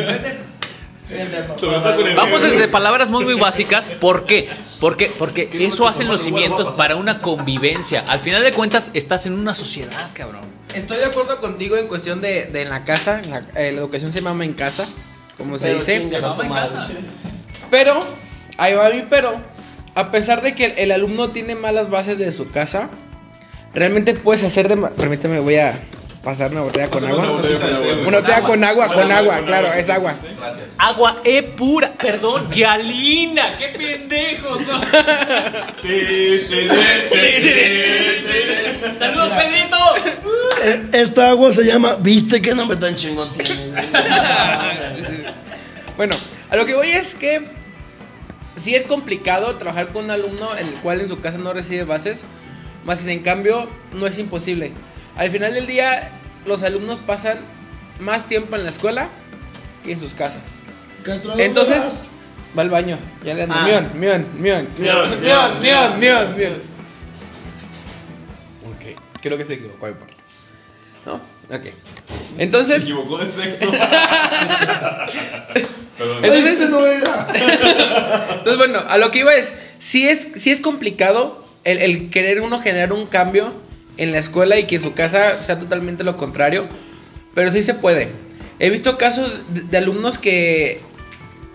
[2.15, 3.91] Vamos desde palabras muy muy básicas.
[4.01, 4.49] ¿Por qué?
[4.79, 8.05] Porque, porque eso hacen los cimientos para una convivencia.
[8.07, 10.43] Al final de cuentas, estás en una sociedad, cabrón.
[10.75, 13.21] Estoy de acuerdo contigo en cuestión de, de en la casa.
[13.25, 14.87] en la, eh, la educación se mama en casa,
[15.37, 16.01] como se Pero dice.
[16.01, 16.95] chingas a tu madre.
[17.73, 18.07] Pero,
[18.61, 19.41] ahí va mi pero.
[19.95, 22.89] A pesar de que el, el alumno tiene malas bases de su casa,
[23.75, 24.77] realmente puedes hacer de...
[24.77, 25.81] Permíteme, voy a
[26.23, 27.43] pasar una botella con agua.
[28.07, 30.15] Una botella con agua, con agua, claro, es agua.
[30.79, 34.61] Agua E pura, perdón, Yalina, qué pendejos.
[34.67, 34.81] ¿no?
[38.99, 39.77] Saludos, Pedrito.
[40.63, 43.81] Eh, Esta agua se llama ¿Viste qué nombre tan chingón tiene?
[45.97, 46.17] Bueno,
[46.49, 47.43] a lo que voy es que
[48.61, 51.85] sí es complicado trabajar con un alumno en el cual en su casa no recibe
[51.85, 52.25] bases,
[52.85, 54.73] más sin en cambio no es imposible.
[55.17, 56.11] Al final del día,
[56.47, 57.39] los alumnos pasan
[57.99, 59.09] más tiempo en la escuela
[59.85, 60.61] que en sus casas.
[61.03, 62.09] Castro, ¿a dónde Entonces,
[62.57, 62.99] va al baño.
[63.25, 63.55] Ya le ando.
[63.57, 63.65] Ah.
[63.67, 66.53] Mion, mion, mion, Mion, mion, mion, mion, mion, mion.
[68.67, 70.09] Ok, creo que se equivocó ahí por.
[71.07, 71.15] ¿No?
[71.55, 71.73] Ok.
[72.39, 73.71] Entonces, equivocó de sexo.
[76.23, 77.27] Entonces- no era.
[78.31, 82.41] Entonces, bueno, a lo que iba es, sí es, sí es complicado el, el querer
[82.41, 83.53] uno generar un cambio
[83.97, 86.69] en la escuela y que en su casa sea totalmente lo contrario,
[87.35, 88.09] pero sí se puede.
[88.59, 90.81] He visto casos de, de alumnos que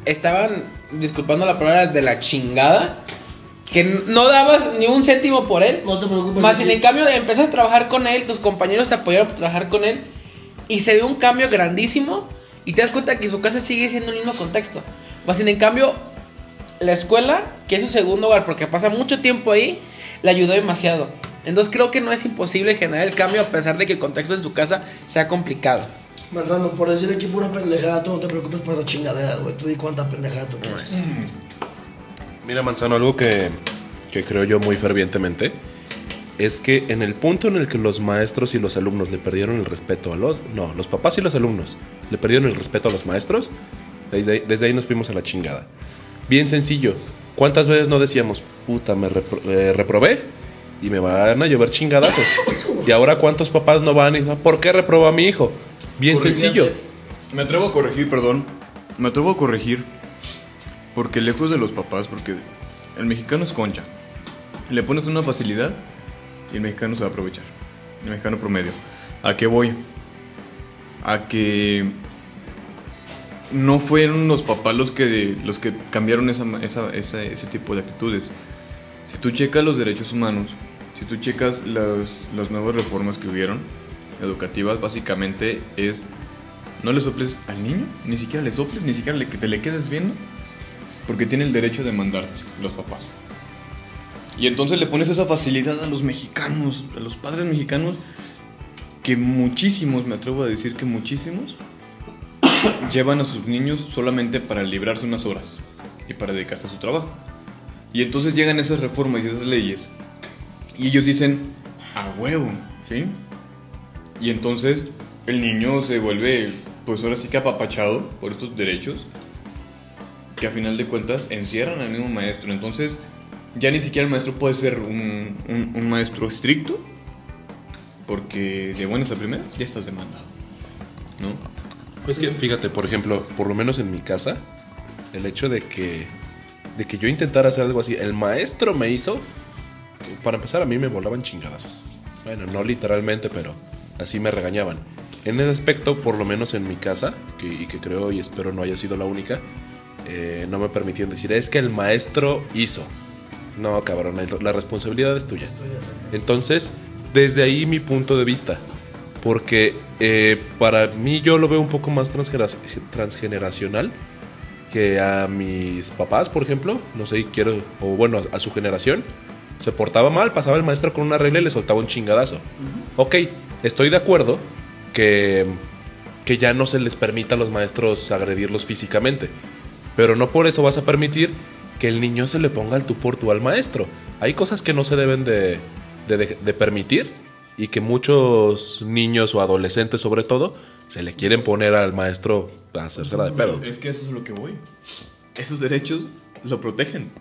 [0.06, 2.99] estaban, disculpando la palabra, de la chingada,
[3.72, 5.82] que no dabas ni un céntimo por él.
[5.86, 6.41] No te preocupes.
[6.41, 9.69] Más sin en cambio empiezas a trabajar con él, tus compañeros te apoyaron para trabajar
[9.69, 10.03] con él
[10.68, 12.28] y se ve un cambio grandísimo
[12.66, 14.82] y te das cuenta que su casa sigue siendo el mismo contexto.
[15.28, 15.94] Más sin en cambio,
[16.80, 19.80] la escuela, que es su segundo hogar porque pasa mucho tiempo ahí,
[20.24, 21.10] le ayudó demasiado.
[21.46, 24.34] Entonces creo que no es imposible generar el cambio a pesar de que el contexto
[24.34, 25.86] en su casa sea complicado.
[26.32, 29.56] Manzano, por decir aquí pura pendejada, tú no te preocupes por esas chingaderas, güey.
[29.56, 31.00] Tú di cuánta pendejada tú quieres.
[32.48, 33.50] Mira, Manzano, algo que,
[34.12, 35.52] que creo yo muy fervientemente
[36.38, 39.56] es que en el punto en el que los maestros y los alumnos le perdieron
[39.57, 40.41] el respeto a los...
[40.53, 41.78] No, los papás y los alumnos
[42.12, 43.52] le perdieron el respeto a los maestros,
[44.12, 45.66] desde ahí, desde ahí nos fuimos a la chingada.
[46.30, 46.94] Bien sencillo.
[47.36, 50.22] ¿Cuántas veces no decíamos, puta, me repro- eh, reprobé
[50.82, 52.28] y me van a llover chingadazos?
[52.86, 55.52] Y ahora cuántos papás no van y dicen, ¿por qué reprobó a mi hijo?
[55.99, 56.68] Bien sencillo.
[57.34, 58.45] Me atrevo a corregir, perdón.
[58.98, 59.84] Me atrevo a corregir.
[60.94, 62.36] Porque lejos de los papás, porque
[62.98, 63.84] el mexicano es concha.
[64.70, 65.74] Le pones una facilidad
[66.57, 67.44] el mexicano se va a aprovechar.
[68.03, 68.72] El mexicano promedio.
[69.23, 69.72] ¿A qué voy?
[71.03, 71.86] A que
[73.52, 77.82] no fueron los papás los que, los que cambiaron esa, esa- esa- ese tipo de
[77.82, 78.32] actitudes.
[79.07, 80.52] Si tú checas los derechos humanos,
[80.99, 83.60] si tú checas las, nuevas reformas que hubieron,
[84.22, 86.02] educativas, básicamente es
[86.84, 89.90] no le soples al niño, ni siquiera le soples, ni siquiera que te le quedes
[89.90, 90.14] viendo,
[91.07, 93.11] porque tiene el derecho de mandarte los papás.
[94.38, 97.98] Y entonces le pones esa facilidad a los mexicanos, a los padres mexicanos,
[99.02, 101.57] que muchísimos, me atrevo a decir que muchísimos,
[102.91, 105.60] llevan a sus niños solamente para librarse unas horas
[106.10, 107.10] y para dedicarse a su trabajo.
[107.94, 109.88] Y entonces llegan esas reformas y esas leyes,
[110.78, 111.40] y ellos dicen,
[111.95, 112.52] a huevo,
[112.90, 113.06] ¿sí?
[114.20, 114.86] Y entonces
[115.28, 116.52] el niño se vuelve,
[116.86, 119.06] pues ahora sí que apapachado por estos derechos,
[120.36, 122.52] que a final de cuentas encierran al mismo maestro.
[122.52, 122.99] Entonces
[123.56, 126.80] ya ni siquiera el maestro puede ser un, un- maestro estricto,
[128.07, 130.23] porque de buenas a primeras ya estás demandado,
[131.19, 131.34] ¿no?
[132.10, 134.38] Es que fíjate, por ejemplo, por lo menos en mi casa,
[135.14, 136.06] el hecho de que
[136.77, 139.19] de que yo intentara hacer algo así, el maestro me hizo
[140.23, 141.82] para empezar a mí me volaban chingadazos.
[142.26, 143.53] Bueno, no literalmente, pero
[143.98, 144.77] así me regañaban.
[145.23, 148.52] En ese aspecto, por lo menos en mi casa, que, y que creo y espero
[148.52, 149.40] no haya sido la única,
[150.07, 152.84] eh, no me permitieron decir, es que el maestro hizo.
[153.57, 155.48] No, cabrón, la responsabilidad es tuya.
[156.11, 156.73] Entonces,
[157.14, 158.60] desde ahí mi punto de vista.
[159.23, 162.11] Porque eh, para mí yo lo veo un poco más
[162.91, 163.91] transgeneracional
[164.72, 166.80] que a mis papás, por ejemplo.
[166.94, 169.03] No sé, quiero, o bueno, a, su generación.
[169.57, 172.40] Se portaba mal, pasaba el maestro con una regla y le soltaba un chingadazo.
[172.98, 173.15] Ok,
[173.64, 174.38] estoy de acuerdo
[174.94, 175.45] que,
[176.26, 179.30] que ya no se les permita a los maestros agredirlos físicamente.
[179.95, 181.32] Pero no por eso vas a permitir
[181.86, 183.86] que el niño se le ponga al tú por tú al maestro.
[184.20, 185.60] Hay cosas que no se deben de,
[186.07, 187.12] de- de- de permitir
[187.57, 190.56] y que muchos niños o adolescentes sobre todo
[190.88, 193.60] se le quieren poner al maestro a hacérsela de pedo.
[193.64, 194.53] Es que eso es lo que voy.
[195.38, 196.06] Esos derechos
[196.44, 197.12] lo protegen.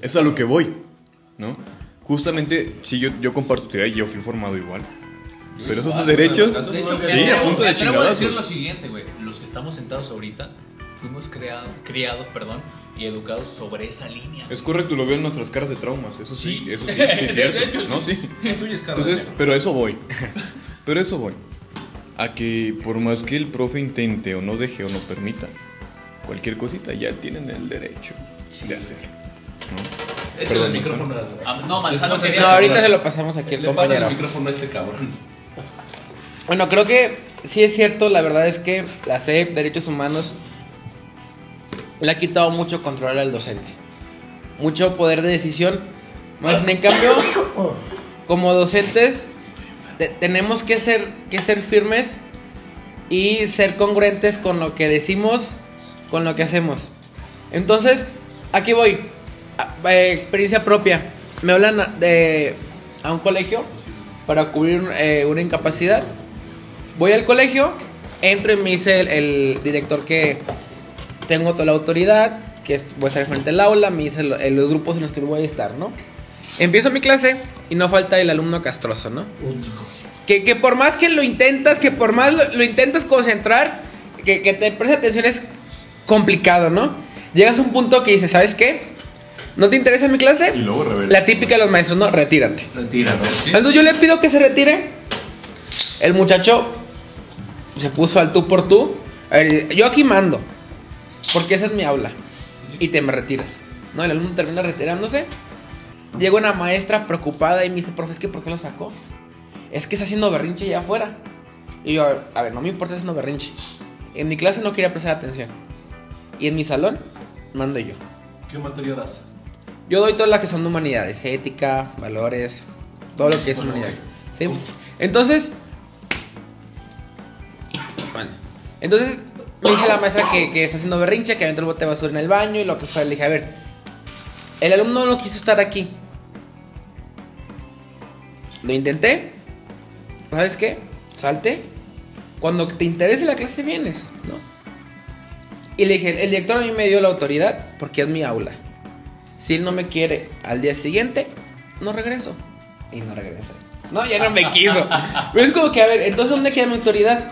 [0.00, 0.72] Es a lo que voy,
[1.36, 1.52] ¿no?
[2.04, 4.80] Justamente, sí, yo, yo comparto tu idea y yo fui formado igual.
[5.66, 7.72] Pero esos derechos, De hecho, sí, a punto de a
[8.10, 9.04] decir lo siguiente, güey.
[9.22, 10.50] Los que estamos sentados ahorita
[11.00, 12.62] fuimos creados, criados, perdón,
[12.98, 14.46] y educados sobre esa línea.
[14.50, 16.72] Es correcto, lo veo en nuestras caras de traumas, eso sí, Sí.
[16.72, 17.58] eso sí, sí es cierto.
[17.64, 18.18] hecho, No, sí.
[18.42, 19.96] Entonces, pero a eso voy.
[20.84, 21.32] Pero a eso voy.
[22.16, 25.48] A que por más que el profe intente o no deje o no permita,
[26.26, 28.14] cualquier cosita ya tienen el derecho
[28.68, 29.08] de hacerlo.
[29.72, 30.40] ¿no?
[30.40, 33.36] Échale Perdón, el micrófono a- Ah, no, Manzano Después quería- No, ahorita se lo pasamos
[33.36, 34.10] aquí al Le pasa el compañero.
[34.10, 35.10] micrófono a este cabrón.
[36.46, 40.34] Bueno, creo que sí es cierto, la verdad es que la CEP, Derechos Humanos,
[42.00, 43.72] le ha quitado mucho control al docente.
[44.58, 45.80] Mucho poder de decisión.
[46.40, 47.14] Más en cambio,
[48.26, 49.28] como docentes,
[49.98, 52.18] te- tenemos que ser, que ser firmes
[53.08, 55.50] y ser congruentes con lo que decimos,
[56.10, 56.88] con lo que hacemos.
[57.52, 58.06] Entonces,
[58.52, 58.98] aquí voy.
[59.84, 61.02] Experiencia propia.
[61.42, 62.54] Me hablan de,
[63.02, 63.62] a un colegio
[64.26, 66.02] para cubrir eh, una incapacidad.
[66.98, 67.72] Voy al colegio,
[68.22, 70.38] entro y me dice el director que
[71.26, 74.68] tengo toda la autoridad, que voy a estar frente al aula, me dice eh, los
[74.68, 75.92] grupos en los que voy a estar, ¿no?
[76.58, 77.36] Empiezo mi clase
[77.70, 79.24] y no falta el alumno castroso, ¿no?
[80.26, 83.82] Que, que por más que lo intentas, que por más lo, lo intentas concentrar,
[84.24, 85.42] que, que te preste atención es
[86.06, 86.94] complicado, ¿no?
[87.34, 88.96] Llegas a un punto que dices, ¿sabes qué?
[89.56, 90.52] ¿No te interesa mi clase?
[90.54, 91.12] Y luego rebelde.
[91.12, 92.10] La típica de los maestros, ¿no?
[92.10, 92.66] Retírate.
[92.74, 93.26] Retírate.
[93.26, 93.46] ¿sí?
[93.46, 94.90] Entonces yo le pido que se retire.
[96.00, 96.66] El muchacho
[97.80, 98.96] se puso al tú por tú.
[99.30, 100.40] A ver, yo aquí mando.
[101.32, 102.10] Porque esa es mi aula.
[102.78, 103.58] Y te me retiras.
[103.94, 105.26] No, el alumno termina retirándose.
[106.18, 108.92] Llega una maestra preocupada y me dice, profe, es que ¿por qué lo sacó?
[109.70, 111.16] Es que está haciendo berrinche allá afuera.
[111.84, 113.52] Y yo, a ver, no me importa haciendo berrinche.
[114.14, 115.48] En mi clase no quería prestar atención.
[116.38, 116.98] Y en mi salón
[117.54, 117.94] mando yo.
[118.50, 119.22] ¿Qué materia das?
[119.88, 122.64] Yo doy todas las que son de humanidades, ética, valores,
[123.16, 124.00] todo lo que es humanidades.
[124.32, 124.48] ¿sí?
[124.98, 125.52] Entonces,
[128.12, 128.30] bueno,
[128.80, 129.22] entonces
[129.62, 132.10] me dice la maestra que, que está haciendo berrinche, que aventó el bote de basura
[132.10, 133.04] en el baño y lo que fue.
[133.04, 133.54] Le dije, a ver,
[134.60, 135.88] el alumno no quiso estar aquí.
[138.62, 139.32] Lo intenté.
[140.30, 140.78] ¿Sabes qué?
[141.14, 141.62] Salte.
[142.40, 144.34] Cuando te interese la clase vienes, ¿no?
[145.76, 148.52] Y le dije, el director a mí me dio la autoridad porque es mi aula.
[149.38, 151.26] Si él no me quiere al día siguiente,
[151.80, 152.34] no regreso.
[152.92, 153.52] Y no regresé.
[153.90, 154.88] No, ya no me quiso.
[155.32, 157.24] Pero es como que, a ver, entonces ¿dónde queda mi autoridad?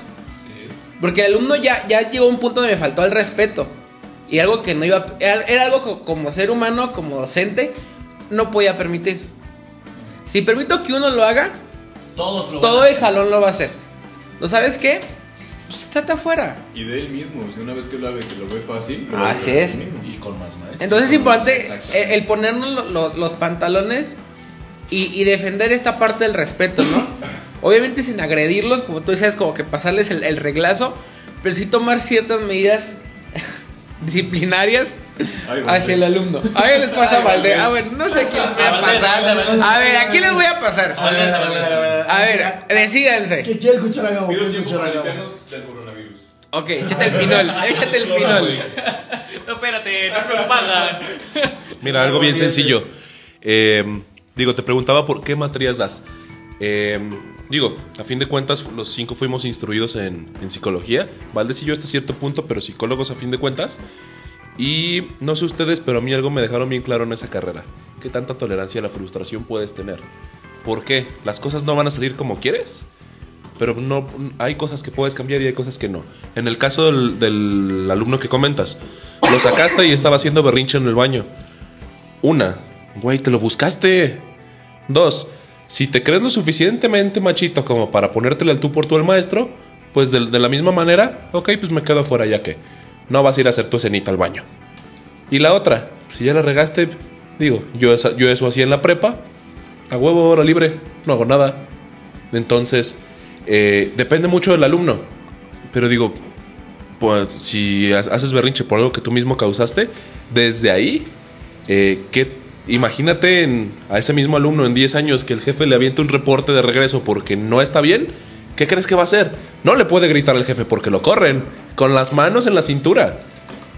[1.01, 3.67] Porque el alumno ya, ya llegó a un punto donde me faltó el respeto.
[4.31, 5.05] Y algo que no iba...
[5.21, 7.75] Era, era algo co- como ser humano, como docente,
[8.31, 9.27] no podía permitir.
[10.25, 11.51] Si permito que uno lo haga,
[12.17, 13.71] Todos lo todo van a el salón lo va a hacer.
[14.41, 15.01] ¿No sabes qué?
[15.69, 16.57] Pues échate afuera.
[16.75, 19.09] Y de él mismo, si una vez que lo haga y se lo ve fácil,
[19.11, 19.75] lo Así va a hacer es.
[19.75, 20.05] él mismo.
[20.05, 20.77] Y con más maestros.
[20.81, 22.05] Entonces es importante Exactamente.
[22.05, 24.17] el, el ponernos lo- lo- los pantalones
[24.91, 27.07] y, y defender esta parte del respeto, ¿no?
[27.65, 30.95] Obviamente sin agredirlos, como tú decías, como que pasarles el, el reglazo,
[31.43, 32.99] pero sí tomar ciertas medidas
[34.03, 34.89] disciplinarias
[35.49, 36.43] Ay, hacia el alumno.
[36.55, 37.59] A ver, les pasa a Valdés.
[37.59, 39.25] A ver, no sé a quién les voy a pasar.
[39.63, 40.95] a ver, ¿a quién les voy a pasar?
[40.99, 42.07] A ver, a ver, a ver.
[42.07, 43.43] A ver, decídanse.
[43.43, 44.29] ¿Qué quiere escuchar a Gabo?
[44.29, 46.21] Pido ¿Quiere tiempo escuchar a del coronavirus.
[46.51, 48.59] Ok, échate el pinol, échate el pinol.
[49.47, 50.99] No, espérate, no pagan.
[51.81, 52.85] Mira, algo bien sencillo.
[53.41, 54.03] Eh,
[54.35, 56.03] digo, te preguntaba por qué materias das.
[56.61, 57.01] Eh,
[57.55, 61.09] digo, a fin de cuentas, los cinco fuimos instruidos en, psicología.
[61.33, 63.79] Valdés y yo hasta cierto punto, pero psicólogos a fin de cuentas.
[64.59, 67.65] Y no sé ustedes, pero a mí algo me dejaron bien claro en esa carrera.
[68.01, 70.01] ¿Qué tanta tolerancia a la frustración puedes tener?
[70.65, 71.07] ¿Por qué?
[71.25, 72.85] ¿Las cosas no van a salir como quieres?
[73.57, 74.09] Pero no,
[74.39, 76.03] hay cosas que puedes cambiar y hay cosas que no.
[76.35, 78.81] En el caso del, del alumno que comentas,
[79.31, 81.25] lo sacaste y estaba haciendo berrinche en el baño.
[82.21, 82.57] Una,
[83.01, 84.21] güey, te lo buscaste.
[84.89, 85.29] Dos,
[85.67, 89.51] si te crees lo suficientemente machito como para ponértele al tú por tú al maestro,
[89.93, 92.57] pues de, la misma manera, ok, pues me quedo afuera ya que
[93.09, 94.43] no vas a ir a hacer tu escenita al baño.
[95.31, 96.89] Y la otra, si ya la regaste,
[97.39, 99.21] digo, yo, eso hacía en la prepa,
[99.91, 100.73] a huevo, hora libre,
[101.07, 101.67] no hago nada.
[102.33, 102.97] Entonces,
[103.47, 104.99] eh, depende mucho del alumno.
[105.73, 106.15] Pero digo,
[106.99, 109.89] pues si ha- haces berrinche por algo que tú mismo causaste,
[110.33, 111.05] desde ahí,
[111.69, 112.31] eh, ¿qué-
[112.69, 116.09] imagínate en- a ese mismo alumno en 10 años que el jefe le avienta un
[116.09, 118.09] reporte de regreso porque no está bien,
[118.57, 119.33] ¿qué crees que va a hacer?
[119.65, 123.19] No le puede gritar al jefe porque lo corren, con las manos en la cintura.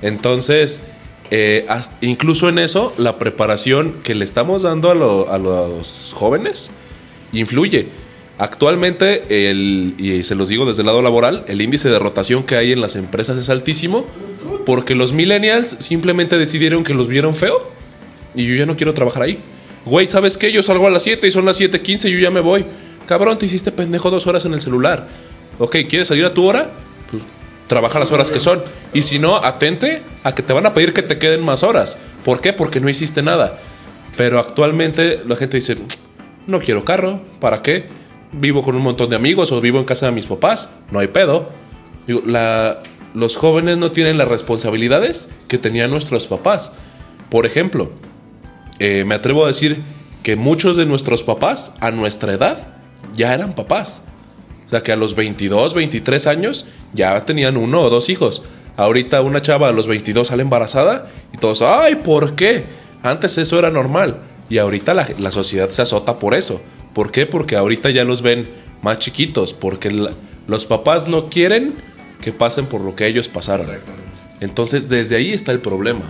[0.02, 0.82] Entonces,
[1.30, 1.66] eh,
[2.00, 6.70] incluso en eso, la preparación que le estamos dando a, a los jóvenes
[7.32, 7.88] influye.
[8.38, 12.56] Actualmente, el, y se los digo desde el lado laboral, el índice de rotación que
[12.56, 14.06] hay en las empresas es altísimo
[14.66, 17.72] porque los millennials simplemente decidieron que los vieron feo
[18.36, 19.38] y yo ya no quiero trabajar ahí.
[19.84, 20.52] Güey, ¿sabes qué?
[20.52, 22.64] Yo salgo a las 7 y son las 7:15 y yo ya me voy.
[23.06, 25.06] Cabrón, te hiciste pendejo dos horas en el celular.
[25.58, 26.70] Ok, ¿quieres salir a tu hora?
[27.10, 27.22] Pues
[27.68, 28.62] trabaja las horas que son.
[28.92, 31.98] Y si no, atente a que te van a pedir que te queden más horas.
[32.24, 32.52] ¿Por qué?
[32.52, 33.58] Porque no hiciste nada.
[34.16, 35.76] Pero actualmente la gente dice,
[36.46, 37.86] no quiero carro, ¿para qué?
[38.32, 41.06] Vivo con un montón de amigos o vivo en casa de mis papás, no hay
[41.08, 41.50] pedo.
[42.06, 42.82] Digo, la-
[43.14, 46.72] los jóvenes no tienen las responsabilidades que tenían nuestros papás.
[47.30, 47.92] Por ejemplo,
[48.78, 49.82] eh, me atrevo a decir
[50.22, 52.68] que muchos de nuestros papás a nuestra edad
[53.14, 54.02] ya eran papás.
[54.66, 58.42] O sea que a los 22, 23 años ya tenían uno o dos hijos.
[58.76, 62.64] Ahorita una chava a los 22 sale embarazada y todos, ay, ¿por qué?
[63.02, 64.20] Antes eso era normal.
[64.48, 66.60] Y ahorita la, la sociedad se azota por eso.
[66.92, 67.26] ¿Por qué?
[67.26, 68.48] Porque ahorita ya los ven
[68.82, 69.54] más chiquitos.
[69.54, 70.10] Porque la-
[70.48, 71.74] los papás no quieren
[72.20, 73.66] que pasen por lo que ellos pasaron.
[74.40, 76.02] Entonces desde ahí está el problema.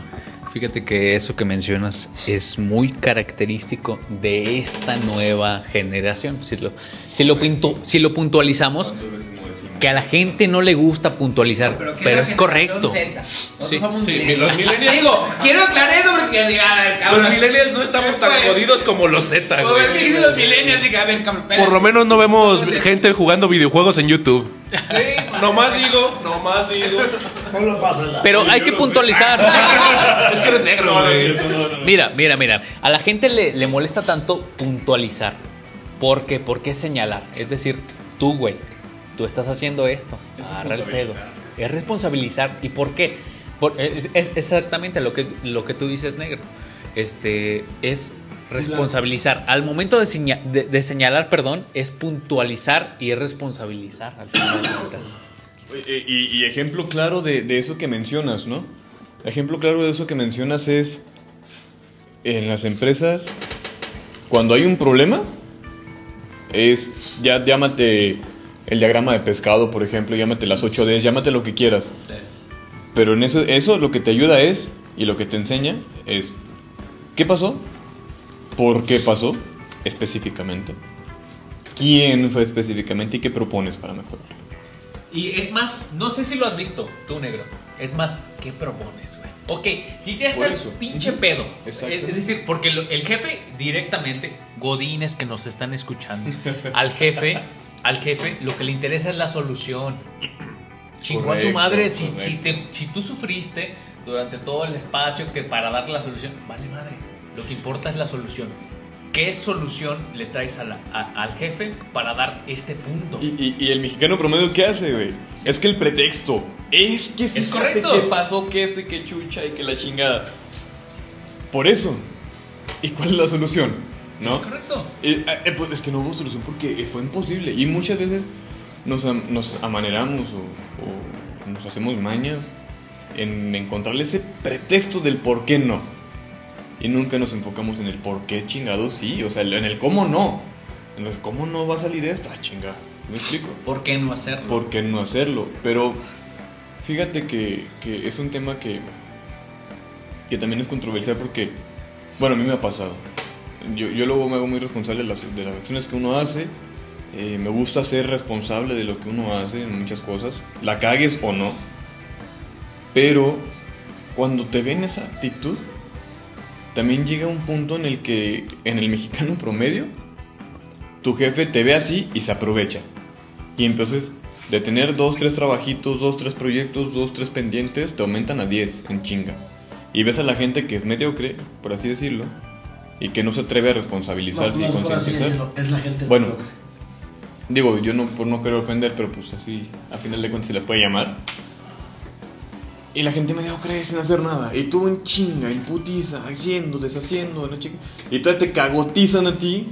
[0.56, 6.38] Fíjate que eso que mencionas es muy característico de esta nueva generación.
[6.42, 6.72] Si lo,
[7.12, 8.94] si lo, pintu- si lo puntualizamos,
[9.80, 12.92] que a la gente no le gusta puntualizar, pero, ¿qué es correcto.
[13.58, 14.38] Sí, somos sí, millennials.
[14.40, 17.22] los millennials- Digo, quiero aclarar eso porque diga, a ver, cabrón.
[17.22, 20.04] Los millennials no estamos tan Pues, jodidos como los Z, Como es que güey.
[20.04, 21.64] dicen los millennials, diga, a ver, cabrón, espera.
[21.64, 24.52] Por lo menos no vemos gente jugando videojuegos en YouTube.
[24.72, 24.76] Sí,
[25.40, 27.00] Nomás digo, nomás digo.
[27.52, 28.22] Solo pasa la.
[28.22, 29.38] Pero hay que puntualizar.
[30.32, 31.36] Es que eres negro, güey.
[31.84, 32.60] Mira, mira, mira.
[32.82, 35.34] A la gente le, le molesta tanto puntualizar.
[36.00, 36.40] ¿Por qué?
[36.40, 37.22] ¿Por qué señalar?
[37.36, 37.78] Es decir,
[38.18, 38.56] tú, güey,
[39.16, 40.18] tú estás haciendo esto.
[40.44, 41.14] Agarra el pedo.
[41.56, 42.58] Es responsabilizar.
[42.62, 43.16] ¿Y por qué?
[43.60, 46.40] Por- es, es exactamente lo que, lo que tú dices, negro.
[46.94, 48.12] Este, es
[48.50, 49.44] responsabilizar.
[49.48, 55.18] Al momento de- de señalar, perdón, es puntualizar y es responsabilizar al final de cuentas.
[55.86, 58.64] Eh, Y, y ejemplo claro de, de eso que mencionas, ¿no?
[59.24, 61.02] Ejemplo claro de eso que mencionas es
[62.22, 63.30] en las empresas,
[64.28, 65.22] cuando hay un problema,
[66.52, 68.16] es, ya llámate
[68.66, 71.92] el diagrama de pescado, por ejemplo, llámate las 8Ds, llámate lo que quieras.
[72.94, 75.76] Pero en eso, eso lo que te ayuda es, y lo que te enseña
[76.06, 76.34] es,
[77.14, 77.60] ¿qué pasó?
[78.56, 79.36] ¿Por qué pasó?
[79.84, 80.74] Específicamente.
[81.76, 84.24] ¿Quién fue específicamente y qué propones para mejorar?
[85.12, 87.44] Y es más, no sé si lo has visto, tú negro.
[87.78, 89.30] Es más, ¿qué propones, güey?
[89.48, 91.44] Ok, si ya está el pinche pedo.
[91.64, 92.06] Exacto.
[92.06, 96.30] Es, decir, porque el jefe directamente, godines que nos están escuchando,
[96.74, 97.40] al jefe,
[97.82, 99.96] al jefe, lo que le interesa es la solución.
[101.02, 102.42] Chingó a su madre si, si, correcto.
[102.42, 103.74] te- si tú sufriste
[104.04, 106.96] durante todo el espacio que para darle la solución, vale madre.
[107.36, 108.48] Lo que importa es la solución.
[109.12, 113.18] ¿Qué solución le traes a la- a- al jefe para dar este punto?
[113.22, 115.10] Y, y- y el mexicano promedio, ¿qué hace, güey?
[115.44, 116.42] Es que el pretexto.
[116.72, 117.92] Es que fíjate correcto.
[117.92, 120.24] que pasó que esto y que chucha y que la chingada.
[121.52, 121.94] Por eso.
[122.82, 123.72] ¿Y cuál es la solución?
[124.20, 124.30] ¿No?
[124.30, 124.86] ¿Es correcto?
[125.02, 127.52] Eh, eh, pues es que no hubo solución porque fue imposible.
[127.52, 128.22] Y muchas veces
[128.84, 132.38] nos, am- nos amaneramos o, o nos hacemos mañas
[133.16, 135.80] en encontrarle ese pretexto del por qué no.
[136.80, 139.22] Y nunca nos enfocamos en el por qué chingado sí.
[139.22, 140.40] O sea, en el cómo no.
[140.98, 142.28] En el cómo no va a salir esto.
[142.32, 142.74] Ah, chinga.
[143.10, 143.48] ¿Me explico?
[143.64, 144.48] ¿Por qué no hacerlo?
[144.48, 145.46] ¿Por qué no hacerlo?
[145.62, 145.94] Pero
[146.86, 148.80] fíjate que, que es un tema que,
[150.28, 151.50] que también es controversial porque,
[152.18, 152.92] bueno, a mí me ha pasado.
[153.74, 156.46] Yo, yo luego me hago muy responsable de las, de las acciones que uno hace.
[157.16, 160.34] Eh, me gusta ser responsable de lo que uno hace en muchas cosas.
[160.62, 161.50] La cagues o no.
[162.92, 163.36] Pero
[164.14, 165.56] cuando te ven esa actitud,
[166.74, 169.86] también llega un punto en el que en el mexicano promedio,
[171.02, 172.80] tu jefe te ve así y se aprovecha.
[173.56, 174.10] Y entonces,
[174.50, 178.90] de tener dos, tres trabajitos, dos, tres proyectos, dos, tres pendientes, te aumentan a 10
[178.90, 179.34] en chinga.
[179.92, 182.24] Y ves a la gente que es mediocre, por así decirlo,
[183.00, 185.22] y que no se atreve a No, responsabilizarse no y así concientizar.
[185.24, 186.06] decirlo, es la gente.
[186.06, 186.26] Bueno.
[186.26, 186.46] mediocre.
[187.48, 190.54] Digo, yo no por no querer ofender, pero pues así, a final de cuentas se
[190.54, 191.16] le puede llamar.
[192.94, 194.56] Y la gente mediocre sin hacer nada.
[194.56, 197.76] Y tú en chinga, en putiza, haciendo, deshaciendo, no chinga.
[198.10, 199.66] Y todavía te cagotizan a ti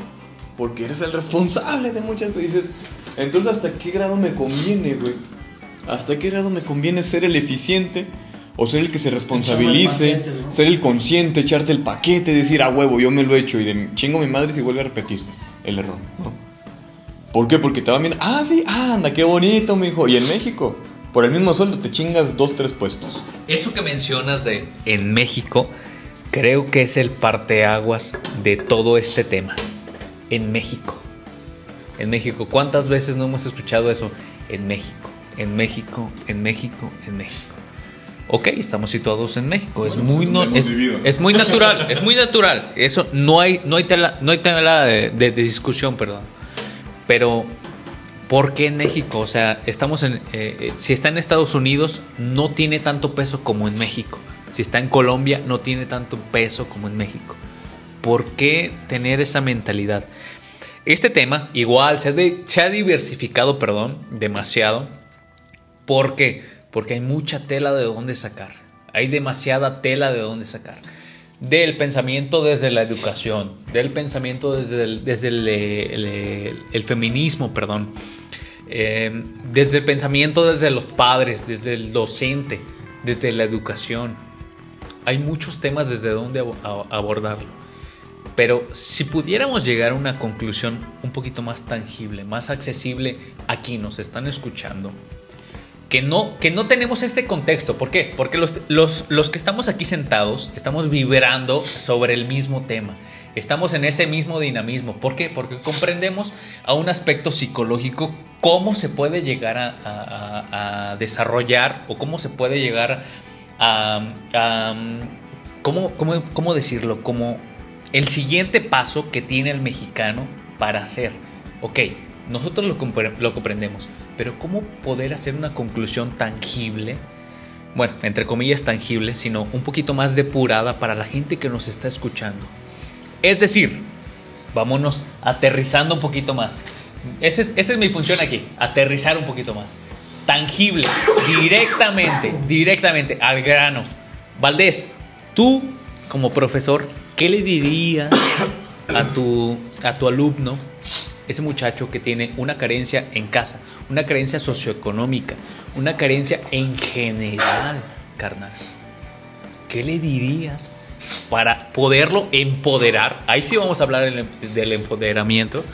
[0.58, 2.36] porque eres el responsable de muchas.
[2.36, 2.66] Dices,
[3.16, 5.14] entonces, ¿hasta qué grado me conviene, güey?
[5.88, 8.06] ¿Hasta qué grado me conviene ser el eficiente?
[8.56, 10.52] O ser el que se responsabilice, Echarme el paquete, ¿no?
[10.52, 13.64] ser el consciente, echarte el paquete, decir, a huevo, yo me lo he hecho y
[13.64, 15.30] de chingo mi madre si vuelve a repetirse
[15.64, 16.32] el error, ¿no?
[17.32, 17.58] ¿Por qué?
[17.58, 20.06] Porque te van viendo, ah, sí, anda, qué bonito, mijo.
[20.06, 20.76] Y en México,
[21.12, 23.20] por el mismo sueldo te chingas dos, tres puestos.
[23.48, 25.68] Eso que mencionas de en México,
[26.30, 28.12] creo que es el parteaguas
[28.42, 29.56] de todo este tema.
[30.30, 31.00] En México.
[31.98, 32.46] En México.
[32.50, 34.10] ¿Cuántas veces no hemos escuchado eso?
[34.48, 37.53] En México, en México, en México, en México.
[38.26, 39.86] Ok, estamos situados en México.
[39.86, 40.44] Es muy, no-
[41.04, 41.86] es, muy natural.
[41.90, 42.72] Es muy natural.
[42.74, 46.22] Eso no hay, no hay tela, no hay tela de, de- de discusión, perdón.
[47.06, 47.44] Pero,
[48.28, 49.20] ¿por qué en México?
[49.20, 50.14] O sea, estamos en.
[50.32, 54.18] eh, eh, si está en Estados Unidos, no tiene tanto peso como en México.
[54.50, 57.36] Si está en Colombia, no tiene tanto peso como en México.
[58.00, 60.06] ¿Por qué tener esa mentalidad?
[60.86, 64.88] Este tema, igual, se ha, de- se ha diversificado, perdón, demasiado.
[65.84, 66.42] ¿Por qué?
[66.74, 68.50] Porque hay mucha tela de dónde sacar.
[68.92, 70.76] Hay demasiada tela de dónde sacar.
[71.38, 77.92] Del pensamiento desde la educación, del pensamiento desde el, desde el, el- el feminismo, perdón.
[78.68, 79.22] Eh,
[79.52, 82.60] desde el pensamiento desde los padres, desde el docente,
[83.04, 84.16] desde la educación.
[85.04, 87.48] Hay muchos temas desde donde abo- a- abordarlo.
[88.34, 93.80] Pero si pudiéramos llegar a una conclusión un poquito más tangible, más accesible a quien
[93.80, 94.90] nos están escuchando,
[95.94, 97.78] que no, que no tenemos este contexto.
[97.78, 98.12] ¿Por qué?
[98.16, 102.94] Porque los, los, los que estamos aquí sentados estamos vibrando sobre el mismo tema.
[103.36, 104.94] Estamos en ese mismo dinamismo.
[104.96, 105.30] ¿Por qué?
[105.30, 106.32] Porque comprendemos
[106.64, 113.04] a un aspecto psicológico cómo se puede llegar a, desarrollar o cómo se puede llegar
[113.60, 114.02] a...
[114.34, 114.74] a-
[115.62, 117.04] ¿cómo, cómo, cómo decirlo?
[117.04, 117.38] Como
[117.92, 120.26] el siguiente paso que tiene el mexicano
[120.58, 121.12] para hacer.
[121.62, 121.78] Ok,
[122.28, 126.96] nosotros lo, compre- lo comprendemos, pero ¿cómo poder hacer una conclusión tangible?
[127.74, 131.88] Bueno, entre comillas tangible, sino un poquito más depurada para la gente que nos está
[131.88, 132.46] escuchando.
[133.22, 133.80] Es decir,
[134.54, 136.62] vámonos aterrizando un poquito más.
[137.20, 139.76] Esa es, es mi función aquí, aterrizar un poquito más.
[140.26, 140.86] Tangible,
[141.26, 143.82] directamente, directamente, al grano.
[144.40, 144.88] Valdés,
[145.34, 145.62] tú
[146.08, 146.86] como profesor,
[147.16, 148.10] ¿qué le dirías
[148.94, 150.58] a tu, a tu alumno,
[151.28, 155.34] ese muchacho que tiene una carencia en casa, una carencia socioeconómica,
[155.76, 157.80] una carencia en general,
[158.16, 158.52] carnal?
[159.68, 160.70] ¿Qué le dirías
[161.30, 163.22] para poderlo empoderar?
[163.26, 165.64] Ahí sí vamos a hablar del- del empoderamiento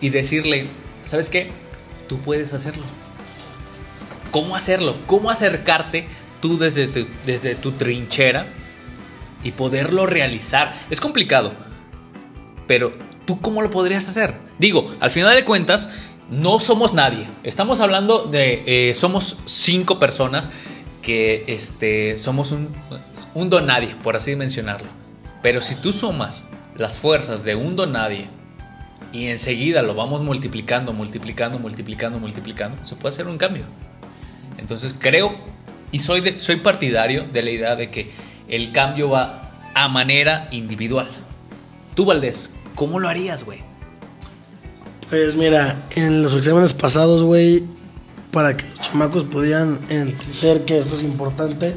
[0.00, 0.66] y decirle,
[1.04, 1.50] ¿sabes qué?
[2.08, 2.84] Tú puedes hacerlo.
[4.30, 4.96] ¿Cómo hacerlo?
[5.06, 6.06] ¿Cómo acercarte
[6.40, 8.46] tú desde tu, desde tu trinchera
[9.44, 10.74] y poderlo realizar?
[10.90, 11.52] Es complicado,
[12.66, 12.92] pero
[13.26, 14.34] ¿tú cómo lo podrías hacer?
[14.58, 15.90] Digo, al final de cuentas,
[16.30, 17.26] no somos nadie.
[17.42, 20.48] Estamos hablando de, eh, somos cinco personas
[21.02, 22.68] que este, somos un,
[23.34, 24.88] un don nadie, por así mencionarlo.
[25.42, 26.46] Pero si tú sumas
[26.76, 28.28] las fuerzas de un don nadie
[29.12, 33.64] y enseguida lo vamos multiplicando, multiplicando, multiplicando, multiplicando, se puede hacer un cambio.
[34.58, 35.36] Entonces creo
[35.92, 38.10] y soy, soy partidario de la idea de que
[38.48, 41.06] el cambio va a manera individual.
[41.94, 43.58] Tú, Valdés, ¿cómo lo harías, güey?
[45.10, 47.64] Pues mira, en los exámenes pasados, güey,
[48.30, 51.74] para que los chamacos pudieran entender que esto es importante,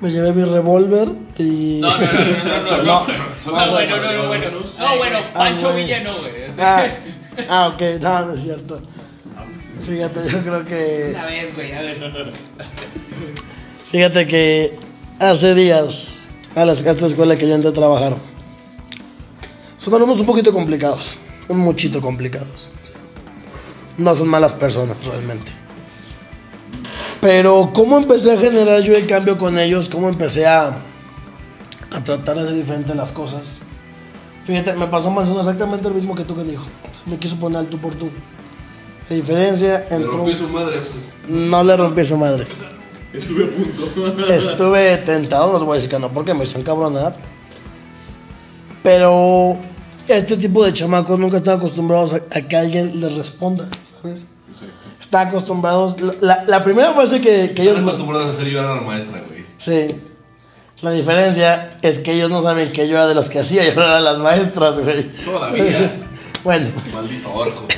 [0.00, 1.78] me llevé mi revólver y...
[1.80, 3.06] No, no, no, no, no, no, No,
[3.46, 4.50] No, bueno, no, no, bueno.
[4.78, 5.84] No, bueno, Pancho güey.
[5.84, 6.32] Villa no, güey.
[6.58, 6.86] Ah,
[7.48, 8.82] ah, ok, no, no es cierto.
[9.80, 11.10] Fíjate, yo creo que...
[11.14, 12.32] Una vez, güey, a ver.
[13.90, 14.78] Fíjate que
[15.18, 16.24] hace días
[16.54, 18.16] a, las, a esta escuela que yo entré a trabajar,
[19.84, 22.70] son alumnos un poquito complicados, un muchito complicados.
[23.98, 25.52] No son malas personas realmente.
[27.20, 30.68] Pero cómo empecé a generar yo el cambio con ellos, cómo empecé a,
[31.92, 33.60] a tratar de hacer diferente las cosas.
[34.44, 36.64] Fíjate, me pasó Manzano exactamente lo mismo que tú que dijo.
[37.06, 38.10] Me quiso poner al tú por tú.
[39.08, 40.08] La diferencia entre...
[40.18, 40.76] un- madre.
[41.28, 42.46] No le rompí su madre.
[43.12, 44.26] Estuve a punto.
[44.32, 47.16] Estuve tentado, no os voy a decir que no, porque me hizo encabronar.
[48.82, 49.56] Pero
[50.08, 53.68] este tipo de chamacos nunca están acostumbrados a, a que alguien les responda,
[54.02, 54.26] ¿sabes?
[55.00, 56.00] Están acostumbrados.
[56.00, 57.74] La, la- la primera frase que, que ellos.
[57.74, 59.44] Están acostumbrados a hacer llorar a la maestra, güey.
[59.58, 59.94] Sí.
[60.82, 63.90] La diferencia es que ellos no saben que yo era de los que hacía llorar
[63.92, 65.04] a las maestras, güey.
[65.24, 66.00] Todavía.
[66.44, 67.66] Bueno, Maldito orco.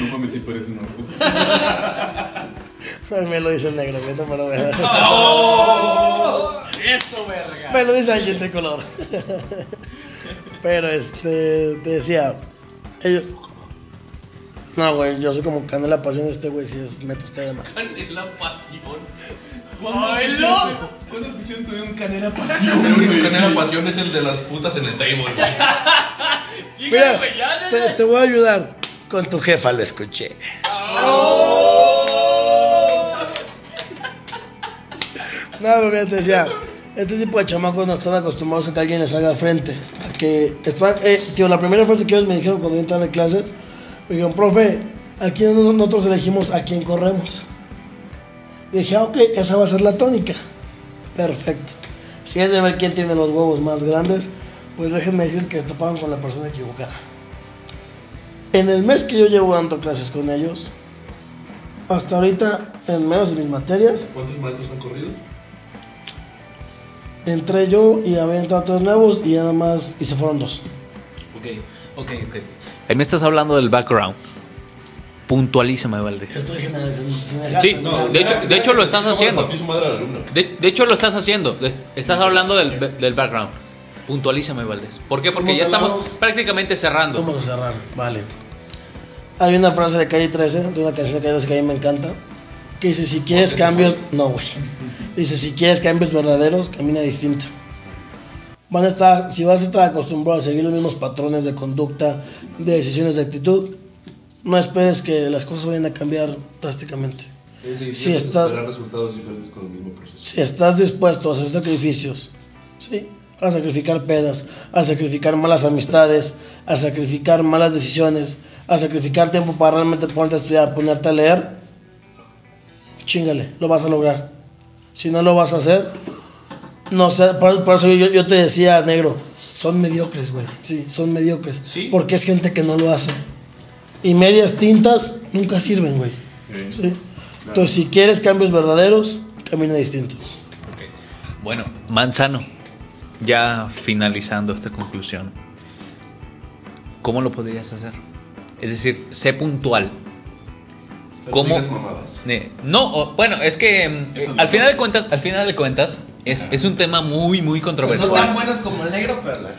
[0.00, 1.02] No mames, sí parece un orco.
[3.28, 4.74] me lo dice el negro, no me lo voy a dar.
[6.86, 7.70] Eso, verga.
[7.72, 8.80] Me lo dice alguien de color.
[10.62, 12.36] Pero este, te decía,
[13.02, 13.24] ellos.
[14.76, 17.74] No, güey, yo soy como canela pasión este güey, si es meto usted de más.
[18.10, 18.80] la pasión.
[19.80, 22.84] ¿Cuándo escucharon tuvieron un canela pasión?
[22.86, 26.90] El único tiene pasión es el de las putas en el table, güey.
[26.90, 27.20] Mira,
[27.70, 28.76] te, te voy a ayudar.
[29.08, 30.34] Con tu jefa lo escuché.
[35.60, 36.46] No, pero mira, te decía,
[36.96, 39.76] este tipo de chamacos no están acostumbrados a que alguien les haga frente.
[40.16, 43.04] A que está, eh, tío, la primera frase que ellos me dijeron cuando yo entraba
[43.04, 43.52] en clases,
[44.08, 44.78] me dijeron, profe,
[45.20, 47.44] aquí nosotros elegimos a quién corremos.
[48.72, 50.32] Dije, ah, ok, esa va a ser la tónica.
[51.16, 51.72] Perfecto.
[52.24, 54.30] Si es de ver quién tiene los huevos más grandes,
[54.76, 56.92] pues déjenme decir que toparon con la persona equivocada.
[58.52, 60.70] En el mes que yo llevo dando clases con ellos,
[61.88, 65.08] hasta ahorita, en menos de mis materias, ¿Cuántos maestros han corrido?
[67.26, 70.62] Entré yo y había entrado tres nuevos y nada más, y se fueron dos.
[71.36, 71.46] Ok,
[71.96, 72.36] ok, ok.
[72.88, 74.14] Ahí me estás hablando del background.
[75.26, 76.36] Puntualízame, Valdés.
[76.36, 77.60] Estoy generalizando.
[77.60, 78.10] Sí, terminar.
[78.10, 79.48] de hecho, de hecho lo estás No, haciendo.
[80.32, 81.56] De, de hecho lo estás haciendo.
[81.96, 83.50] Estás hablando del, del background.
[84.06, 85.00] Puntualízame, Valdés.
[85.08, 85.32] ¿Por qué?
[85.32, 87.20] Porque ¿Cómo ya estamos prácticamente cerrando.
[87.22, 88.22] Vamos a cerrar, vale.
[89.40, 91.66] Hay una frase de Calle 13, de una canción de Calle 13 que a mí
[91.68, 92.12] me encanta,
[92.80, 94.44] que dice, si quieres cambios, no, güey.
[95.16, 97.46] Dice, si quieres cambios verdaderos, camina distinto.
[98.68, 102.22] Van a estar, si vas a estar acostumbrado a seguir los mismos patrones de conducta,
[102.58, 103.70] de decisiones, de actitud,
[104.42, 107.24] no esperes que las cosas vayan a cambiar drásticamente.
[107.78, 110.18] Sí, Sí, está- esperar resultados diferentes con el mismo proceso.
[110.22, 112.30] Si estás dispuesto a hacer sacrificios,
[112.78, 113.08] ¿sí?
[113.40, 116.34] a sacrificar pedas, a sacrificar malas amistades,
[116.66, 118.38] a sacrificar malas decisiones,
[118.68, 121.56] a sacrificar tiempo para realmente ponerte a estudiar, ponerte a leer,
[123.06, 124.30] chingale, lo vas a lograr.
[124.92, 125.90] Si no lo vas a hacer,
[126.90, 129.16] no sé, por, por eso yo, yo te decía, negro,
[129.54, 131.88] son mediocres, güey, sí, son mediocres, Sí.
[131.90, 133.12] porque es gente que no lo hace.
[134.02, 136.10] Y medias tintas nunca sirven, güey.
[136.70, 136.92] ¿sí?
[137.46, 139.20] Entonces, si quieres cambios verdaderos,
[139.50, 140.14] camina distinto.
[141.42, 142.40] Bueno, Manzano,
[143.20, 145.32] ya finalizando esta conclusión,
[147.02, 147.92] ¿cómo lo podrías hacer?
[148.60, 149.90] Es decir, sé puntual.
[151.30, 151.58] ¿Cómo?
[151.58, 152.28] No.
[152.28, 156.46] Eh, o- bueno, es que mm, al final de cuentas, al final de cuentas, es,
[156.50, 158.34] es un tema muy, muy No tan controversial.
[158.34, 159.54] buenas como el negro, pero las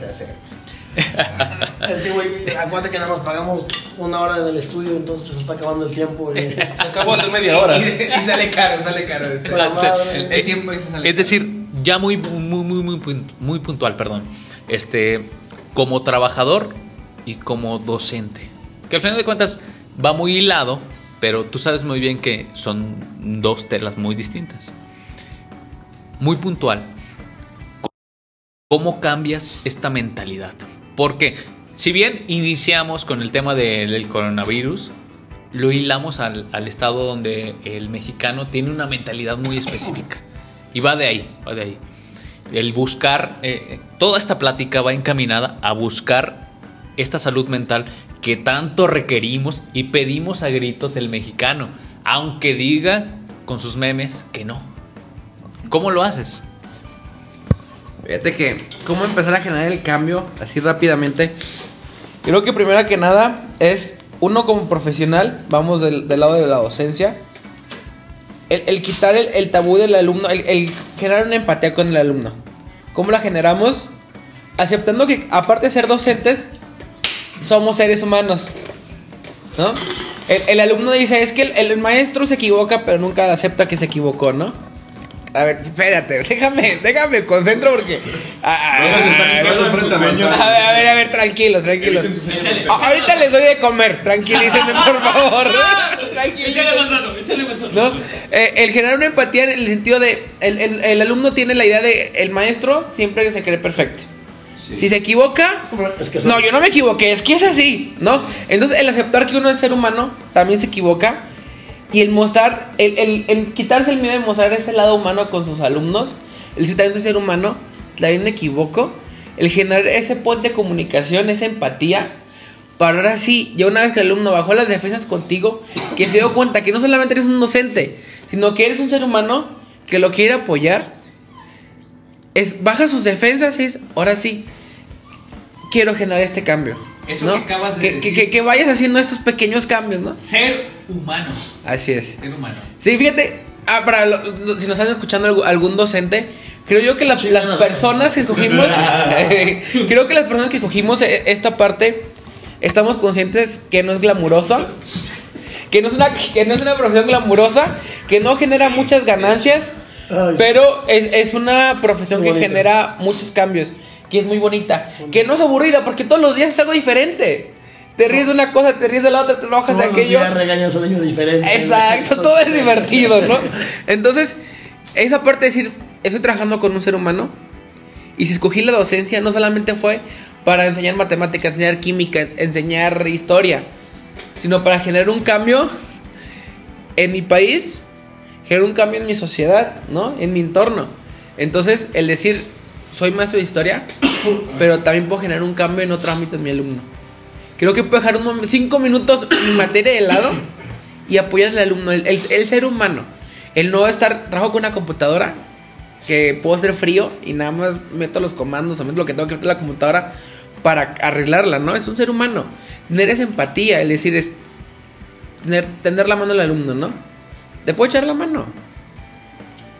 [2.13, 3.65] güey, acuérdate que nada más pagamos
[3.97, 6.33] una hora en el estudio, entonces se está acabando el tiempo.
[6.35, 7.77] y- Se acabó hace media hora.
[7.77, 9.27] Y, y sale caro, sale caro.
[9.27, 9.49] Este.
[9.49, 10.15] Madre.
[10.15, 14.23] El, el tiempo ese sale Es decir, ya muy, muy, muy, muy, muy puntual, perdón.
[14.67, 15.29] Este,
[15.73, 16.73] como trabajador
[17.25, 18.49] y como docente.
[18.89, 19.59] Que al final de cuentas
[20.03, 20.79] va muy hilado,
[21.19, 22.95] pero tú sabes muy bien que son
[23.41, 24.73] dos telas muy distintas.
[26.19, 26.83] Muy puntual.
[28.69, 30.53] ¿Cómo cambias esta mentalidad?
[30.95, 31.35] Porque
[31.73, 34.91] si bien iniciamos con el tema de- del coronavirus,
[35.53, 40.17] lo hilamos al, al estado donde el mexicano tiene una mentalidad muy específica.
[40.73, 41.77] Y va de ahí, va de ahí.
[42.51, 46.47] El buscar, eh, toda esta plática va encaminada a buscar
[46.97, 47.85] esta salud mental
[48.21, 51.67] que tanto requerimos y pedimos a gritos el mexicano,
[52.03, 54.59] aunque diga con sus memes que no.
[55.69, 56.43] ¿Cómo lo haces?
[58.05, 61.33] Fíjate que, ¿cómo empezar a generar el cambio así rápidamente?
[62.23, 67.17] Creo que primero que nada es uno como profesional, vamos del, lado de la docencia,
[68.49, 72.31] el, quitar el, el tabú del alumno, el, el generar una empatía con el alumno.
[72.93, 73.89] ¿Cómo la generamos?
[74.57, 76.47] Aceptando que aparte de ser docentes,
[77.41, 78.49] somos seres humanos.
[79.57, 79.73] ¿No?
[80.27, 83.77] El, el alumno dice, es que el, el maestro se equivoca, pero nunca acepta que
[83.77, 84.53] se equivocó, ¿no?
[85.33, 87.99] A ver, espérate, déjame, déjame, concentro porque...
[88.43, 88.93] ah, ah, a ver,
[90.23, 92.05] a ver, a ver, tranquilos, tranquilos.
[92.69, 95.47] A- ahorita les doy de comer, tranquilícenme, por favor.
[97.73, 97.91] ¿No?
[98.31, 101.65] Eh, el generar una empatía en el sentido de el, el- el alumno tiene la
[101.65, 104.03] idea de el maestro siempre se cree perfecto.
[104.75, 105.63] Si se equivoca,
[105.99, 108.21] Es que no, yo no me equivoqué, es que es así, ¿no?
[108.49, 111.23] Entonces el aceptar que uno es ser humano también se equivoca
[111.93, 115.45] y el mostrar, el, el- el quitarse el miedo de mostrar ese lado humano con
[115.45, 116.09] sus alumnos,
[116.55, 117.55] el decir también soy ser humano,
[117.99, 118.91] también me equivoco,
[119.37, 122.07] el generar ese puente de comunicación, esa empatía,
[122.77, 125.63] para ahora sí, ya una vez que el alumno bajó las defensas contigo,
[125.95, 129.03] que se dio cuenta que no solamente eres un docente, sino que eres un ser
[129.03, 129.47] humano
[129.87, 130.93] que lo quiere apoyar,
[132.33, 134.45] es baja sus defensas y es, ahora sí,
[135.77, 136.75] quiero generar este cambio.
[137.07, 137.33] Eso ¿no?
[137.33, 138.15] que acabas de que, decir.
[138.15, 140.17] que- que vayas haciendo estos pequeños cambios, ¿no?
[140.17, 141.31] Ser humano.
[141.65, 142.17] Así es.
[142.19, 142.55] Ser humano.
[142.79, 146.29] Sí, fíjate, ah, para lo- lo- si nos están escuchando algún docente,
[146.67, 148.65] creo yo que la- las personas que escogimos,
[149.87, 152.05] creo que las personas que escogimos eh, esta parte,
[152.59, 154.65] estamos conscientes que no es glamurosa,
[155.69, 157.77] que no es una, que no es una profesión glamurosa,
[158.07, 159.71] que no genera muchas ganancias,
[160.09, 163.73] Ay, pero es, es una profesión que genera muchos cambios,
[164.09, 167.53] que es muy bonita, que no es aburrida, porque todos los días es algo diferente.
[167.95, 169.93] Te ríes de una cosa, te ríes de la otra, te enojas de todos los
[169.93, 170.19] aquello.
[170.19, 171.55] días regañas a un niño diferente.
[171.55, 173.39] Exacto, todo es divertido, ¿no?
[173.87, 174.35] Entonces,
[174.93, 175.71] esa parte de decir,
[176.03, 177.29] estoy trabajando con un ser humano.
[178.17, 179.99] Y si escogí la docencia, no solamente fue
[180.43, 183.63] para enseñar matemáticas, enseñar química, enseñar historia,
[184.35, 185.69] sino para generar un cambio
[186.95, 187.81] en mi país,
[188.47, 190.15] genera un cambio en mi sociedad, ¿no?
[190.19, 190.87] En mi entorno.
[191.37, 192.43] Entonces, el decir,
[192.91, 193.83] soy maestro de historia,
[194.59, 196.81] pero también puedo generar un cambio en otro ámbito en mi alumno.
[197.57, 200.31] Creo que puedo dejar un cinco minutos mi materia de lado
[201.09, 203.03] y apoyar al alumno, el, el- el ser humano.
[203.55, 205.33] El no estar, trabajo con una computadora
[206.05, 209.27] que puedo ser frío y nada más meto los comandos o meto lo que tengo
[209.27, 210.13] que meter en la computadora
[210.63, 211.75] para arreglarla, ¿no?
[211.75, 212.45] Es un ser humano.
[212.87, 214.31] Tener esa empatía, es decir, es
[215.43, 216.91] tener, tender la mano al alumno, ¿no?
[217.65, 218.45] Te puedo echar la mano.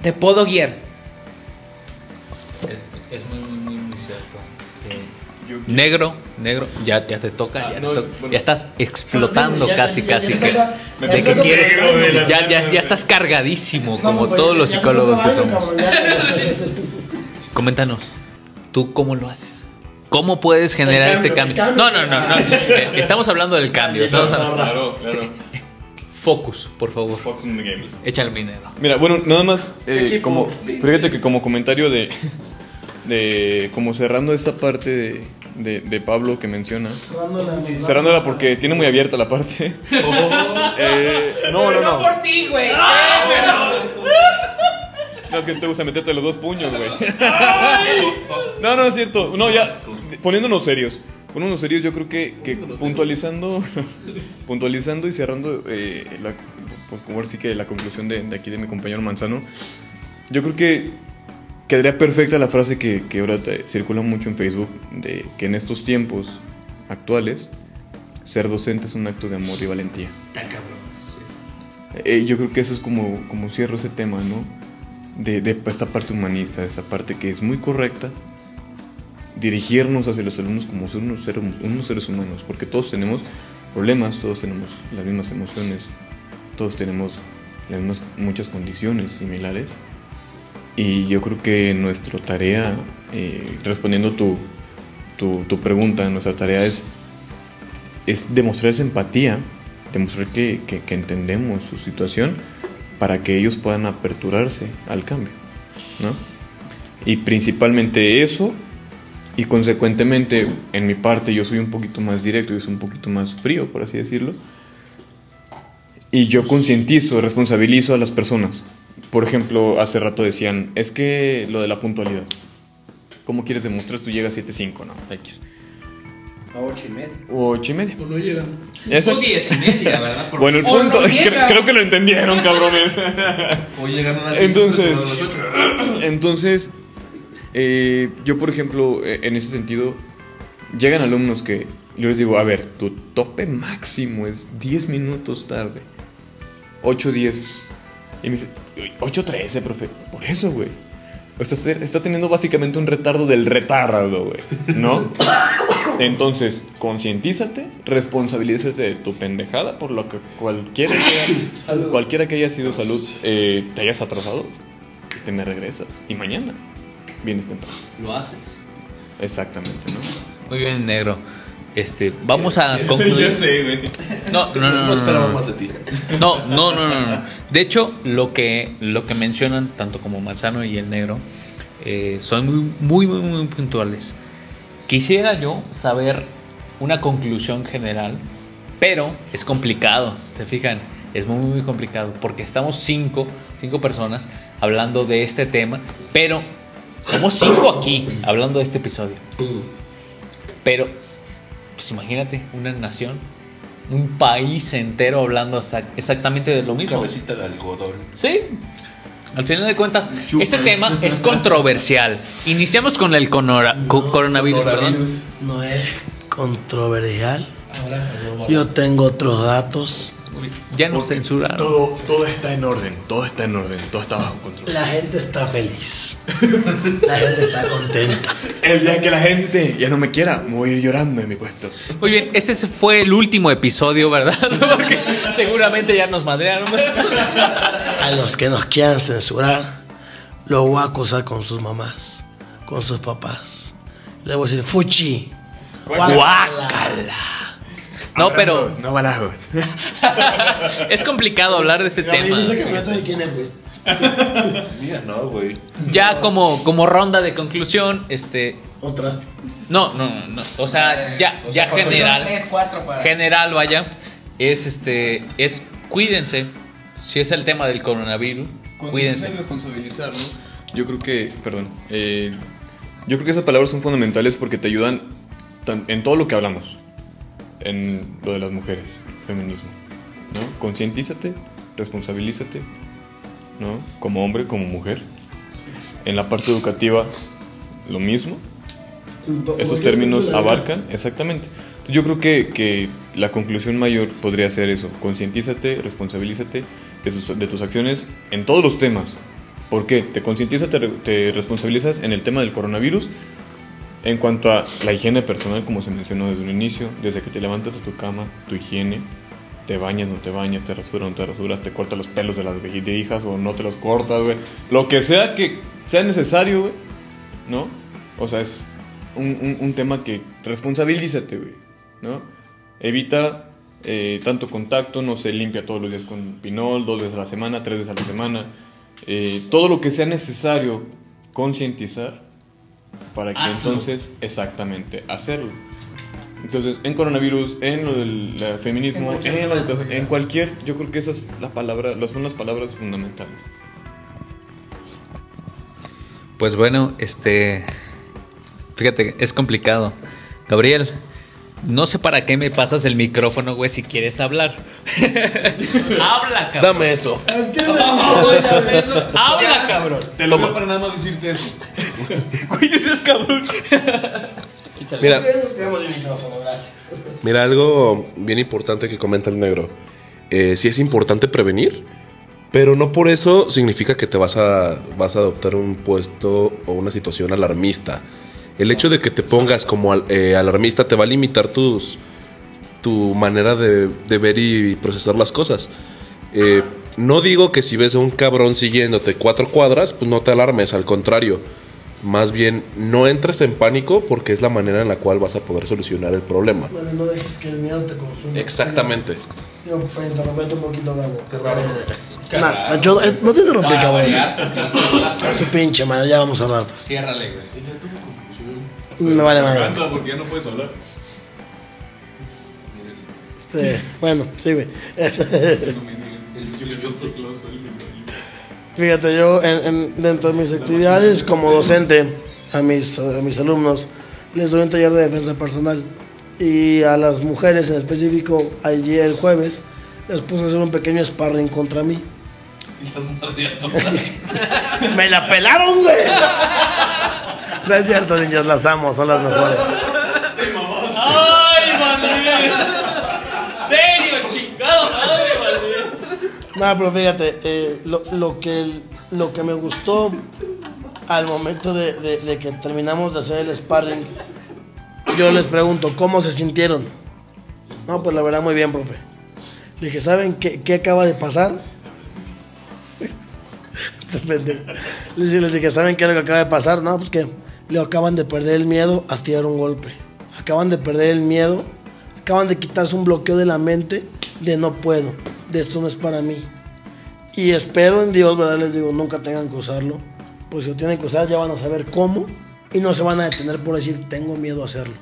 [0.02, 0.76] Te puedo guiar.
[3.12, 4.38] Es muy, muy, muy, muy cierto.
[5.68, 8.08] Negro, negro, ya, ya te toca, Ah, ya, no, te toca.
[8.20, 8.32] bueno.
[8.34, 12.80] Ya estás explotando Ya, casi, ya, casi ya que, de que quieres, negro, ya, ya,
[12.80, 15.74] estás cargadísimo, como No, pues, todos los psicólogos que somos.
[17.54, 18.14] Coméntanos,
[18.74, 19.66] ¿tú cómo lo haces?
[20.10, 21.64] ¿Cómo puedes generar cambio, este cambio?
[21.64, 21.84] el cambio.
[21.84, 22.38] No, no, no, no.
[22.40, 24.04] eh, Estamos hablando del cambio.
[24.06, 25.22] Estamos hablando- Claro, claro.
[26.12, 27.18] Focus, por favor.
[27.18, 27.86] Fox on the game.
[28.04, 28.70] Échale mi negro.
[28.82, 32.10] Mira, bueno, nada más, eh, como, fíjate que como comentario de,
[33.08, 35.22] de, como cerrando esta parte de,
[35.56, 39.74] de, de Pablo que menciona, Cerrándola, cerrándola porque tiene muy abierta la parte.
[40.80, 42.00] Eh, no, no, no.
[42.00, 42.70] por ti, güey.
[45.32, 46.90] No, es que te gusta meterte los dos puños, güey.
[48.62, 49.36] No, no, es cierto.
[49.36, 49.68] No, ya,
[50.22, 51.02] poniéndonos serios.
[51.34, 53.64] Poniéndonos serios, yo creo que, que puntualizando,
[54.48, 56.34] puntualizando y cerrando, eh, la,
[56.90, 59.42] pues como ahora sí que la conclusión de, de aquí de mi compañero Manzano,
[60.30, 60.90] yo creo que
[61.68, 65.56] quedaría perfecta la frase que, que ahora te circula mucho en Facebook, de que en
[65.56, 66.40] estos tiempos
[66.90, 67.50] actuales,
[68.24, 70.10] ser docente es un acto de amor y valentía.
[72.06, 74.44] Eh, yo creo que eso es como, como cierro ese tema, ¿no?
[75.24, 78.12] De, de esta parte humanista, esa parte que es muy correcta,
[79.40, 83.24] dirigirnos hacia los alumnos como ser unos seres, unos seres humanos, porque todos tenemos
[83.74, 85.90] problemas, todos tenemos las mismas emociones,
[86.56, 87.20] todos tenemos
[87.70, 89.72] las mismas, muchas condiciones similares.
[90.78, 92.78] Y yo creo que nuestra tarea,
[93.12, 94.38] eh, respondiendo tu,
[95.18, 96.84] tu, tu pregunta, nuestra tarea es,
[98.06, 99.40] es demostrar esa empatía,
[99.92, 102.36] demostrar que, que- entendemos su situación
[103.00, 105.34] para que ellos puedan aperturarse al cambio,
[106.00, 106.14] ¿no?
[107.06, 108.54] Y principalmente eso,
[109.36, 113.10] y consecuentemente, en mi parte, yo soy un poquito más directo, yo soy un poquito
[113.10, 114.34] más frío, por así decirlo,
[116.12, 118.64] y yo concientizo, responsabilizo a las personas.
[119.12, 122.24] Por ejemplo, hace rato decían, es que lo de la puntualidad.
[123.26, 124.00] ¿Cómo quieres demostrar?
[124.00, 125.42] Tú llegas a 7.5, no, X.
[126.56, 127.14] A ocho y media.
[127.30, 127.96] O 8 y media.
[127.98, 128.46] Pues no llegan.
[128.90, 129.22] Exacto.
[129.22, 130.30] diez y media, ¿verdad?
[130.32, 132.94] Por- Bueno, el O punto, no cre- creo que lo entendieron, cabrones.
[133.82, 136.70] O llegan a las Entonces, las entonces
[137.54, 139.94] eh, yo por ejemplo, eh, en ese sentido,
[140.78, 141.68] llegan alumnos que
[141.98, 145.82] yo les digo, a ver, tu tope máximo es 10 minutos tarde.
[146.84, 147.44] 8.10.
[148.24, 148.48] Y me dice,
[149.00, 149.90] 8.13, profe.
[150.12, 150.70] Por eso, güey.
[151.40, 154.40] O sea, está, teniendo básicamente un retardo del retardo, güey.
[154.76, 155.12] ¿No?
[156.00, 162.50] Entonces, concientízate, responsabilízate de tu pendejada por lo que cualquiera que haya, cualquiera que haya
[162.50, 164.46] sido salud, eh, te hayas atrasado,
[165.26, 166.02] te me regresas.
[166.08, 166.54] Y mañana
[167.24, 167.76] vienes temprano.
[168.02, 168.58] Lo haces.
[169.20, 170.00] Exactamente, ¿no?
[170.50, 171.18] Muy bien, negro.
[171.78, 173.32] Este, vamos a concluir.
[173.32, 173.80] sé, güey.
[174.32, 175.70] No, no, no, no, No esperaba no, más de ti.
[176.20, 177.22] No, no, no, no, no.
[177.52, 181.20] De hecho, lo que, lo que mencionan tanto como Manzano y el negro
[181.86, 184.16] eh, son muy, muy, muy, muy puntuales.
[184.88, 186.24] Quisiera yo saber
[186.80, 188.18] una conclusión general,
[188.80, 190.80] pero es complicado, si se fijan,
[191.14, 193.28] es muy, muy complicado, porque estamos cinco,
[193.62, 194.30] cinco personas
[194.62, 195.80] hablando de este tema,
[196.12, 196.42] pero
[197.04, 199.16] somos cinco aquí hablando de este episodio.
[200.64, 200.88] Pero,
[201.78, 203.14] pues imagínate, una nación,
[203.92, 206.98] un país entero hablando exac- exactamente de lo mismo.
[206.98, 207.92] Cabecita de algodón.
[208.12, 208.42] Sí.
[209.36, 210.10] Al final de cuentas,
[210.40, 212.18] este tema es controversial.
[212.48, 215.08] Iniciamos con el conora- co- coronavirus, perdón.
[215.42, 215.84] No es
[216.30, 217.46] controversial.
[218.50, 220.14] Yo tengo otros datos.
[220.76, 221.58] Ya nos censuraron.
[221.58, 224.74] Todo, todo está en orden, todo está en orden, todo está bajo control.
[224.74, 226.18] La gente está feliz.
[227.08, 228.36] La gente está contenta.
[228.62, 231.30] El día que la gente ya no me quiera, me voy a ir llorando en
[231.30, 231.70] mi puesto.
[232.00, 234.38] Muy bien, este fue el último episodio, ¿verdad?
[234.78, 235.00] Porque
[235.36, 236.70] seguramente ya nos madrearon.
[238.02, 239.82] A los que nos quieran censurar,
[240.46, 242.24] los voy a acusar con sus mamás,
[242.66, 243.74] con sus papás.
[244.26, 245.32] Les voy a decir, fuchi.
[245.86, 247.37] Guácala.
[248.18, 249.32] No, pero No balajos.
[250.90, 252.38] es complicado hablar de este tema.
[252.38, 253.48] De quién es, güey.
[254.82, 255.58] Mira, no, güey.
[255.92, 258.58] Ya como, como ronda de conclusión, este.
[258.82, 259.20] Otra.
[259.70, 260.42] No, no, no, no.
[260.58, 262.24] O sea, ya, ya general.
[262.26, 263.02] Tres, cuatro para.
[263.02, 263.86] general, vaya,
[264.40, 266.46] es este, es cuídense,
[267.00, 268.48] Si es el tema del coronavirus,
[268.92, 269.30] cuídense.
[269.30, 270.20] Responsabilizar, ¿no?
[270.74, 272.32] Yo creo que, perdón, eh,
[273.08, 275.02] yo creo que esas palabras son fundamentales porque te ayudan
[275.66, 276.78] tan- en todo lo que hablamos,
[277.62, 279.70] en lo de las mujeres, feminismo,
[280.34, 280.60] ¿no?
[280.60, 281.34] Concientízate,
[281.78, 282.62] responsabilízate,
[283.60, 283.80] ¿no?
[284.00, 285.02] Como hombre, como mujer.
[286.06, 287.06] En la parte educativa,
[287.90, 288.38] lo mismo.
[289.60, 291.48] Esos términos abarcan, exactamente.
[291.90, 296.64] Yo creo que, que la conclusión mayor podría ser eso, concientízate, responsabilízate
[297.04, 299.18] de, sus- de tus acciones en todos los temas.
[299.70, 300.02] ¿Por qué?
[300.02, 303.10] Te concientizas, te, te responsabilizas en el tema del coronavirus,
[304.08, 307.42] en cuanto a la higiene personal, como se mencionó desde un inicio, desde que te
[307.42, 309.02] levantas de tu cama, tu higiene,
[309.68, 312.44] te bañas, no te bañas, te rasuras, no te rasuras, te cortas los pelos de
[312.46, 312.56] las
[312.88, 314.38] hijas o no te los cortas, güey.
[314.72, 315.60] Lo que sea que
[315.90, 316.74] sea necesario, güey,
[317.50, 317.68] ¿no?
[318.18, 318.60] O sea, es
[319.18, 321.52] un, un- un tema que responsabilízate, güey,
[322.02, 322.22] ¿no?
[322.80, 323.50] Evita
[323.84, 327.28] eh, tanto contacto, no se limpia todos los días con pinol, dos veces a la
[327.28, 328.46] semana, tres veces a la semana.
[329.06, 330.84] Eh, todo lo que sea necesario
[331.34, 332.26] concientizar
[333.16, 333.72] para que Hazlo.
[333.72, 335.52] entonces exactamente hacerlo.
[336.44, 340.92] Entonces, en coronavirus, en lo del la feminismo, En la educación, en cualquier, yo creo
[340.92, 343.42] que esas la palabra, las son las palabras fundamentales.
[346.38, 347.66] Pues bueno, este.
[348.76, 349.92] Fíjate, es complicado.
[350.48, 350.88] Gabriel,
[351.66, 354.56] no sé para qué me pasas el micrófono, güey, si quieres hablar.
[356.00, 356.62] Habla, cabrón.
[356.62, 357.22] Dame eso.
[359.14, 360.00] Habla, cabrón.
[360.18, 361.56] Te lo para nada más decirte eso.
[362.50, 363.44] Güey, ese es cabrón.
[365.02, 366.92] Mira, quedamos sin micrófono, gracias.
[367.24, 369.70] mira, algo bien importante que comenta el negro.
[370.30, 371.84] Eh, sí es importante prevenir,
[372.52, 376.74] pero no por eso significa que te vas a, vas a adoptar un puesto o
[376.74, 378.02] una situación alarmista.
[378.60, 381.98] El hecho de que te pongas como al- eh, alarmista te va a limitar tus,
[382.82, 385.70] tu manera de, de ver y procesar las cosas.
[386.34, 386.64] Eh,
[386.98, 390.74] no digo que si ves a un cabrón siguiéndote cuatro cuadras, pues no te alarmes,
[390.74, 391.40] al contrario.
[392.04, 395.40] Más bien, no entres en pánico porque es la manera en la cual vas a
[395.42, 396.68] poder solucionar el problema.
[396.72, 398.40] Bueno, no dejes que el miedo te consuma.
[398.40, 399.16] Exactamente.
[399.66, 401.22] Digo, para interrumpirte un poquito, Gabo.
[401.30, 401.62] Qué raro.
[402.40, 404.06] Nah, yo, eh, no te interrumpí, cabrón.
[405.34, 406.64] Su pinche madre, ya vamos a hablar.
[406.66, 406.86] pues.
[406.86, 407.46] Ciérrale, güey.
[409.00, 409.70] Me vale madre.
[409.90, 410.70] porque ya no puedes hablar.
[413.38, 414.68] Este, bueno, sí, güey.
[418.76, 422.14] Fíjate, yo en, en- dentro de mis actividades como docente
[422.54, 423.88] a mis, a mis alumnos
[424.36, 425.82] les doy un taller de defensa personal
[426.40, 429.62] y a las mujeres en específico ayer el jueves
[430.08, 432.00] les puse a hacer un pequeño sparring contra mí.
[434.96, 435.96] Me la pelaron, güey.
[437.66, 439.58] No es cierto, niñas, las amo, son las mejores.
[440.96, 442.52] ¡Ay, Manuel!
[443.70, 445.92] ¡Serio, chingado madre, Manuel!
[446.56, 448.82] No, pero fíjate, eh, lo, lo que,
[449.12, 450.12] lo que me gustó
[451.08, 454.06] al momento de, de- de que terminamos de hacer el sparring,
[455.18, 456.86] yo les pregunto, ¿cómo se sintieron?
[457.88, 458.96] No, pues la verdad muy bien, profe.
[459.80, 461.54] Le dije, ¿saben qué, qué acaba de pasar?
[464.12, 464.64] Dije-
[465.18, 466.82] les dije, ¿saben qué es lo que acaba de pasar?
[466.82, 467.28] No, pues que
[467.70, 469.90] le acaban de perder el miedo a tirar un golpe.
[470.40, 471.64] Acaban de perder el miedo,
[472.20, 474.04] acaban de quitarse un bloqueo de la mente
[474.42, 475.14] de no puedo,
[475.52, 476.38] de esto no es para mí.
[477.36, 478.58] Y espero en Dios, ¿verdad?
[478.58, 480.00] Les digo, nunca tengan que usarlo.
[480.50, 482.26] Pues si lo tienen que usar ya van a saber cómo
[482.74, 484.96] y no se van a detener por decir, tengo miedo a hacerlo.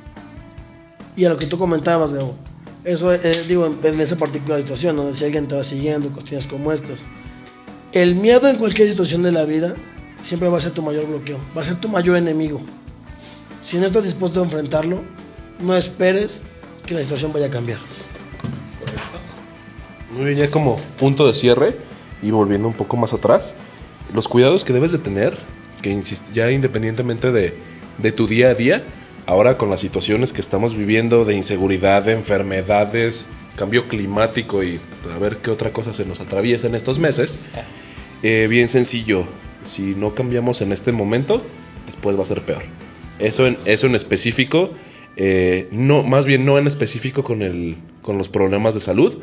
[1.16, 2.36] Y a lo que tú comentabas, Gabo,
[2.84, 6.46] eso eh, digo en, en esa particular situación, donde si alguien te va siguiendo, cuestiones
[6.48, 7.08] como estas.
[7.94, 9.76] El miedo en cualquier situación de la vida
[10.26, 12.60] siempre va a ser tu mayor bloqueo, va a ser tu mayor enemigo.
[13.62, 15.04] Si no estás dispuesto a enfrentarlo,
[15.60, 16.42] no esperes
[16.88, 17.78] que la situación vaya a cambiar.
[20.12, 21.78] Muy bien, ya como punto de cierre
[22.24, 23.56] y volviendo un poco más atrás,
[24.16, 25.38] los cuidados que debes de tener,
[25.84, 27.56] que insisto, ya independientemente de,
[28.00, 28.84] de tu día a día,
[29.28, 34.80] ahora con las situaciones que estamos viviendo de inseguridad, de enfermedades, cambio climático y
[35.14, 37.38] a ver qué otra cosa se nos atraviesa en estos meses,
[38.24, 39.28] eh, bien sencillo,
[39.66, 41.42] si no cambiamos en este momento,
[41.86, 42.64] después va a ser peor.
[43.20, 44.72] Eso en, eso en específico,
[45.18, 49.18] eh, no, más bien no en específico con, el, con los problemas de salud,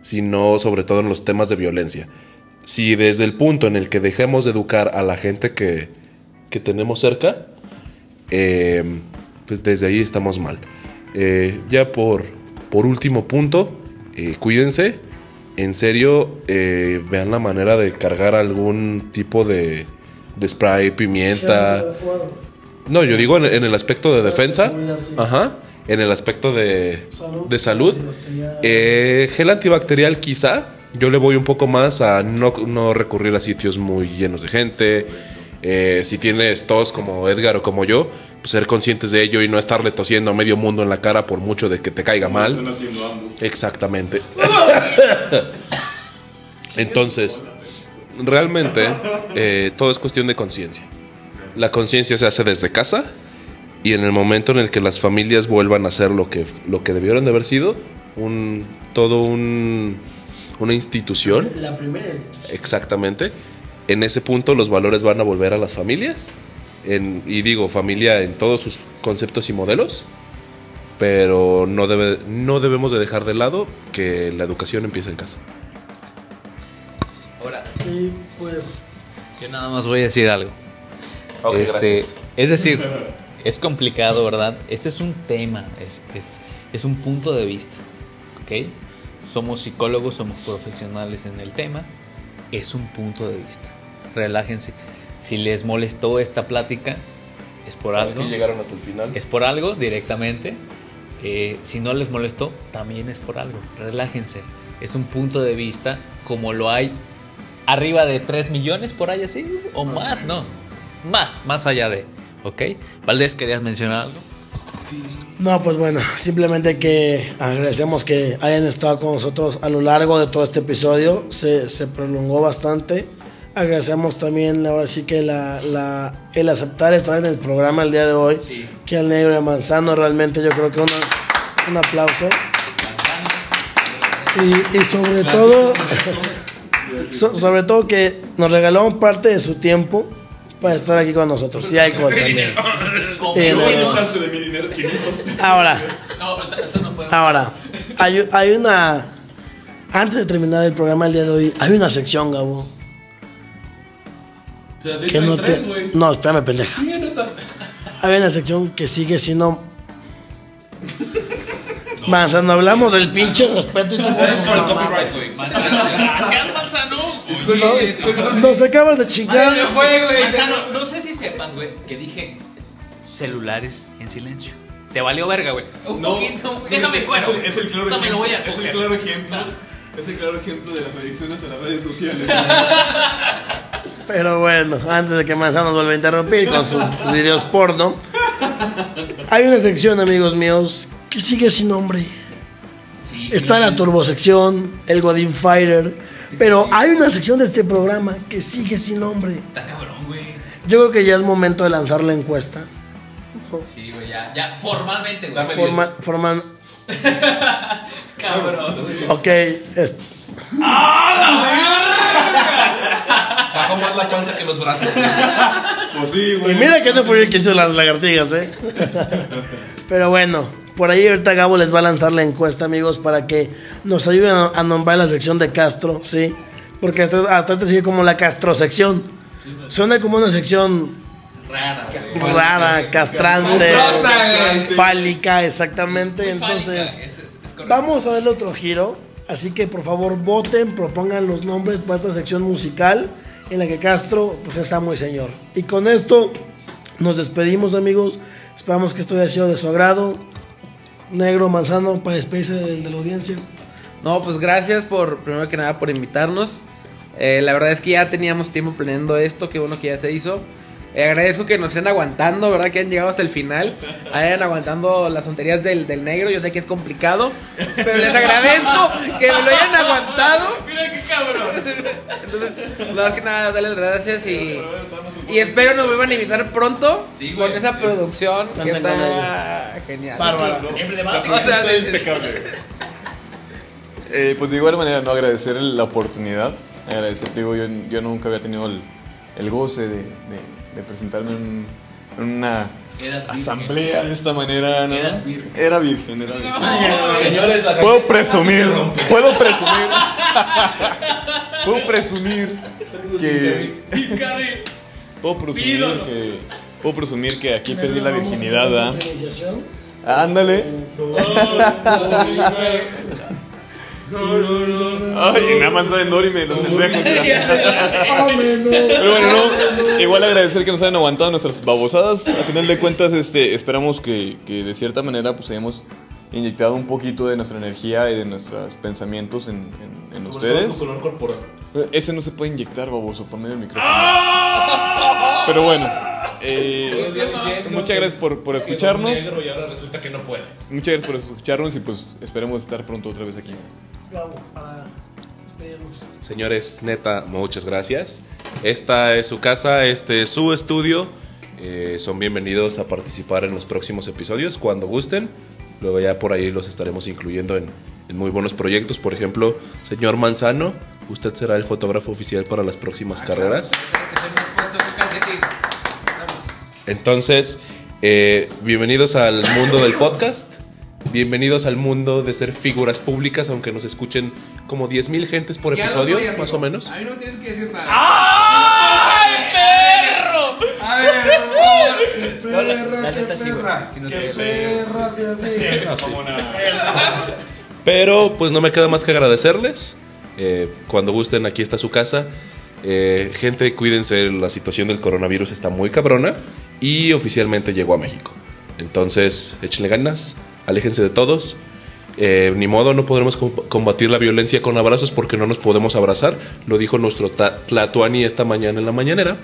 [0.00, 2.08] sino sobre todo en los temas de violencia.
[2.64, 5.88] Si desde el punto en el que dejemos de educar a la gente que,
[6.50, 7.46] que tenemos cerca,
[8.30, 8.84] eh,
[9.46, 10.58] pues desde ahí estamos mal.
[11.14, 12.24] Eh, ya por,
[12.70, 13.78] por último punto,
[14.38, 15.00] cuídense.
[15.56, 19.86] En serio, eh, vean la manera de cargar algún tipo de,
[20.36, 21.84] de spray, pimienta.
[22.88, 24.72] No, yo digo en, en el aspecto de defensa.
[25.16, 25.56] Ajá.
[25.88, 27.46] En el aspecto de Salud.
[27.48, 27.96] de salud.
[28.62, 30.68] Eh, gel antibacterial quizá,
[30.98, 34.48] Yo le voy un poco más a no, no recurrir a sitios muy llenos de
[34.48, 35.06] gente.
[35.62, 38.08] Eh, si tienes tos como Edgar o como yo,
[38.44, 41.38] ser conscientes de ello y no estarle tosiendo a medio mundo en la cara por
[41.38, 42.74] mucho de que te caiga mal.
[43.40, 44.22] Exactamente.
[46.76, 47.44] Entonces,
[48.22, 48.88] realmente
[49.34, 50.86] eh, todo es cuestión de conciencia.
[51.56, 53.04] La conciencia se hace desde casa
[53.82, 56.82] y en el momento en el que las familias vuelvan a ser lo que, lo
[56.82, 57.76] que debieron de haber sido,
[58.16, 58.64] un,
[58.94, 59.98] todo un,
[60.58, 62.54] una institución, La primera institución.
[62.54, 63.32] exactamente,
[63.88, 66.30] en ese punto los valores van a volver a las familias,
[66.84, 70.04] en, y digo familia en todos sus conceptos y modelos,
[70.98, 75.38] pero no, debe, no debemos de dejar de lado que la educación empieza en casa.
[77.40, 78.84] Ahora, Y pues,
[79.40, 80.50] yo nada más voy a decir algo.
[81.42, 82.14] Ok, Este, gracias.
[82.36, 82.80] es decir,
[83.44, 84.56] es complicado, ¿verdad?
[84.68, 86.40] Este es un tema, es, es,
[86.72, 87.76] es un punto de vista,
[88.42, 88.68] ¿ok?
[89.18, 91.84] Somos psicólogos, somos profesionales en el tema,
[92.52, 93.68] es un punto de vista.
[94.14, 94.72] Relájense.
[95.22, 96.96] Si les molestó esta plática,
[97.68, 98.24] es por algo.
[98.24, 99.12] llegaron hasta el final.
[99.14, 100.54] Es por algo directamente.
[101.22, 103.56] Eh, si no les molestó, también es por algo.
[103.78, 104.40] Relájense.
[104.80, 106.90] Es un punto de vista como lo hay
[107.66, 109.46] arriba de 3 millones por ahí así.
[109.74, 110.42] O más, no.
[111.08, 112.04] Más, más allá de.
[112.42, 112.62] ¿Ok?
[113.06, 114.18] Valdés, ¿querías mencionar algo?
[115.38, 120.26] no, pues bueno, simplemente que agradecemos que hayan estado con nosotros a lo largo de
[120.26, 121.26] todo este episodio.
[121.28, 123.06] Se, se prolongó bastante.
[123.54, 128.06] Agradecemos también, ahora sí que la, la- el aceptar estar en el programa el día
[128.06, 128.38] de hoy.
[128.86, 130.92] Que al negro de Manzano, realmente yo creo que una-
[131.68, 132.28] un aplauso.
[134.42, 135.74] Y, y sobre todo,
[137.10, 140.08] so- sobre todo que nos regaló parte de su tiempo
[140.60, 141.70] para estar aquí con nosotros.
[141.70, 142.54] Y alcohol también.
[145.42, 145.78] Ahora,
[147.10, 147.52] ahora,
[147.98, 149.04] hay, hay una.
[149.92, 152.66] Antes de terminar el programa el día de hoy, hay una sección, Gabo.
[154.82, 155.90] Que no te.
[155.94, 156.82] No, espérame, pendeja.
[158.02, 159.62] Hay una sección que sigue siendo.
[162.08, 164.46] Manzano, hablamos del pinche respeto y tú Gracias,
[166.54, 167.22] Manzano.
[167.46, 169.56] No, Nos acabas de chingar.
[169.72, 172.38] Manzano, no sé si sepas, güey, que dije
[173.04, 174.54] celulares en silencio.
[174.92, 175.64] Te valió verga, güey.
[175.86, 176.62] Un No, poquito.
[176.68, 177.24] Déjame fuera.
[177.44, 179.36] Es el, claro No me lo voy a ejemplo, es el claro ejemplo.
[179.96, 182.28] Es el claro ejemplo de las adicciones a las redes sociales.
[184.06, 187.96] Pero bueno, antes de que Manzano nos vuelva a interrumpir con sus videos porno,
[189.30, 192.06] hay una sección, amigos míos, que sigue sin nombre.
[193.04, 195.94] Sí, Está la turbosección, el Godin Fighter,
[196.38, 199.32] pero hay una sección de este programa que sigue sin nombre.
[199.34, 200.20] Está cabrón, güey.
[200.66, 202.64] Yo creo que ya es momento de lanzar la encuesta.
[203.74, 205.46] Sí, güey, ya, ya, formalmente, güey.
[205.46, 206.42] Forma, forman,
[208.18, 208.76] Cabrón.
[209.08, 209.94] ok, es-
[213.72, 214.88] Bajó más la panza que los brazos.
[215.98, 216.54] Pues sí, y güey.
[216.54, 218.50] mira que no fue el que hizo las lagartijas, eh.
[219.90, 223.50] Pero bueno, por ahí ahorita Gabo les va a lanzar la encuesta, amigos, para que
[223.84, 226.34] nos ayuden a, nombrar la sección de Castro, ¿sí?
[226.80, 229.02] Porque hasta, hasta ahorita sigue como la Castro sección.
[229.68, 230.96] Suena como una sección
[231.48, 231.88] Rara,
[232.18, 232.32] güey.
[232.32, 234.74] rara, castrante, Castrante.
[234.74, 236.30] fálica, exactamente.
[236.30, 237.00] Entonces,
[237.68, 238.96] vamos a darle otro giro.
[239.28, 243.08] Así que por favor voten, propongan los nombres para esta sección musical
[243.52, 245.30] en la que Castro pues está muy señor.
[245.54, 246.32] Y con esto
[246.98, 248.18] nos despedimos amigos.
[248.56, 250.16] Esperamos que esto haya sido de su agrado.
[251.10, 253.36] Negro Manzano para despedirse de, de la audiencia.
[254.02, 256.60] No, pues gracias por, primero que nada, por invitarnos.
[257.18, 260.12] Eh, la verdad es que ya teníamos tiempo planeando esto, qué bueno que ya se
[260.12, 260.40] hizo.
[260.94, 262.70] Eh, agradezco que nos estén aguantando, ¿verdad?
[262.70, 263.74] Que han llegado hasta el final.
[264.12, 266.28] Hayan aguantando las tonterías del, del negro.
[266.28, 267.32] Yo sé que es complicado,
[267.76, 270.56] pero les agradezco que me lo hayan aguantado.
[270.66, 271.42] Mira qué cabrón.
[272.24, 274.60] Entonces, más que nada, darles gracias y,
[275.30, 277.48] y espero nos vuelvan a invitar pronto Sí, güey.
[277.48, 280.18] con esa producción que está genial.
[280.18, 280.60] Bárbara.
[280.76, 281.34] Emblemático.
[281.34, 281.86] O sea, Está sí, sí.
[281.86, 282.34] impecable.
[284.14, 286.52] Eh, pues de igual manera, no agradecer la oportunidad.
[286.86, 288.80] Agradecer, digo, yo, yo nunca había tenido el,
[289.38, 291.66] el goce de, de- de presentarme en,
[292.18, 292.70] en una
[293.28, 294.94] asamblea de esta manera, ¿no?
[294.94, 295.52] Eras virgen.
[295.56, 296.52] Era virgen, era virgen.
[297.22, 298.66] Señores, la Puedo presumir,
[299.08, 299.88] puedo presumir,
[301.64, 302.58] puedo presumir
[303.18, 303.74] que,
[305.20, 306.38] puedo presumir que,
[306.82, 308.94] puedo presumir que aquí perdí la virginidad.
[310.04, 310.64] Ándale.
[314.14, 317.02] Ay, nada más saben Nori me los pendejos.
[318.70, 322.26] Pero bueno, no, igual agradecer que nos hayan aguantado nuestras babosadas.
[322.28, 325.84] A final de cuentas, este, esperamos que, que de cierta manera pues hayamos
[326.32, 329.56] inyectado un poquito de nuestra energía y de nuestros pensamientos en,
[330.10, 330.74] en- en ustedes.
[330.76, 331.36] color corporal.
[331.74, 333.94] Eh, Ese no se puede inyectar, baboso, por medio del micrófono.
[335.46, 335.88] Pero bueno,
[336.40, 337.12] eh,
[337.70, 339.10] muchas gracias por, por escucharnos.
[339.10, 340.42] Negro y ahora resulta que no puede.
[340.70, 343.52] Muchas gracias por escucharnos y pues esperemos estar pronto otra vez aquí.
[344.12, 344.84] Bravo, para
[345.42, 346.06] despedirnos.
[346.20, 348.22] Señores, neta, muchas gracias.
[348.62, 351.06] Esta es su casa, este es su estudio.
[351.58, 355.30] Eh, son bienvenidos a participar en los próximos episodios cuando gusten.
[355.80, 357.68] Luego ya por ahí los estaremos incluyendo en,
[358.10, 358.98] en muy buenos proyectos.
[358.98, 359.56] Por ejemplo,
[359.88, 360.74] señor Manzano,
[361.08, 363.70] usted será el fotógrafo oficial para las próximas carreras.
[366.86, 367.58] Entonces,
[368.02, 370.61] eh, bienvenidos al mundo del podcast.
[371.10, 374.32] Bienvenidos al mundo de ser figuras públicas, aunque nos escuchen
[374.66, 376.88] como 10.000 gentes por Ya episodio, soy, más o menos.
[376.88, 377.84] A mí no me tienes que decir nada.
[377.88, 380.56] ¡Ay, perro!
[380.82, 381.12] A ver,
[382.40, 382.64] por favor.
[382.64, 383.12] La-
[384.08, 385.14] Qué perra.
[387.84, 389.98] Pero pues no me queda más que agradecerles.
[390.38, 392.26] Eh, cuando gusten, aquí está su casa.
[392.84, 396.34] Eh, gente, cuídense, la situación del coronavirus está muy cabrona
[396.80, 398.32] y oficialmente llegó a México.
[398.78, 401.56] Entonces, échenle ganas, aléjense de todos.
[402.18, 405.96] Eh, ni modo, no podremos com- combatir la violencia con abrazos porque no nos podemos
[405.96, 406.36] abrazar.
[406.66, 409.36] Lo dijo nuestro ta- Tlatuani esta mañana en la mañanera.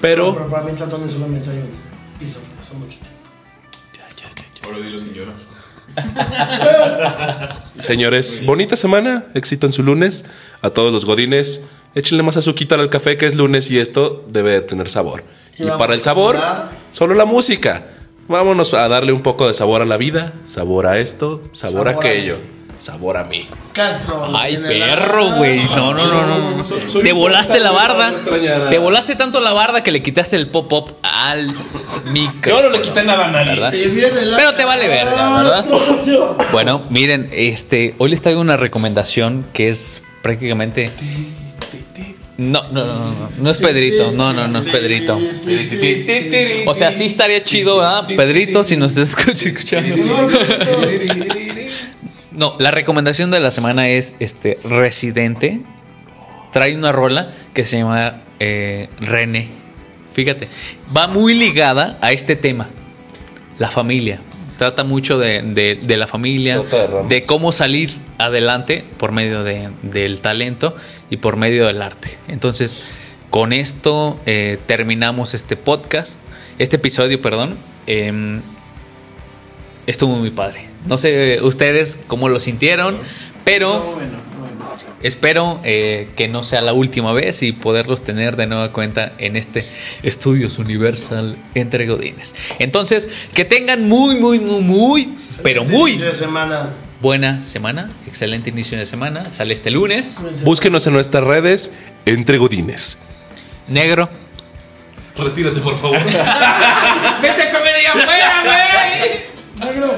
[0.00, 0.34] Pero...
[0.34, 1.70] Pero para mí Tlatón es solamente hay un
[2.18, 3.14] piso, son mucho tiempo.
[4.64, 5.34] Ahora dilo sin llorar.
[7.78, 10.24] Señores, bonita semana, éxito en su lunes.
[10.62, 14.52] A todos los godines, échenle más azuquita al café que es lunes y esto debe
[14.52, 15.24] de tener sabor.
[15.58, 16.38] Y Y para el sabor,
[16.92, 17.86] solo la música.
[18.28, 21.92] Vámonos a darle un poco de sabor a la vida, sabor a esto, sabor, a
[21.92, 22.36] Sabor a aquello,
[22.78, 23.46] sabor a mí.
[23.72, 24.26] Castro.
[24.34, 25.62] Ay, perro, güey.
[25.76, 26.64] No, no, no, no.
[26.88, 28.12] Soy Te volaste la barda.
[28.12, 28.68] no.
[28.70, 31.48] Te volaste tanto la barda que le quitaste el pop-up al
[32.12, 32.56] micro.
[32.56, 33.90] Yo no le quité nada a nadie.
[34.36, 35.66] Pero te vale verga, ¿verdad?
[36.52, 40.90] Bueno, miren, este, hoy les traigo una recomendación que es prácticamente.
[42.36, 45.18] No, no, no, no, no es Pedrito, no, no, no es Pedrito.
[46.66, 48.06] O sea, sí estaría chido, ¿verdad?
[48.08, 49.96] Pedrito, si nos estás escuchando.
[52.32, 55.60] No, la recomendación de la semana es este Residente.
[56.52, 59.48] Trae una rola que se llama eh, René.
[60.12, 60.48] Fíjate,
[60.96, 62.68] va muy ligada a este tema,
[63.58, 64.20] la familia.
[64.56, 66.58] Trata mucho de, de- de la familia,
[67.08, 70.74] de cómo salir adelante por medio de- del talento
[71.10, 72.16] y por medio del arte.
[72.28, 72.82] Entonces,
[73.30, 76.20] con esto eh, terminamos este podcast,
[76.58, 77.56] este episodio, perdón.
[77.86, 78.40] Em,
[79.86, 80.68] estuvo muy padre.
[80.86, 82.98] No sé ustedes cómo lo sintieron,
[83.44, 83.98] pero
[85.04, 89.36] espero eh, que no sea la última vez y poderlos tener de nueva cuenta en
[89.36, 89.64] este
[90.02, 92.34] Estudios Universal entre Godines.
[92.58, 95.14] Entonces, que tengan muy, muy, muy, muy,
[95.44, 96.70] pero muy Inicio de semana.
[97.00, 99.24] buena semana, excelente inicio de semana.
[99.26, 100.24] Sale este lunes.
[100.44, 101.72] Búsquenos en nuestras redes,
[102.06, 102.98] entre godines.
[103.68, 104.08] Negro.
[105.16, 105.98] Retírate, por favor.
[107.22, 109.70] ¡Vete a comer allá afuera, güey!
[109.70, 109.93] Negro,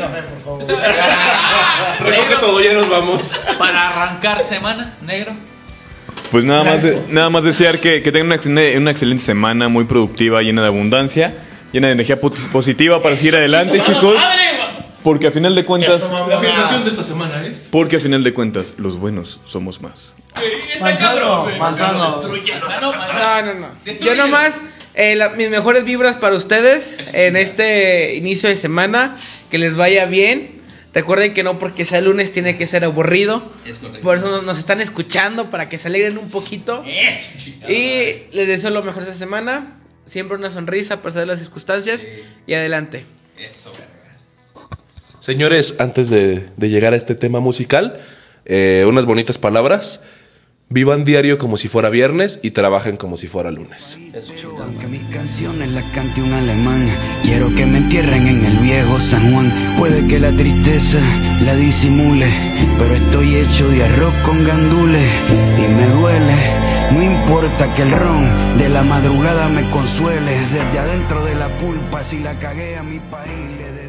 [0.00, 0.66] café, por favor.
[2.04, 3.32] Recoge todo, ya nos vamos.
[3.58, 5.32] Para arrancar semana, negro.
[6.30, 9.84] Pues nada más, nada más desear que, que tengan una excelente, una excelente semana, muy
[9.84, 11.34] productiva, llena de abundancia,
[11.72, 14.14] llena de energía pos- positiva para seguir adelante, chicos.
[15.02, 17.68] Porque a final de cuentas, La afirmación de esta semana es...
[17.72, 20.12] porque a final de cuentas, los buenos somos más.
[20.78, 22.22] Manzano, manzano.
[22.82, 23.68] No, no, no.
[24.00, 24.60] Yo nomás,
[25.00, 29.16] eh, la- mis mejores vibras para ustedes en este inicio de semana.
[29.50, 30.60] Que les vaya bien.
[30.92, 33.52] Recuerden que no porque sea lunes tiene que ser aburrido.
[33.64, 34.00] Es correcto.
[34.00, 36.84] Por eso nos- nos están escuchando para que se alegren un poquito.
[37.36, 37.72] Chingada.
[37.72, 39.76] Y les deseo lo mejor esta semana.
[40.04, 42.04] Siempre una sonrisa a pesar de las circunstancias.
[42.46, 43.04] Y adelante.
[43.38, 43.72] Eso.
[45.20, 48.00] Señores, antes de, de llegar a este tema musical,
[48.46, 50.02] eh, unas bonitas palabras.
[50.72, 53.98] Vivan diario como si fuera viernes y trabajen como si fuera lunes.
[54.60, 56.88] Aunque mis canciones las cante un alemán,
[57.24, 59.52] quiero que me entierren en el viejo San Juan.
[59.76, 61.00] Puede que la tristeza
[61.44, 62.28] la disimule,
[62.78, 65.10] pero estoy hecho de arroz con gandules
[65.58, 66.36] y me duele.
[66.92, 72.04] No importa que el ron de la madrugada me consuele, desde adentro de la pulpa,
[72.04, 73.79] si la cagué a mi país le